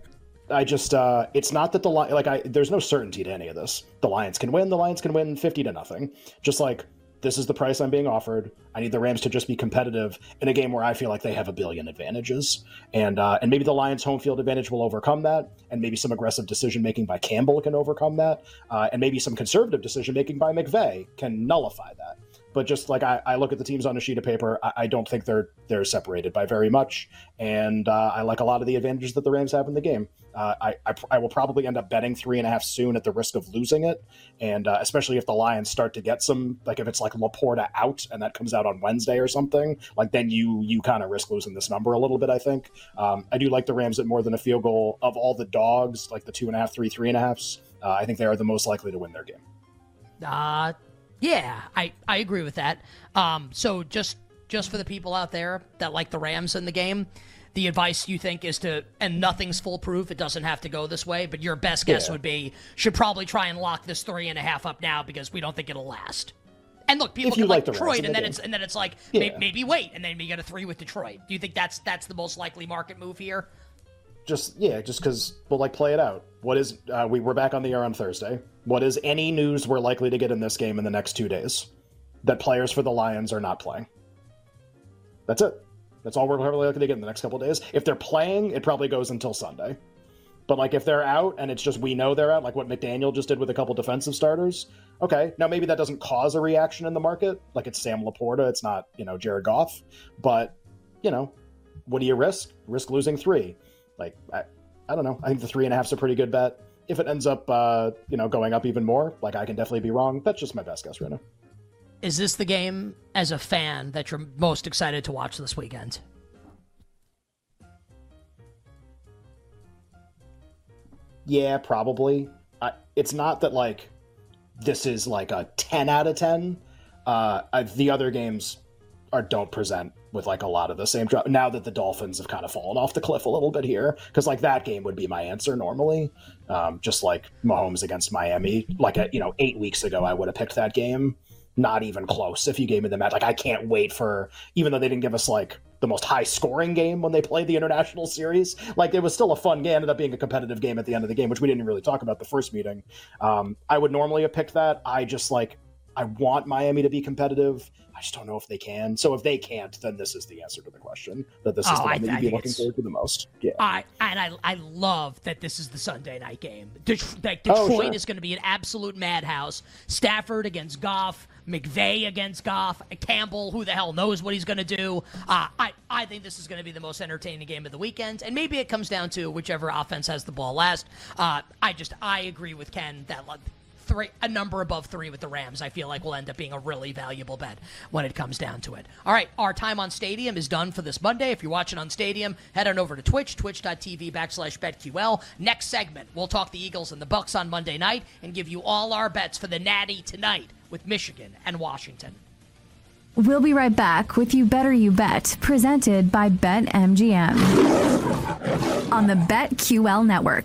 I 0.51 0.64
just, 0.64 0.93
uh, 0.93 1.26
it's 1.35 1.53
not 1.53 1.72
that 1.72 1.83
the 1.83 1.91
like, 1.91 2.26
I 2.26 2.43
there's 2.45 2.70
no 2.70 2.78
certainty 2.78 3.24
to 3.24 3.30
any 3.30 3.49
of 3.49 3.55
this. 3.55 3.85
The 4.01 4.09
Lions 4.09 4.39
can 4.39 4.53
win. 4.53 4.68
The 4.68 4.76
Lions 4.76 5.01
can 5.01 5.12
win 5.12 5.37
fifty 5.37 5.62
to 5.62 5.72
nothing. 5.72 6.12
Just 6.43 6.61
like 6.61 6.85
this 7.22 7.39
is 7.39 7.47
the 7.47 7.55
price 7.55 7.80
I'm 7.80 7.89
being 7.89 8.09
offered. 8.09 8.51
I 8.74 8.80
need 8.80 8.91
the 8.91 8.99
Rams 8.99 9.20
to 9.20 9.28
just 9.28 9.47
be 9.47 9.55
competitive 9.55 10.18
in 10.41 10.49
a 10.49 10.53
game 10.53 10.72
where 10.72 10.83
I 10.83 10.93
feel 10.93 11.09
like 11.09 11.22
they 11.22 11.33
have 11.35 11.47
a 11.47 11.53
billion 11.53 11.87
advantages, 11.87 12.64
and 12.93 13.18
uh, 13.18 13.39
and 13.41 13.51
maybe 13.51 13.64
the 13.64 13.72
Lions' 13.72 14.03
home 14.03 14.18
field 14.18 14.41
advantage 14.41 14.70
will 14.70 14.83
overcome 14.83 15.22
that, 15.22 15.51
and 15.70 15.80
maybe 15.80 15.97
some 15.97 16.11
aggressive 16.11 16.47
decision 16.47 16.83
making 16.83 17.07
by 17.07 17.18
Campbell 17.18 17.61
can 17.61 17.74
overcome 17.74 18.16
that, 18.16 18.43
uh, 18.70 18.89
and 18.93 19.01
maybe 19.01 19.18
some 19.18 19.37
conservative 19.37 19.83
decision 19.83 20.14
making 20.14 20.39
by 20.39 20.53
McVay 20.53 21.07
can 21.16 21.47
nullify 21.47 21.93
that. 21.95 22.18
But 22.53 22.66
just 22.66 22.88
like 22.88 23.03
I, 23.03 23.20
I, 23.26 23.36
look 23.36 23.53
at 23.53 23.59
the 23.59 23.64
teams 23.64 23.86
on 23.86 23.96
a 23.96 24.00
sheet 24.00 24.18
of 24.18 24.24
paper, 24.24 24.59
I, 24.62 24.72
I, 24.76 24.86
don't 24.86 25.09
think 25.09 25.24
they're 25.24 25.48
they're 25.68 25.84
separated 25.84 26.32
by 26.32 26.46
very 26.46 26.68
much, 26.68 27.09
and 27.38 27.88
uh, 27.88 28.12
I 28.14 28.22
like 28.22 28.40
a 28.40 28.44
lot 28.44 28.61
of 28.61 28.66
the 28.66 28.76
advantages 28.76 29.14
that 29.14 29.24
the 29.24 29.30
Rams 29.30 29.53
have 29.53 29.68
in 29.68 29.74
the 29.74 29.80
game. 29.80 30.09
Uh, 30.34 30.55
I, 30.61 30.74
I, 30.86 30.94
I 31.11 31.18
will 31.18 31.28
probably 31.28 31.66
end 31.66 31.76
up 31.76 31.90
betting 31.90 32.14
three 32.14 32.38
and 32.38 32.46
a 32.46 32.50
half 32.50 32.62
soon 32.62 32.96
at 32.96 33.05
the 33.05 33.12
risk 33.12 33.34
of 33.34 33.48
losing 33.55 33.84
it, 33.84 34.03
and 34.40 34.66
uh, 34.66 34.78
especially 34.80 35.18
if 35.18 35.26
the 35.26 35.32
Lions 35.32 35.70
start 35.70 35.94
to 35.94 36.00
get 36.00 36.22
some 36.22 36.59
like 36.64 36.80
if 36.80 36.88
it's 36.88 37.00
like 37.00 37.12
LaPorta 37.12 37.68
out 37.74 38.07
and 38.11 38.22
that 38.22 38.34
comes 38.34 38.55
out 38.55 38.66
on 38.66 38.80
Wednesday 38.80 39.18
or 39.18 39.28
something, 39.28 39.78
like 39.96 40.12
then 40.12 40.30
you 40.30 40.62
you 40.62 40.80
kind 40.82 41.03
of 41.03 41.11
risk 41.11 41.30
losing 41.30 41.55
this 41.55 41.70
number 41.70 41.92
a 41.92 41.98
little 41.98 42.18
bit. 42.18 42.30
I 42.30 42.38
think 42.38 42.70
um, 42.96 43.26
I 43.32 43.38
do 43.38 43.48
like 43.48 43.66
the 43.66 43.74
Rams 43.74 43.98
at 43.98 44.07
more 44.07 44.22
than 44.22 44.34
a 44.34 44.38
field 44.38 44.62
goal 44.62 44.98
of 45.03 45.16
all 45.16 45.34
the 45.34 45.46
dogs, 45.46 46.11
like 46.11 46.24
the 46.24 46.32
two 46.32 46.46
and 46.46 46.57
a 46.57 46.59
half, 46.59 46.72
three, 46.72 46.88
three 46.88 47.09
and 47.09 47.16
a 47.16 47.20
halfs. 47.20 47.61
Uh, 47.82 47.90
I 47.92 48.07
think 48.07 48.18
they 48.18 48.26
are 48.26 48.36
the 48.36 48.44
most 48.44 48.66
likely 48.66 48.92
to 48.92 48.98
win 48.98 49.12
their 49.12 49.24
game. 49.24 49.42
Uh, 50.24 50.72
yeah, 51.23 51.61
I, 51.77 51.93
I 52.09 52.16
agree 52.18 52.43
with 52.43 52.57
that. 52.57 52.83
Um, 53.14 53.51
so 53.53 53.85
just 53.85 54.16
just 54.49 54.70
for 54.70 54.77
the 54.77 54.85
people 54.85 55.14
out 55.14 55.31
there 55.31 55.62
that 55.79 55.93
like 55.93 56.11
the 56.11 56.18
Rams 56.18 56.57
in 56.57 56.64
the 56.64 56.73
game, 56.73 57.07
the 57.55 57.68
advice 57.68 58.09
you 58.09 58.18
think 58.18 58.45
is 58.45 58.59
to 58.59 58.83
and 58.99 59.20
nothing's 59.20 59.61
foolproof. 59.61 60.11
It 60.11 60.18
doesn't 60.18 60.43
have 60.43 60.62
to 60.62 60.68
go 60.68 60.89
this 60.89 61.07
way, 61.07 61.27
but 61.27 61.41
your 61.41 61.55
best 61.55 61.87
guess 61.87 62.09
yeah. 62.09 62.12
would 62.12 62.23
be 62.23 62.53
should 62.75 62.93
probably 62.93 63.25
try 63.25 63.47
and 63.47 63.59
lock 63.59 63.87
this 63.87 64.03
three 64.03 64.29
and 64.29 64.39
a 64.39 64.43
half 64.43 64.66
up 64.66 64.83
now 64.83 65.05
because 65.05 65.33
we 65.33 65.41
don't 65.41 65.55
think 65.55 65.70
it'll 65.70 65.87
last. 65.87 66.33
And 66.89 66.99
look, 66.99 67.14
people 67.14 67.31
can 67.31 67.47
like, 67.47 67.68
like 67.68 67.73
Detroit, 67.73 68.05
and 68.05 68.12
then 68.12 68.25
it's 68.25 68.41
and 68.41 68.53
then 68.53 68.61
it's 68.61 68.75
like 68.75 68.97
yeah. 69.12 69.20
maybe, 69.20 69.37
maybe 69.39 69.64
wait, 69.64 69.93
and 69.95 70.05
then 70.05 70.18
we 70.18 70.27
get 70.27 70.41
a 70.41 70.43
three 70.43 70.64
with 70.64 70.79
Detroit. 70.79 71.20
Do 71.29 71.35
you 71.35 71.39
think 71.39 71.55
that's 71.55 71.79
that's 71.79 72.09
the 72.09 72.14
most 72.14 72.37
likely 72.37 72.66
market 72.66 72.99
move 72.99 73.16
here? 73.16 73.47
Just 74.27 74.57
yeah, 74.59 74.81
just 74.81 74.99
because 74.99 75.35
we'll 75.49 75.61
like 75.61 75.73
play 75.73 75.95
it 75.95 76.01
out. 76.01 76.25
What 76.43 76.59
is 76.59 76.78
uh, 76.93 77.07
we 77.09 77.20
we're 77.20 77.34
back 77.34 77.55
on 77.55 77.62
the 77.62 77.72
air 77.72 77.84
on 77.84 77.95
Thursday. 77.95 78.40
What 78.64 78.82
is 78.82 78.99
any 79.05 79.30
news 79.30 79.66
we're 79.66 79.78
likely 79.78 80.11
to 80.11 80.18
get 80.18 80.32
in 80.32 80.40
this 80.40 80.57
game 80.57 80.78
in 80.78 80.84
the 80.84 80.90
next 80.90 81.14
two 81.14 81.28
days? 81.28 81.68
That 82.24 82.40
players 82.40 82.70
for 82.70 82.82
the 82.82 82.90
Lions 82.90 83.32
are 83.32 83.40
not 83.40 83.61
playing. 83.61 83.86
That's 85.26 85.40
it. 85.40 85.64
That's 86.03 86.16
all 86.16 86.26
we're 86.26 86.38
probably 86.38 86.66
likely 86.66 86.80
to 86.80 86.86
get 86.88 86.95
in 86.95 87.01
the 87.01 87.07
next 87.07 87.20
couple 87.20 87.38
days. 87.38 87.61
If 87.72 87.84
they're 87.84 87.95
playing, 87.95 88.51
it 88.51 88.62
probably 88.64 88.88
goes 88.88 89.11
until 89.11 89.32
Sunday. 89.32 89.76
But 90.49 90.59
like 90.59 90.74
if 90.74 90.84
they're 90.84 91.05
out 91.05 91.36
and 91.38 91.49
it's 91.49 91.62
just 91.62 91.78
we 91.78 91.95
know 91.95 92.14
they're 92.14 92.32
out, 92.32 92.43
like 92.43 92.57
what 92.57 92.68
McDaniel 92.68 93.14
just 93.14 93.28
did 93.28 93.38
with 93.38 93.51
a 93.51 93.55
couple 93.55 93.74
defensive 93.74 94.14
starters, 94.14 94.66
okay. 95.01 95.32
Now 95.38 95.47
maybe 95.47 95.66
that 95.66 95.78
doesn't 95.78 96.01
cause 96.01 96.34
a 96.34 96.40
reaction 96.40 96.86
in 96.86 96.95
the 96.95 97.01
market. 97.01 97.40
Like 97.55 97.68
it's 97.68 97.80
Sam 97.80 98.03
LaPorta, 98.03 98.49
it's 98.49 98.64
not, 98.64 98.88
you 98.97 99.05
know, 99.05 99.16
Jared 99.16 99.45
Goff. 99.45 99.80
But, 100.20 100.57
you 101.03 101.12
know, 101.12 101.32
what 101.86 102.01
do 102.01 102.07
you 102.07 102.16
risk? 102.16 102.51
Risk 102.66 102.90
losing 102.90 103.16
three. 103.16 103.57
Like 103.97 104.16
I, 104.32 104.43
I 104.93 104.95
don't 104.95 105.05
know. 105.05 105.18
I 105.22 105.28
think 105.28 105.40
the 105.40 105.49
three 105.49 105.64
and 105.64 105.72
a 105.72 105.76
half's 105.76 105.93
a 105.93 105.97
pretty 105.97 106.14
good 106.14 106.30
bet 106.30 106.61
if 106.86 106.99
it 107.01 107.09
ends 107.09 107.26
up, 107.26 107.49
uh, 107.49 107.93
you 108.11 108.18
know, 108.18 108.28
going 108.28 108.53
up 108.53 108.66
even 108.66 108.84
more, 108.84 109.14
like 109.22 109.34
I 109.34 109.47
can 109.47 109.57
definitely 109.57 109.80
be 109.80 109.90
wrong. 109.90 110.20
That's 110.22 110.38
just 110.38 110.55
my 110.55 110.62
best 110.62 110.84
guess 110.84 111.01
right 111.01 111.11
now. 111.11 111.20
Is 112.03 112.18
this 112.18 112.34
the 112.34 112.45
game 112.45 112.95
as 113.14 113.32
a 113.32 113.38
fan 113.38 113.93
that 113.93 114.11
you're 114.11 114.26
most 114.36 114.66
excited 114.66 115.03
to 115.05 115.12
watch 115.12 115.38
this 115.38 115.57
weekend? 115.57 116.01
Yeah, 121.24 121.57
probably. 121.57 122.28
Uh, 122.61 122.72
it's 122.95 123.14
not 123.14 123.40
that 123.40 123.55
like 123.55 123.88
this 124.61 124.84
is 124.84 125.07
like 125.07 125.30
a 125.30 125.49
10 125.57 125.88
out 125.88 126.07
of 126.07 126.16
10. 126.16 126.59
Uh, 127.07 127.43
I, 127.51 127.62
the 127.62 127.90
other 127.90 128.11
games 128.11 128.59
are 129.13 129.23
don't 129.23 129.51
present 129.51 129.93
with 130.13 130.27
like 130.27 130.43
a 130.43 130.47
lot 130.47 130.71
of 130.71 130.77
the 130.77 130.87
same 130.87 131.07
drop. 131.07 131.27
Now 131.27 131.49
that 131.51 131.65
the 131.65 131.71
Dolphins 131.71 132.19
have 132.19 132.29
kind 132.29 132.45
of 132.45 132.53
fallen 132.53 132.77
off 132.77 132.95
the 132.95 133.01
cliff 133.01 133.27
a 133.27 133.29
little 133.29 133.51
bit 133.51 133.65
here, 133.65 133.97
because 134.07 134.27
like 134.27 134.41
that 134.41 134.65
game 134.65 134.83
would 134.85 134.97
be 134.97 135.07
my 135.07 135.23
answer 135.23 135.57
normally. 135.57 136.11
Um, 136.49 136.81
just 136.81 137.03
like 137.03 137.25
Mahomes 137.45 137.83
against 137.83 138.13
Miami, 138.13 138.67
like 138.79 138.97
a, 138.97 139.09
you 139.13 139.21
know 139.21 139.35
eight 139.39 139.59
weeks 139.59 139.85
ago, 139.85 140.05
I 140.05 140.15
would 140.15 140.29
have 140.29 140.35
picked 140.35 140.55
that 140.55 140.75
game. 140.75 141.17
Not 141.57 141.83
even 141.83 142.07
close. 142.07 142.49
If 142.49 142.59
you 142.59 142.67
gave 142.67 142.83
me 142.83 142.89
the 142.89 142.97
match, 142.97 143.13
like 143.13 143.23
I 143.23 143.35
can't 143.35 143.69
wait 143.69 143.93
for 143.93 144.31
even 144.55 144.73
though 144.73 144.79
they 144.79 144.89
didn't 144.89 145.03
give 145.03 145.15
us 145.15 145.29
like 145.29 145.59
the 145.81 145.89
most 145.89 146.05
high 146.05 146.23
scoring 146.23 146.73
game 146.73 147.03
when 147.03 147.13
they 147.13 147.21
played 147.21 147.47
the 147.49 147.57
international 147.57 148.07
series. 148.07 148.57
Like 148.77 148.95
it 148.95 149.03
was 149.03 149.13
still 149.13 149.33
a 149.33 149.37
fun 149.37 149.63
game. 149.63 149.77
Ended 149.77 149.91
up 149.91 149.99
being 149.99 150.15
a 150.15 150.17
competitive 150.17 150.61
game 150.61 150.79
at 150.79 150.87
the 150.87 150.95
end 150.95 151.05
of 151.05 151.09
the 151.09 151.15
game, 151.15 151.29
which 151.29 151.41
we 151.41 151.49
didn't 151.49 151.67
really 151.67 151.83
talk 151.83 152.03
about 152.03 152.19
the 152.19 152.25
first 152.25 152.55
meeting. 152.55 152.83
Um, 153.21 153.57
I 153.69 153.77
would 153.79 153.91
normally 153.93 154.23
have 154.23 154.33
picked 154.33 154.55
that. 154.55 154.81
I 154.87 155.05
just 155.05 155.31
like 155.31 155.59
I 155.97 156.05
want 156.05 156.47
Miami 156.47 156.82
to 156.82 156.88
be 156.90 157.01
competitive. 157.01 157.70
I 157.95 158.01
just 158.01 158.14
don't 158.14 158.26
know 158.26 158.38
if 158.38 158.49
they 158.49 158.57
can. 158.57 158.97
So 158.97 159.12
if 159.14 159.22
they 159.22 159.36
can't, 159.36 159.78
then 159.82 159.97
this 159.97 160.14
is 160.14 160.24
the 160.24 160.43
answer 160.43 160.62
to 160.62 160.70
the 160.70 160.78
question. 160.78 161.24
That 161.45 161.55
this 161.55 161.66
is 161.66 161.72
Oh, 161.72 161.76
the 161.76 161.82
one 161.82 161.93
I- 161.93 161.99
that 161.99 162.22
you'd 162.22 162.30
be 162.30 162.36
looking 162.36 162.51
forward 162.53 162.74
to 162.76 162.82
the 162.82 162.90
most. 162.90 163.28
Yeah. 163.43 163.53
I 163.59 163.84
and 164.01 164.18
I 164.18 164.30
I 164.43 164.55
love 164.55 165.22
that 165.24 165.40
this 165.40 165.59
is 165.61 165.68
the 165.68 165.76
Sunday 165.78 166.18
night 166.18 166.40
game. 166.40 166.70
Det- 166.86 167.22
like 167.22 167.43
Oh, 167.49 167.68
Detroit 167.68 167.84
sure. 167.86 167.95
is 167.95 168.05
going 168.07 168.16
to 168.16 168.22
be 168.22 168.32
an 168.32 168.40
absolute 168.43 168.97
madhouse. 168.97 169.62
Stafford 169.86 170.47
against 170.47 170.80
Goff, 170.80 171.28
McVay 171.47 172.09
against 172.09 172.45
Goff, 172.45 172.80
Campbell. 173.01 173.51
Who 173.53 173.64
the 173.64 173.72
hell 173.72 173.93
knows 173.93 174.22
what 174.22 174.32
he's 174.32 174.47
going 174.47 174.57
to 174.59 174.64
do? 174.64 175.05
Uh, 175.28 175.49
I 175.59 175.72
I 175.90 176.07
think 176.07 176.22
this 176.22 176.38
is 176.38 176.49
going 176.49 176.59
to 176.59 176.64
be 176.64 176.72
the 176.72 176.80
most 176.80 177.03
entertaining 177.03 177.47
game 177.47 177.66
of 177.66 177.72
the 177.72 177.78
weekend, 177.78 178.22
and 178.22 178.34
maybe 178.34 178.57
it 178.59 178.68
comes 178.70 178.88
down 178.88 179.11
to 179.11 179.30
whichever 179.30 179.68
offense 179.68 180.07
has 180.07 180.24
the 180.24 180.32
ball 180.32 180.55
last. 180.55 180.86
Uh, 181.18 181.43
I 181.61 181.74
just 181.74 181.93
I 182.01 182.20
agree 182.22 182.55
with 182.55 182.72
Ken 182.72 183.05
that. 183.09 183.24
Three, 183.93 184.09
a 184.22 184.28
number 184.28 184.62
above 184.62 184.86
three 184.86 185.11
with 185.11 185.20
the 185.20 185.28
Rams, 185.28 185.61
I 185.61 185.68
feel 185.68 185.86
like 185.86 186.03
will 186.03 186.14
end 186.14 186.30
up 186.30 186.38
being 186.38 186.55
a 186.55 186.59
really 186.59 186.93
valuable 186.93 187.36
bet 187.36 187.59
when 187.90 188.07
it 188.07 188.14
comes 188.14 188.38
down 188.38 188.62
to 188.62 188.74
it. 188.74 188.86
All 189.05 189.12
right, 189.12 189.28
our 189.36 189.53
time 189.53 189.78
on 189.78 189.90
Stadium 189.90 190.38
is 190.38 190.49
done 190.49 190.72
for 190.72 190.80
this 190.80 191.03
Monday. 191.03 191.30
If 191.30 191.43
you're 191.43 191.53
watching 191.53 191.78
on 191.78 191.90
Stadium, 191.90 192.34
head 192.55 192.66
on 192.66 192.78
over 192.78 192.97
to 192.97 193.03
Twitch, 193.03 193.36
twitch.tv 193.36 194.11
backslash 194.11 194.59
betql. 194.59 195.22
Next 195.38 195.66
segment, 195.66 196.09
we'll 196.14 196.26
talk 196.26 196.53
the 196.53 196.64
Eagles 196.64 196.90
and 196.90 197.03
the 197.03 197.07
Bucs 197.07 197.38
on 197.38 197.51
Monday 197.51 197.76
night 197.76 198.05
and 198.22 198.32
give 198.32 198.49
you 198.49 198.62
all 198.62 198.95
our 198.95 199.11
bets 199.11 199.36
for 199.36 199.47
the 199.47 199.59
Natty 199.59 200.01
tonight 200.01 200.49
with 200.70 200.86
Michigan 200.86 201.36
and 201.45 201.61
Washington. 201.61 202.14
We'll 203.14 203.43
be 203.43 203.53
right 203.53 203.76
back 203.76 204.16
with 204.16 204.32
You 204.32 204.47
Better 204.47 204.72
You 204.72 204.90
Bet, 204.90 205.36
presented 205.43 206.11
by 206.11 206.30
BetMGM 206.30 207.93
on 208.90 209.07
the 209.07 209.16
BetQL 209.16 210.07
network. 210.07 210.40